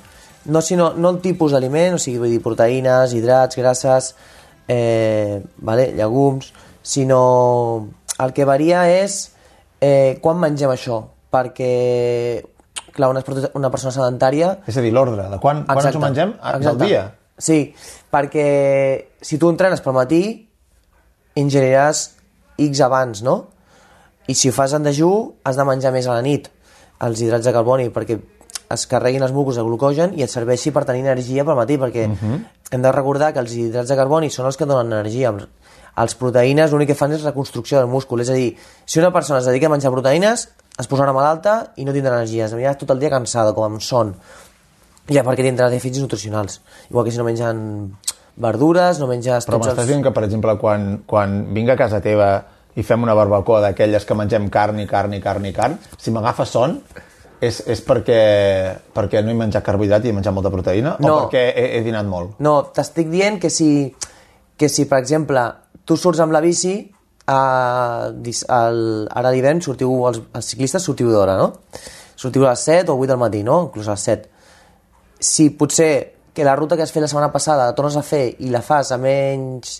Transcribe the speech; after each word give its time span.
No, 0.46 0.60
sinó, 0.60 0.92
no 0.96 1.14
el 1.14 1.20
tipus 1.24 1.54
d'aliment, 1.56 1.96
o 1.96 2.00
sigui, 2.02 2.20
vull 2.20 2.32
dir, 2.34 2.42
proteïnes, 2.44 3.14
hidrats, 3.16 3.56
grasses, 3.56 4.14
eh, 4.68 5.40
vale, 5.64 5.90
llegums, 5.96 6.52
sinó 6.84 7.88
el 8.20 8.32
que 8.36 8.44
varia 8.44 8.84
és 8.92 9.32
eh, 9.80 10.18
quan 10.22 10.38
mengem 10.38 10.70
això, 10.70 11.00
perquè 11.32 12.44
clar, 12.94 13.10
una, 13.10 13.24
una 13.58 13.70
persona 13.72 13.92
sedentària 13.94 14.52
És 14.68 14.76
a 14.78 14.84
dir, 14.84 14.92
l'ordre, 14.94 15.26
de 15.32 15.40
quan, 15.42 15.64
quan 15.66 15.80
ens 15.88 15.96
ho 15.96 16.02
mengem? 16.02 16.34
Ah, 16.40 16.58
Del 16.58 16.68
Exacte. 16.68 16.90
dia? 16.90 17.04
Sí, 17.36 17.58
perquè 18.12 18.48
si 19.24 19.40
tu 19.42 19.50
entrenes 19.50 19.82
pel 19.82 19.96
matí, 19.96 20.22
ingeriràs 21.40 22.04
X 22.62 22.84
abans, 22.86 23.24
no? 23.26 23.40
I 24.30 24.36
si 24.38 24.48
ho 24.48 24.54
fas 24.54 24.72
en 24.76 24.86
dejú, 24.86 25.10
has 25.44 25.58
de 25.58 25.66
menjar 25.66 25.92
més 25.92 26.06
a 26.06 26.14
la 26.14 26.22
nit, 26.24 26.46
els 27.04 27.20
hidrats 27.20 27.48
de 27.48 27.52
carboni, 27.52 27.88
perquè 27.92 28.20
es 28.70 28.86
carreguin 28.86 29.22
els 29.22 29.32
mucos 29.32 29.56
de 29.56 29.62
glucogen 29.62 30.14
i 30.18 30.24
et 30.24 30.30
serveixi 30.30 30.72
per 30.72 30.84
tenir 30.84 31.04
energia 31.04 31.44
pel 31.44 31.56
matí, 31.58 31.76
perquè 31.78 32.08
hem 32.70 32.82
de 32.82 32.92
recordar 32.92 33.32
que 33.32 33.40
els 33.40 33.52
hidrats 33.52 33.88
de 33.88 33.96
carboni 33.96 34.30
són 34.30 34.46
els 34.46 34.56
que 34.56 34.66
donen 34.66 34.92
energia. 34.92 35.32
Els 35.96 36.14
proteïnes 36.18 36.72
l'únic 36.72 36.88
que 36.90 36.98
fan 36.98 37.12
és 37.12 37.22
reconstrucció 37.22 37.78
del 37.78 37.88
múscul, 37.88 38.20
és 38.20 38.30
a 38.30 38.34
dir, 38.34 38.56
si 38.84 38.98
una 38.98 39.12
persona 39.12 39.38
es 39.38 39.46
dedica 39.46 39.66
a 39.66 39.70
menjar 39.70 39.92
proteïnes, 39.94 40.48
es 40.78 40.88
posarà 40.90 41.12
malalta 41.14 41.72
i 41.76 41.84
no 41.84 41.92
tindrà 41.94 42.16
energia, 42.18 42.46
es 42.46 42.56
anirà 42.56 42.74
tot 42.74 42.90
el 42.90 42.98
dia 42.98 43.10
cansada, 43.10 43.52
com 43.54 43.68
amb 43.68 43.80
son. 43.80 44.14
Ja, 45.06 45.22
perquè 45.22 45.44
tindrà 45.44 45.68
dèficits 45.70 46.02
nutricionals. 46.02 46.60
Igual 46.90 47.04
que 47.04 47.12
si 47.12 47.20
no 47.20 47.28
mengen 47.28 47.94
verdures, 48.36 48.98
no 48.98 49.06
menges... 49.06 49.46
Però 49.46 49.60
m'estàs 49.62 49.86
dient 49.86 50.02
que, 50.02 50.10
per 50.10 50.24
exemple, 50.26 50.56
quan, 50.58 51.04
quan 51.06 51.54
vinc 51.54 51.70
a 51.70 51.78
casa 51.78 52.00
teva 52.02 52.32
i 52.74 52.82
fem 52.82 53.04
una 53.06 53.14
barbacoa 53.14 53.60
d'aquelles 53.62 54.06
que 54.06 54.16
mengem 54.18 54.48
carn 54.50 54.80
i 54.82 54.86
carn 54.90 55.14
i 55.14 55.20
carn 55.22 55.44
i 55.46 55.52
carn, 55.54 55.76
si 55.98 56.10
m'agafa 56.10 56.46
son, 56.48 56.80
és, 57.40 57.60
és 57.70 57.82
perquè, 57.84 58.20
perquè 58.94 59.22
no 59.24 59.32
he 59.32 59.38
menjat 59.38 59.64
carbohidrat 59.66 60.04
i 60.04 60.12
he 60.12 60.16
menjat 60.16 60.34
molta 60.34 60.52
proteïna? 60.52 60.96
No. 61.02 61.14
O 61.14 61.20
perquè 61.24 61.46
he, 61.52 61.66
he 61.78 61.82
dinat 61.86 62.08
molt? 62.08 62.38
No, 62.44 62.56
t'estic 62.74 63.10
dient 63.12 63.40
que 63.42 63.50
si, 63.52 63.68
que 64.56 64.70
si, 64.70 64.86
per 64.90 65.00
exemple, 65.02 65.44
tu 65.84 65.98
surts 66.00 66.22
amb 66.24 66.34
la 66.34 66.42
bici, 66.44 66.76
a, 67.26 68.12
el, 68.12 68.80
ara 69.08 69.32
d'hivern 69.32 69.62
sortiu, 69.64 69.92
els, 70.08 70.20
els 70.36 70.52
ciclistes 70.52 70.84
sortiu 70.84 71.12
d'hora, 71.12 71.36
no? 71.40 71.52
Sortiu 72.20 72.46
a 72.46 72.52
les 72.52 72.64
7 72.68 72.92
o 72.92 72.98
8 72.98 73.10
del 73.12 73.20
matí, 73.20 73.42
no? 73.46 73.64
Inclús 73.68 73.88
a 73.88 73.96
les 73.96 74.06
7. 74.10 74.30
Si 75.24 75.50
potser 75.56 75.92
que 76.34 76.44
la 76.44 76.56
ruta 76.56 76.76
que 76.76 76.82
has 76.82 76.92
fet 76.92 77.02
la 77.02 77.08
setmana 77.08 77.32
passada 77.32 77.68
la 77.70 77.76
tornes 77.76 77.96
a 77.96 78.02
fer 78.02 78.24
i 78.42 78.50
la 78.52 78.62
fas 78.62 78.90
a 78.92 78.98
menys, 79.00 79.78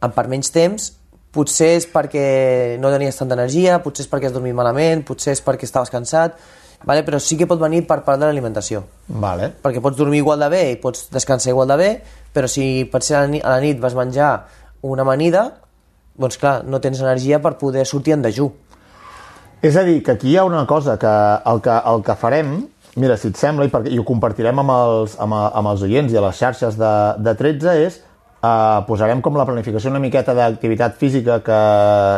per 0.00 0.26
menys 0.30 0.50
temps, 0.54 0.92
potser 1.36 1.74
és 1.76 1.86
perquè 1.90 2.76
no 2.80 2.90
tenies 2.92 3.18
tanta 3.18 3.36
energia, 3.36 3.80
potser 3.84 4.06
és 4.06 4.10
perquè 4.10 4.30
has 4.30 4.36
dormit 4.36 4.56
malament, 4.56 5.04
potser 5.06 5.34
és 5.36 5.42
perquè 5.44 5.68
estaves 5.68 5.92
cansat, 5.92 6.38
vale? 6.86 7.02
però 7.04 7.20
sí 7.20 7.36
que 7.36 7.48
pot 7.50 7.60
venir 7.60 7.82
per 7.86 8.00
part 8.06 8.20
de 8.22 8.28
l'alimentació 8.28 8.84
Vale. 9.08 9.50
perquè 9.62 9.82
pots 9.84 9.98
dormir 9.98 10.22
igual 10.22 10.40
de 10.40 10.48
bé 10.52 10.62
i 10.72 10.78
pots 10.80 11.08
descansar 11.12 11.52
igual 11.52 11.68
de 11.74 11.76
bé, 11.80 11.90
però 12.32 12.48
si 12.48 12.86
per 12.90 13.02
ser 13.02 13.18
a 13.18 13.24
la 13.26 13.32
nit, 13.34 13.44
a 13.44 13.56
la 13.56 13.60
nit 13.60 13.82
vas 13.82 13.96
menjar 13.98 14.30
una 14.86 15.02
amanida, 15.02 15.48
doncs 16.16 16.38
clar, 16.40 16.62
no 16.64 16.80
tens 16.80 17.00
energia 17.02 17.40
per 17.42 17.56
poder 17.60 17.84
sortir 17.86 18.14
en 18.16 18.24
dejú. 18.24 18.48
És 19.64 19.76
a 19.76 19.82
dir, 19.86 20.02
que 20.04 20.14
aquí 20.16 20.30
hi 20.32 20.36
ha 20.36 20.44
una 20.44 20.66
cosa 20.68 20.98
que 21.00 21.12
el 21.50 21.62
que, 21.64 21.76
el 21.92 22.02
que 22.04 22.16
farem, 22.20 22.56
mira, 22.96 23.16
si 23.16 23.30
et 23.32 23.40
sembla, 23.40 23.66
i, 23.66 23.72
perquè, 23.72 23.92
i 23.92 23.98
ho 23.98 24.04
compartirem 24.06 24.62
amb 24.62 24.74
els, 24.74 25.16
amb, 25.20 25.36
amb 25.36 25.72
els 25.72 25.84
oients 25.86 26.12
i 26.12 26.20
a 26.20 26.24
les 26.28 26.38
xarxes 26.38 26.78
de, 26.80 26.92
de 27.24 27.34
13, 27.40 27.76
és 27.86 27.98
eh, 28.46 28.80
posarem 28.86 29.20
com 29.24 29.36
la 29.38 29.46
planificació 29.48 29.90
una 29.90 30.02
miqueta 30.02 30.34
d'activitat 30.36 30.96
física 31.00 31.38
que, 31.44 31.60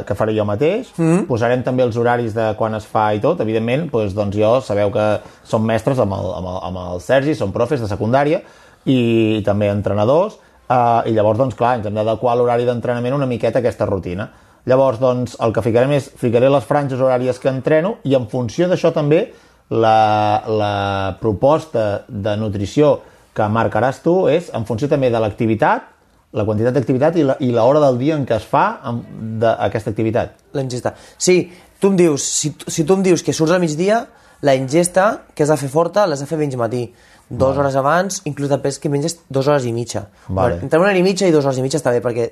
que 0.08 0.16
faré 0.18 0.34
jo 0.36 0.46
mateix, 0.48 0.90
mm. 0.96 1.26
posarem 1.30 1.64
també 1.66 1.86
els 1.86 1.96
horaris 2.00 2.36
de 2.36 2.50
quan 2.58 2.76
es 2.78 2.88
fa 2.88 3.08
i 3.16 3.22
tot, 3.24 3.40
evidentment, 3.44 3.88
doncs, 3.92 4.16
doncs 4.16 4.38
jo 4.38 4.52
sabeu 4.64 4.92
que 4.94 5.06
som 5.48 5.64
mestres 5.64 6.00
amb 6.04 6.16
el, 6.18 6.28
amb 6.40 6.52
el, 6.52 6.60
amb 6.70 6.82
el 6.84 7.02
Sergi, 7.04 7.36
som 7.38 7.54
profes 7.54 7.82
de 7.82 7.90
secundària 7.90 8.42
i 8.88 9.40
també 9.46 9.70
entrenadors, 9.72 10.38
eh, 10.68 11.10
i 11.10 11.16
llavors, 11.16 11.40
doncs 11.40 11.56
clar, 11.58 11.78
ens 11.78 11.88
hem 11.88 11.98
d'adequar 11.98 12.36
l'horari 12.38 12.68
d'entrenament 12.68 13.16
una 13.16 13.30
miqueta 13.30 13.60
a 13.60 13.64
aquesta 13.64 13.88
rutina. 13.88 14.28
Llavors, 14.68 14.98
doncs, 15.00 15.36
el 15.44 15.52
que 15.56 15.64
ficarem 15.64 15.94
és, 15.96 16.10
ficaré 16.20 16.50
les 16.52 16.64
franges 16.68 17.00
horàries 17.00 17.38
que 17.40 17.48
entreno 17.48 17.96
i 18.04 18.16
en 18.18 18.26
funció 18.28 18.68
d'això 18.68 18.92
també 18.92 19.22
la, 19.70 20.42
la 20.48 20.74
proposta 21.20 22.04
de 22.08 22.34
nutrició 22.40 22.98
que 23.36 23.46
marcaràs 23.52 24.02
tu 24.02 24.26
és 24.28 24.50
en 24.56 24.66
funció 24.68 24.88
també 24.90 25.12
de 25.14 25.20
l'activitat, 25.22 25.86
la 26.32 26.44
quantitat 26.44 26.74
d'activitat 26.76 27.16
i 27.16 27.50
l'hora 27.52 27.80
del 27.80 27.98
dia 27.98 28.16
en 28.18 28.26
què 28.28 28.36
es 28.36 28.44
fa 28.44 28.80
amb- 28.84 29.04
d'aquesta 29.40 29.90
activitat. 29.90 30.34
La 30.52 30.62
ingesta. 30.62 30.94
Sí, 31.16 31.50
tu 31.80 31.88
em 31.88 31.96
dius, 31.96 32.22
si, 32.22 32.54
si 32.66 32.84
tu 32.84 32.94
em 32.98 33.02
dius 33.02 33.22
que 33.24 33.32
surts 33.32 33.52
al 33.52 33.60
migdia, 33.60 34.06
la 34.42 34.54
ingesta 34.54 35.22
que 35.34 35.42
has 35.42 35.48
de 35.48 35.56
fer 35.56 35.70
forta 35.72 36.06
l'has 36.06 36.20
de 36.20 36.26
fer 36.26 36.38
menys 36.38 36.56
matí. 36.60 36.84
Dues 37.28 37.56
hores 37.60 37.74
abans, 37.76 38.22
inclús 38.24 38.48
després 38.48 38.78
que 38.80 38.88
menges 38.88 39.18
dues 39.28 39.48
hores 39.48 39.64
i 39.68 39.72
mitja. 39.72 40.06
Vale. 40.28 40.60
Entre 40.62 40.78
una 40.78 40.88
hora 40.88 40.98
i 40.98 41.02
mitja 41.04 41.26
i 41.28 41.32
dues 41.32 41.44
hores 41.44 41.58
i 41.58 41.64
mitja 41.64 41.80
està 41.80 41.92
bé, 41.92 42.00
perquè 42.04 42.30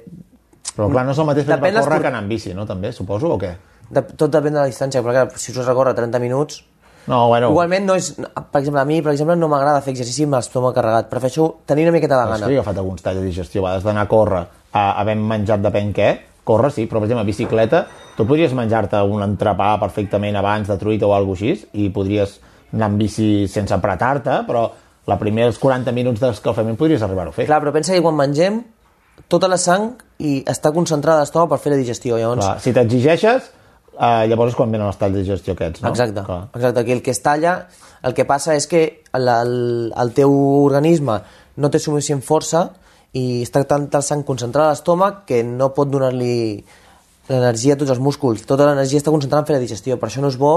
Però 0.76 0.90
clar, 0.92 1.04
no 1.06 1.12
és 1.12 1.18
el 1.18 1.24
mateix 1.28 1.46
fer 1.46 1.56
per 1.60 1.72
córrer 1.72 2.00
que 2.02 2.08
anar 2.10 2.20
amb 2.20 2.28
bici, 2.28 2.52
no? 2.54 2.66
També, 2.68 2.92
suposo, 2.92 3.32
o 3.32 3.38
què? 3.40 3.54
de, 3.88 4.02
tot 4.18 4.30
depèn 4.32 4.52
de 4.52 4.58
la 4.60 4.66
distància, 4.66 5.00
però 5.00 5.12
clar, 5.14 5.38
si 5.38 5.52
surts 5.54 5.68
a 5.70 5.74
córrer 5.76 5.94
30 5.94 6.18
minuts, 6.18 6.64
No, 7.06 7.28
bueno, 7.30 7.50
Igualment 7.54 7.86
no 7.86 7.94
és... 7.98 8.12
Per 8.18 8.60
exemple, 8.60 8.80
a 8.80 8.86
mi, 8.88 9.00
per 9.02 9.12
exemple, 9.12 9.36
no 9.38 9.48
m'agrada 9.52 9.82
fer 9.84 9.92
exercici 9.94 10.26
amb 10.26 10.38
l'estómac 10.38 10.74
carregat. 10.74 11.10
Prefereixo 11.10 11.48
tenir 11.66 11.86
una 11.86 11.94
miqueta 11.94 12.18
de 12.18 12.30
gana. 12.32 12.46
jo 12.46 12.56
he 12.56 12.58
agafat 12.58 12.80
alguns 12.82 13.04
talls 13.04 13.20
de 13.20 13.26
digestió, 13.26 13.62
a 13.62 13.68
vegades 13.68 13.86
d'anar 13.86 14.06
a 14.06 14.10
córrer, 14.10 14.42
a, 14.72 14.82
havent 15.02 15.22
menjat 15.22 15.62
depèn 15.62 15.92
què, 15.94 16.08
córrer 16.46 16.72
sí, 16.74 16.86
però 16.86 17.00
per 17.02 17.08
exemple, 17.08 17.22
a 17.22 17.30
bicicleta, 17.30 17.84
tu 18.16 18.26
podries 18.26 18.54
menjar-te 18.54 19.02
un 19.02 19.22
entrepà 19.22 19.74
perfectament 19.82 20.38
abans 20.38 20.68
de 20.70 20.78
truita 20.80 21.06
o 21.06 21.14
alguna 21.14 21.36
cosa 21.36 21.50
així, 21.50 21.68
i 21.84 21.90
podries 21.94 22.38
anar 22.72 22.90
amb 22.90 22.98
bici 23.02 23.46
sense 23.50 23.74
apretar-te, 23.74 24.40
però 24.46 24.66
la 25.06 25.18
primers 25.18 25.58
40 25.62 25.94
minuts 25.94 26.22
d'escalfament 26.22 26.78
podries 26.78 27.02
arribar-ho 27.06 27.30
a 27.30 27.36
fer. 27.36 27.46
Clar, 27.46 27.60
però 27.62 27.74
pensa 27.74 27.94
que 27.94 28.02
quan 28.02 28.16
mengem, 28.18 28.64
tota 29.30 29.48
la 29.50 29.58
sang 29.60 29.92
i 30.22 30.40
està 30.48 30.72
concentrada 30.74 31.22
a 31.22 31.26
l'estómac 31.26 31.54
per 31.54 31.60
fer 31.62 31.72
la 31.74 31.78
digestió. 31.80 32.18
Llavors, 32.18 32.42
Clar, 32.42 32.58
si 32.62 32.74
t'exigeixes, 32.74 33.50
eh, 33.98 34.26
llavors 34.30 34.52
és 34.52 34.58
quan 34.58 34.72
venen 34.72 34.86
els 34.86 34.98
talls 35.00 35.16
de 35.16 35.24
digestió 35.24 35.56
aquests, 35.56 35.82
no? 35.82 35.92
Exacte, 35.92 36.24
Clar. 36.24 36.40
exacte. 36.54 36.80
Aquí 36.80 36.92
el 36.92 37.02
que 37.02 37.12
es 37.12 37.22
talla, 37.22 37.56
el 38.02 38.14
que 38.14 38.26
passa 38.28 38.54
és 38.54 38.68
que 38.70 38.82
el, 39.16 39.28
el, 39.28 39.54
el 39.96 40.12
teu 40.16 40.32
organisme 40.64 41.20
no 41.56 41.70
té 41.72 41.80
suficient 41.82 42.22
força 42.24 42.68
i 43.16 43.42
està 43.42 43.64
tanta 43.68 44.02
sang 44.04 44.24
concentrada 44.28 44.72
a 44.72 44.76
l'estómac 44.76 45.24
que 45.28 45.40
no 45.46 45.70
pot 45.76 45.88
donar-li 45.90 46.36
l'energia 47.28 47.74
a 47.74 47.80
tots 47.80 47.94
els 47.94 48.02
músculs. 48.02 48.44
Tota 48.46 48.68
l'energia 48.68 49.00
està 49.00 49.14
concentrada 49.14 49.42
en 49.42 49.48
fer 49.48 49.56
la 49.56 49.62
digestió. 49.64 49.96
Per 49.98 50.10
això 50.10 50.22
no 50.22 50.30
és 50.30 50.38
bo 50.38 50.52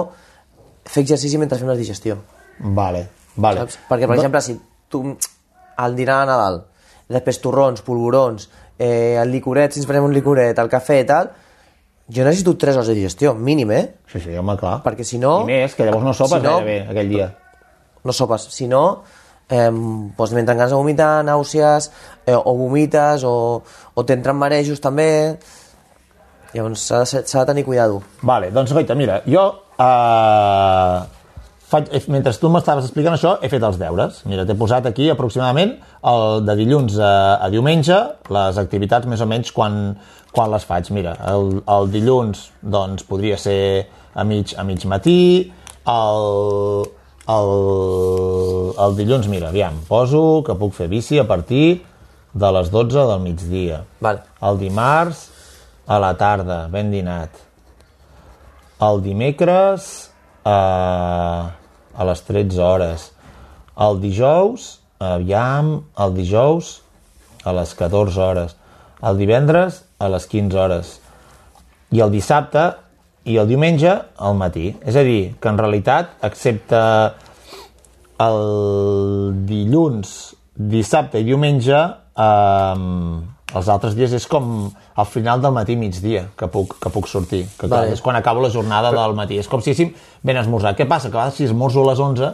fer 0.90 1.04
exercici 1.06 1.40
mentre 1.42 1.60
fem 1.60 1.70
la 1.70 1.78
digestió. 1.80 2.20
Vale, 2.60 3.06
vale. 3.36 3.64
Saps? 3.64 3.80
Perquè, 3.90 4.10
per 4.10 4.18
exemple, 4.20 4.42
si 4.44 4.58
tu 4.92 5.04
al 5.80 5.96
dinar 5.96 6.20
de 6.22 6.32
Nadal, 6.34 6.64
després 7.10 7.40
torrons, 7.42 7.82
polvorons, 7.86 8.50
eh, 8.78 9.16
el 9.22 9.32
licoret, 9.32 9.74
si 9.74 9.82
ens 9.82 9.88
prenem 9.88 10.10
un 10.10 10.16
licoret, 10.16 10.60
el 10.60 10.72
cafè 10.72 11.00
i 11.04 11.08
tal, 11.08 11.32
jo 12.10 12.24
necessito 12.26 12.56
3 12.58 12.76
hores 12.78 12.88
de 12.90 12.96
digestió, 12.96 13.34
mínim, 13.36 13.72
eh? 13.72 13.96
Sí, 14.12 14.20
sí, 14.20 14.36
home, 14.38 14.56
clar. 14.58 14.80
Perquè 14.84 15.04
si 15.06 15.20
no... 15.22 15.42
I 15.44 15.46
més, 15.52 15.76
que 15.78 15.86
llavors 15.86 16.04
no 16.06 16.14
sopes 16.18 16.40
si 16.42 16.46
no- 16.48 16.58
gairebé 16.60 16.90
aquell 16.90 17.10
dia. 17.10 17.28
no 18.04 18.14
sopes. 18.14 18.48
Si 18.56 18.68
no, 18.68 19.04
eh, 19.50 19.70
doncs 20.18 20.34
m'entren 20.34 20.58
ganes 20.58 20.72
de 20.72 20.78
vomitar, 20.80 21.24
nàusees, 21.28 21.92
eh, 22.26 22.34
o 22.36 22.54
vomites, 22.58 23.24
o, 23.28 23.62
o 23.94 24.06
t'entren 24.06 24.36
marejos 24.40 24.82
també. 24.82 25.38
Llavors 26.54 26.82
s'ha 26.82 27.04
de, 27.04 27.06
ser- 27.06 27.24
de 27.28 27.46
tenir 27.46 27.66
cuidado. 27.66 28.02
Vale, 28.26 28.50
doncs 28.52 28.74
goita, 28.74 28.96
mira, 28.98 29.22
jo 29.30 29.44
eh, 29.78 31.00
faig, 31.70 31.88
he- 31.94 32.02
mentre 32.12 32.34
tu 32.42 32.50
m'estaves 32.50 32.86
explicant 32.88 33.14
això, 33.16 33.36
he 33.42 33.50
fet 33.52 33.64
els 33.64 33.78
deures. 33.80 34.22
Mira, 34.30 34.46
t'he 34.46 34.56
posat 34.58 34.86
aquí 34.90 35.10
aproximadament 35.14 35.76
el 36.10 36.44
de 36.48 36.56
dilluns 36.60 36.98
a, 37.00 37.12
a 37.46 37.50
diumenge, 37.54 37.98
les 38.34 38.58
activitats 38.62 39.08
més 39.10 39.22
o 39.22 39.28
menys 39.30 39.52
quan, 39.56 39.96
quan 40.34 40.52
les 40.52 40.66
faig. 40.66 40.90
Mira, 40.96 41.14
el, 41.32 41.60
el 41.68 41.92
dilluns 41.94 42.48
doncs, 42.62 43.06
podria 43.10 43.38
ser 43.38 43.88
a 44.16 44.26
mig, 44.26 44.56
a 44.58 44.64
mig 44.66 44.84
matí, 44.90 45.20
el, 45.90 46.86
el, 47.30 47.54
el 48.86 48.96
dilluns, 48.98 49.28
mira, 49.32 49.50
aviam, 49.54 49.78
poso 49.88 50.42
que 50.46 50.56
puc 50.60 50.74
fer 50.78 50.90
bici 50.92 51.20
a 51.22 51.28
partir 51.30 51.82
de 52.34 52.52
les 52.54 52.70
12 52.74 53.06
del 53.10 53.22
migdia. 53.24 53.84
Vale. 54.02 54.22
El 54.46 54.58
dimarts 54.62 55.28
a 55.90 55.98
la 56.02 56.12
tarda, 56.18 56.64
ben 56.70 56.92
dinat. 56.94 57.30
El 58.86 59.02
dimecres 59.04 60.10
a, 60.44 61.56
a 61.96 62.08
les 62.10 62.22
13 62.28 62.60
hores. 62.64 63.10
El 63.80 64.00
dijous, 64.04 64.70
aviam, 65.00 65.76
el 66.00 66.16
dijous 66.18 66.80
a 67.48 67.54
les 67.56 67.74
14 67.80 68.20
hores. 68.20 68.56
El 69.02 69.20
divendres 69.20 69.84
a 70.00 70.10
les 70.12 70.28
15 70.28 70.60
hores. 70.60 70.94
I 71.96 72.04
el 72.04 72.12
dissabte 72.14 72.66
i 73.30 73.38
el 73.40 73.48
diumenge 73.50 73.94
al 74.18 74.38
matí. 74.40 74.74
És 74.86 74.98
a 75.00 75.04
dir, 75.08 75.36
que 75.40 75.52
en 75.52 75.60
realitat, 75.60 76.18
excepte 76.28 76.80
el 78.20 78.40
dilluns, 79.48 80.16
dissabte 80.56 81.22
i 81.22 81.28
diumenge, 81.28 81.80
eh, 82.20 82.76
els 83.58 83.70
altres 83.72 83.96
dies 83.98 84.12
és 84.14 84.28
com 84.30 84.70
al 84.70 85.08
final 85.10 85.42
del 85.42 85.54
matí 85.56 85.76
migdia 85.80 86.28
que 86.38 86.50
puc, 86.52 86.76
que 86.82 86.92
puc 86.94 87.08
sortir, 87.10 87.46
que 87.58 87.66
clar, 87.66 87.86
Vale. 87.88 87.96
és 87.98 88.02
quan 88.06 88.18
acabo 88.20 88.44
la 88.44 88.52
jornada 88.54 88.92
del 88.94 89.16
matí. 89.18 89.40
És 89.42 89.50
com 89.50 89.62
si 89.62 89.72
haguéssim 89.72 89.96
ben 90.24 90.38
esmorzat. 90.38 90.78
Què 90.78 90.86
passa? 90.90 91.10
Que 91.10 91.30
si 91.34 91.48
esmorzo 91.50 91.82
a 91.82 91.90
les 91.90 92.04
11, 92.06 92.30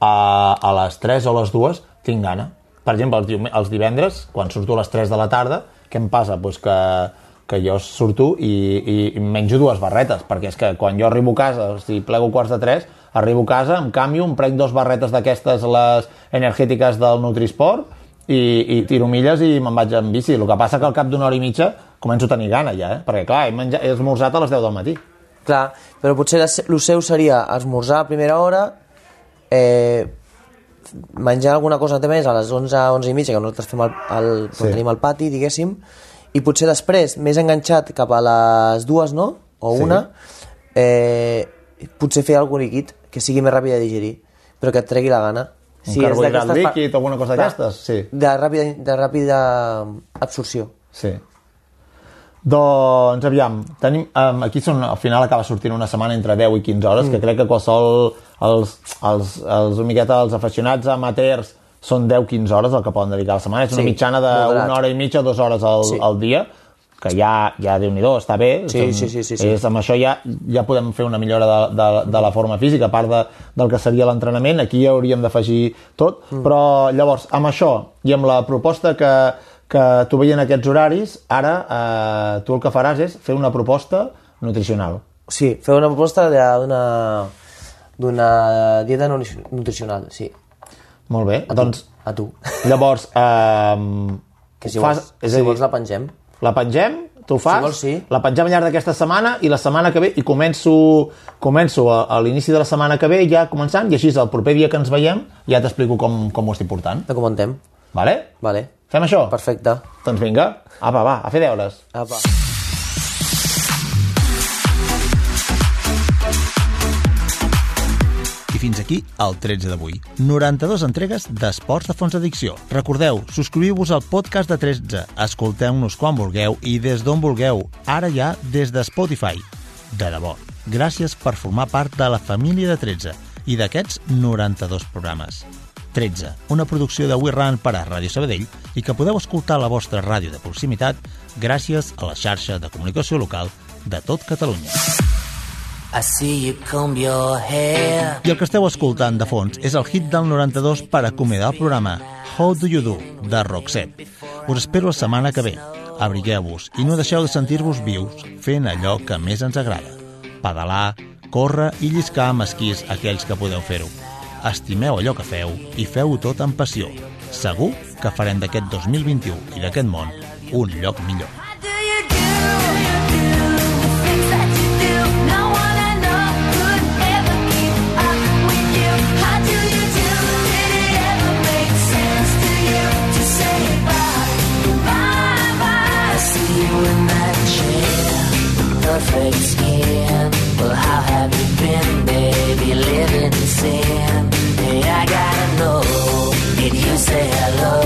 a, 0.00 0.14
a 0.56 0.72
les 0.80 0.98
3 1.02 1.26
o 1.26 1.34
a 1.34 1.40
les 1.42 1.52
2 1.52 1.82
tinc 2.08 2.24
gana. 2.24 2.50
Per 2.86 2.94
exemple, 2.94 3.20
els, 3.20 3.52
els 3.52 3.70
divendres, 3.70 4.24
quan 4.32 4.50
surto 4.50 4.76
a 4.76 4.80
les 4.80 4.92
3 4.92 5.12
de 5.12 5.20
la 5.20 5.28
tarda, 5.28 5.64
què 5.90 6.00
em 6.00 6.08
passa? 6.08 6.38
Pues 6.40 6.58
que, 6.62 6.76
que 7.50 7.60
jo 7.64 7.78
surto 7.82 8.32
i, 8.38 8.52
i, 8.78 8.96
i 9.16 9.22
menjo 9.22 9.58
dues 9.60 9.80
barretes, 9.82 10.22
perquè 10.28 10.52
és 10.52 10.58
que 10.58 10.72
quan 10.80 10.98
jo 11.00 11.08
arribo 11.10 11.34
a 11.34 11.40
casa, 11.42 11.68
si 11.84 12.00
plego 12.00 12.30
quarts 12.34 12.54
de 12.54 12.60
3, 12.62 12.88
arribo 13.16 13.44
a 13.44 13.50
casa, 13.50 13.78
em 13.80 13.90
canvio, 13.94 14.24
em 14.24 14.36
prenc 14.38 14.56
dos 14.58 14.74
barretes 14.76 15.12
d'aquestes, 15.14 15.66
les 15.66 16.08
energètiques 16.36 17.00
del 17.02 17.22
Nutrisport, 17.24 17.92
i, 18.28 18.38
i 18.78 18.82
tiro 18.88 19.06
milles 19.10 19.40
i 19.40 19.58
me'n 19.62 19.74
vaig 19.74 19.92
en 19.98 20.10
bici. 20.12 20.34
El 20.34 20.46
que 20.46 20.56
passa 20.58 20.80
que 20.80 20.86
al 20.88 20.94
cap 20.96 21.06
d'una 21.10 21.26
hora 21.28 21.36
i 21.36 21.40
mitja 21.42 21.70
començo 22.02 22.26
a 22.26 22.32
tenir 22.34 22.48
gana 22.50 22.72
ja, 22.76 22.92
eh? 22.96 23.02
perquè 23.06 23.24
clar, 23.26 23.46
he, 23.48 23.54
menjat, 23.54 23.82
he 23.84 23.92
esmorzat 23.94 24.34
a 24.34 24.40
les 24.44 24.50
10 24.50 24.62
del 24.66 24.74
matí. 24.74 24.96
Clar, 25.46 25.64
però 26.02 26.16
potser 26.18 26.40
el 26.42 26.80
seu 26.82 27.02
seria 27.02 27.44
esmorzar 27.56 28.00
a 28.02 28.08
primera 28.08 28.40
hora, 28.42 28.64
eh, 29.50 30.06
menjar 31.14 31.54
alguna 31.54 31.78
cosa 31.78 32.00
més 32.08 32.26
a 32.26 32.34
les 32.34 32.50
11, 32.50 32.76
11 32.98 33.10
i 33.10 33.14
mitja, 33.14 33.32
que 33.32 33.40
nosaltres 33.40 33.68
fem 33.70 33.80
el, 33.86 33.94
el, 34.18 34.30
sí. 34.50 34.64
Sí. 34.64 34.70
tenim 34.72 34.88
el 34.90 34.98
pati, 34.98 35.30
diguéssim, 35.30 35.76
i 36.34 36.42
potser 36.44 36.68
després, 36.68 37.16
més 37.18 37.38
enganxat 37.38 37.92
cap 37.96 38.10
a 38.12 38.20
les 38.20 38.86
dues, 38.86 39.14
no? 39.14 39.36
O 39.60 39.76
Sí. 39.76 39.82
una, 39.82 40.10
eh, 40.74 41.46
potser 41.98 42.22
fer 42.22 42.36
algun 42.36 42.60
líquid 42.60 42.92
que 43.10 43.20
sigui 43.20 43.40
més 43.40 43.54
ràpid 43.54 43.72
de 43.72 43.80
digerir, 43.80 44.22
però 44.60 44.72
que 44.72 44.82
et 44.82 44.86
tregui 44.88 45.08
la 45.08 45.20
gana. 45.20 45.48
Un 45.86 45.94
és 45.94 46.02
carbohidrat 46.02 46.52
líquid 46.56 46.94
o 46.94 46.98
alguna 46.98 47.16
cosa 47.16 47.36
d'aquestes, 47.36 47.80
sí. 47.86 47.96
De 48.12 48.34
ràpida, 48.40 48.74
de 48.84 48.96
ràpida 48.98 49.38
absorció. 50.20 50.70
Sí. 50.90 51.12
Doncs, 52.46 53.24
aviam, 53.26 53.58
tenim, 53.82 54.04
um, 54.14 54.42
aquí 54.46 54.60
són, 54.62 54.78
al 54.86 54.98
final 55.02 55.24
acaba 55.26 55.42
sortint 55.46 55.74
una 55.74 55.88
setmana 55.90 56.14
entre 56.14 56.36
10 56.38 56.60
i 56.60 56.62
15 56.62 56.86
hores, 56.86 57.06
mm. 57.08 57.14
que 57.16 57.20
crec 57.24 57.40
que 57.40 57.46
qualsevol, 57.50 58.12
els, 58.46 58.76
els, 59.02 59.32
els, 59.42 59.80
una 59.80 59.88
miqueta, 59.88 60.20
els 60.22 60.36
aficionats 60.36 60.86
amateurs 60.94 61.56
són 61.82 62.06
10-15 62.10 62.54
hores 62.54 62.76
el 62.78 62.84
que 62.84 62.92
poden 62.94 63.16
dedicar 63.16 63.34
a 63.34 63.40
la 63.40 63.44
setmana. 63.48 63.64
És 63.66 63.74
una 63.74 63.82
Sí, 63.82 63.88
mitjana 63.90 64.20
moderat. 64.20 64.62
d'una 64.62 64.76
hora 64.78 64.88
i 64.88 64.94
mitja, 64.94 65.22
dues 65.26 65.38
hores 65.42 65.62
al, 65.62 65.84
Sí. 65.84 65.98
al 66.00 66.20
dia, 66.20 66.46
que 67.02 67.10
ja, 67.12 67.52
ja 67.60 67.74
déu 67.78 67.90
nhi 67.92 68.00
està 68.02 68.36
bé. 68.40 68.64
Sí, 68.68 68.78
Som- 68.78 68.92
sí, 68.92 69.08
sí, 69.08 69.22
sí, 69.22 69.36
sí. 69.36 69.48
És, 69.48 69.64
amb 69.68 69.76
això 69.78 69.94
ja, 70.00 70.18
ja 70.48 70.62
podem 70.64 70.92
fer 70.96 71.04
una 71.04 71.18
millora 71.18 71.46
de, 71.46 71.58
de, 71.76 71.88
de 72.12 72.20
la 72.24 72.30
forma 72.32 72.56
física, 72.58 72.86
a 72.86 72.90
part 72.90 73.08
de, 73.10 73.24
del 73.54 73.68
que 73.70 73.78
seria 73.78 74.06
l'entrenament, 74.08 74.60
aquí 74.64 74.82
ja 74.84 74.90
hauríem 74.94 75.20
d'afegir 75.22 75.74
tot, 75.96 76.22
mm. 76.30 76.42
però 76.46 76.90
llavors, 76.96 77.28
amb 77.36 77.46
això 77.50 77.72
i 78.04 78.12
amb 78.16 78.24
la 78.26 78.40
proposta 78.46 78.94
que, 78.96 79.12
que 79.68 79.84
tu 80.08 80.18
veient 80.18 80.40
aquests 80.40 80.68
horaris, 80.72 81.18
ara 81.28 81.54
eh, 81.68 82.44
tu 82.46 82.54
el 82.56 82.60
que 82.64 82.72
faràs 82.72 83.00
és 83.04 83.18
fer 83.20 83.36
una 83.36 83.52
proposta 83.52 84.06
nutricional. 84.40 85.00
Sí, 85.28 85.56
fer 85.62 85.74
una 85.74 85.88
proposta 85.90 86.30
de- 86.30 86.46
d'una 87.98 88.84
dieta 88.84 89.08
nutri- 89.08 89.44
nutricional, 89.50 90.06
sí. 90.10 90.30
Molt 91.08 91.26
bé, 91.28 91.46
doncs 91.54 91.84
A 92.04 92.12
tu. 92.14 92.30
llavors 92.66 93.08
eh, 93.14 93.76
Que 94.60 94.68
si, 94.70 94.78
fas, 94.78 94.96
vols, 94.96 95.14
és 95.22 95.30
si 95.32 95.36
a 95.36 95.40
dir, 95.40 95.46
vols 95.46 95.60
la 95.60 95.70
pengem. 95.70 96.08
La 96.44 96.52
pengem, 96.56 96.98
tu 97.26 97.38
fas, 97.42 97.62
vols, 97.64 97.80
sí. 97.82 97.96
la 98.12 98.20
pengem 98.24 98.46
al 98.46 98.54
llarg 98.54 98.68
d'aquesta 98.68 98.94
setmana 98.94 99.36
i 99.42 99.50
la 99.52 99.58
setmana 99.60 99.92
que 99.92 100.02
ve, 100.02 100.12
i 100.16 100.24
començo, 100.26 100.74
començo 101.42 101.88
a, 101.90 102.04
a 102.06 102.20
l'inici 102.22 102.54
de 102.54 102.62
la 102.62 102.68
setmana 102.68 102.98
que 103.00 103.10
ve 103.10 103.24
ja 103.30 103.46
començant, 103.52 103.90
i 103.90 103.98
així 103.98 104.14
el 104.14 104.32
proper 104.32 104.56
dia 104.58 104.70
que 104.72 104.80
ens 104.80 104.92
veiem 104.92 105.24
ja 105.50 105.62
t'explico 105.62 105.98
com, 106.00 106.26
com 106.30 106.48
ho 106.48 106.56
estic 106.56 106.70
portant. 106.70 107.04
La 107.08 107.18
comentem. 107.18 107.56
Vale? 107.96 108.18
Vale. 108.44 108.66
Fem 108.92 109.06
això? 109.06 109.26
Perfecte. 109.32 109.80
Doncs 110.06 110.22
vinga, 110.22 110.50
apa, 110.78 111.02
va, 111.02 111.20
a 111.24 111.32
fer 111.34 111.42
deures. 111.48 111.82
Apa. 111.96 112.45
Fins 118.66 118.80
aquí 118.82 119.04
el 119.22 119.36
13 119.38 119.70
d'avui. 119.70 120.00
92 120.18 120.82
entregues 120.82 121.28
d'Esports 121.30 121.86
de 121.86 121.94
Fons 121.94 122.16
d'Addicció. 122.16 122.56
Recordeu, 122.72 123.20
subscriviu-vos 123.30 123.92
al 123.94 124.02
podcast 124.02 124.50
de 124.50 124.58
13, 124.58 125.04
escolteu-nos 125.22 125.94
quan 126.00 126.18
vulgueu 126.18 126.58
i 126.66 126.80
des 126.82 127.04
d'on 127.06 127.22
vulgueu, 127.22 127.62
ara 127.86 128.10
ja 128.10 128.34
des 128.50 128.72
de 128.74 128.82
Spotify. 128.82 129.38
De 129.94 130.10
debò, 130.10 130.34
gràcies 130.66 131.14
per 131.14 131.36
formar 131.38 131.68
part 131.70 131.94
de 131.94 132.10
la 132.10 132.18
família 132.18 132.72
de 132.72 132.78
13 132.80 133.14
i 133.46 133.58
d'aquests 133.60 134.00
92 134.10 134.88
programes. 134.90 135.44
13, 135.94 136.34
una 136.52 136.66
producció 136.66 137.06
de 137.08 137.16
We 137.16 137.30
Run 137.32 137.60
per 137.62 137.76
a 137.76 137.86
Ràdio 137.86 138.10
Sabadell 138.12 138.48
i 138.74 138.82
que 138.82 138.96
podeu 138.98 139.16
escoltar 139.16 139.60
a 139.60 139.62
la 139.62 139.70
vostra 139.72 140.02
ràdio 140.02 140.34
de 140.34 140.42
proximitat 140.42 140.98
gràcies 141.38 141.94
a 141.96 142.10
la 142.10 142.18
xarxa 142.18 142.58
de 142.58 142.72
comunicació 142.74 143.22
local 143.22 143.52
de 143.86 144.02
tot 144.02 144.26
Catalunya. 144.26 144.74
I 145.96 146.02
see 146.02 146.46
you 146.46 146.54
comb 146.70 146.94
your 146.94 147.38
hair. 147.40 148.20
I 148.22 148.30
el 148.30 148.36
que 148.36 148.44
esteu 148.44 148.66
escoltant 148.68 149.16
de 149.16 149.24
fons 149.24 149.56
és 149.64 149.72
el 149.78 149.86
hit 149.88 150.10
del 150.12 150.26
92 150.28 150.82
per 150.92 151.00
acomiadar 151.08 151.54
el 151.54 151.56
programa 151.56 151.94
How 152.36 152.52
Do 152.60 152.68
You 152.68 152.82
Do, 152.84 152.96
de 153.24 153.40
Roxette. 153.48 154.04
Us 154.46 154.58
espero 154.58 154.90
la 154.92 154.92
setmana 154.92 155.32
que 155.32 155.40
ve. 155.46 155.54
Abrigueu-vos 155.98 156.68
i 156.76 156.84
no 156.84 156.98
deixeu 157.00 157.24
de 157.24 157.32
sentir-vos 157.32 157.80
vius 157.86 158.26
fent 158.44 158.68
allò 158.68 158.98
que 159.08 159.16
més 159.16 159.40
ens 159.40 159.56
agrada. 159.56 159.94
Pedalar, 160.44 160.98
córrer 161.32 161.70
i 161.80 161.88
lliscar 161.94 162.28
amb 162.34 162.44
esquís 162.44 162.84
aquells 162.92 163.24
que 163.24 163.38
podeu 163.40 163.64
fer-ho. 163.64 163.88
Estimeu 164.52 165.00
allò 165.00 165.16
que 165.16 165.24
feu 165.24 165.56
i 165.80 165.88
feu-ho 165.88 166.20
tot 166.20 166.44
amb 166.44 166.60
passió. 166.60 166.92
Segur 167.32 167.72
que 168.02 168.12
farem 168.12 168.44
d'aquest 168.44 168.68
2021 168.68 169.56
i 169.56 169.64
d'aquest 169.64 169.88
món 169.88 170.12
un 170.52 170.76
lloc 170.76 171.00
millor. 171.08 171.32
do 171.62 171.68
you 171.68 172.02
do? 172.10 172.95
Perfect 188.96 189.36
skin. 189.36 190.30
Well, 190.58 190.74
how 190.74 191.00
have 191.12 191.30
you 191.40 191.48
been, 191.62 192.06
baby? 192.06 192.74
Living 192.74 193.24
in 193.24 193.48
sin. 193.60 194.32
Hey, 194.62 194.80
I 195.00 195.04
gotta 195.16 195.46
know. 195.58 195.82
Did 196.56 196.74
you 196.74 196.96
say 196.96 197.24
hello? 197.40 197.85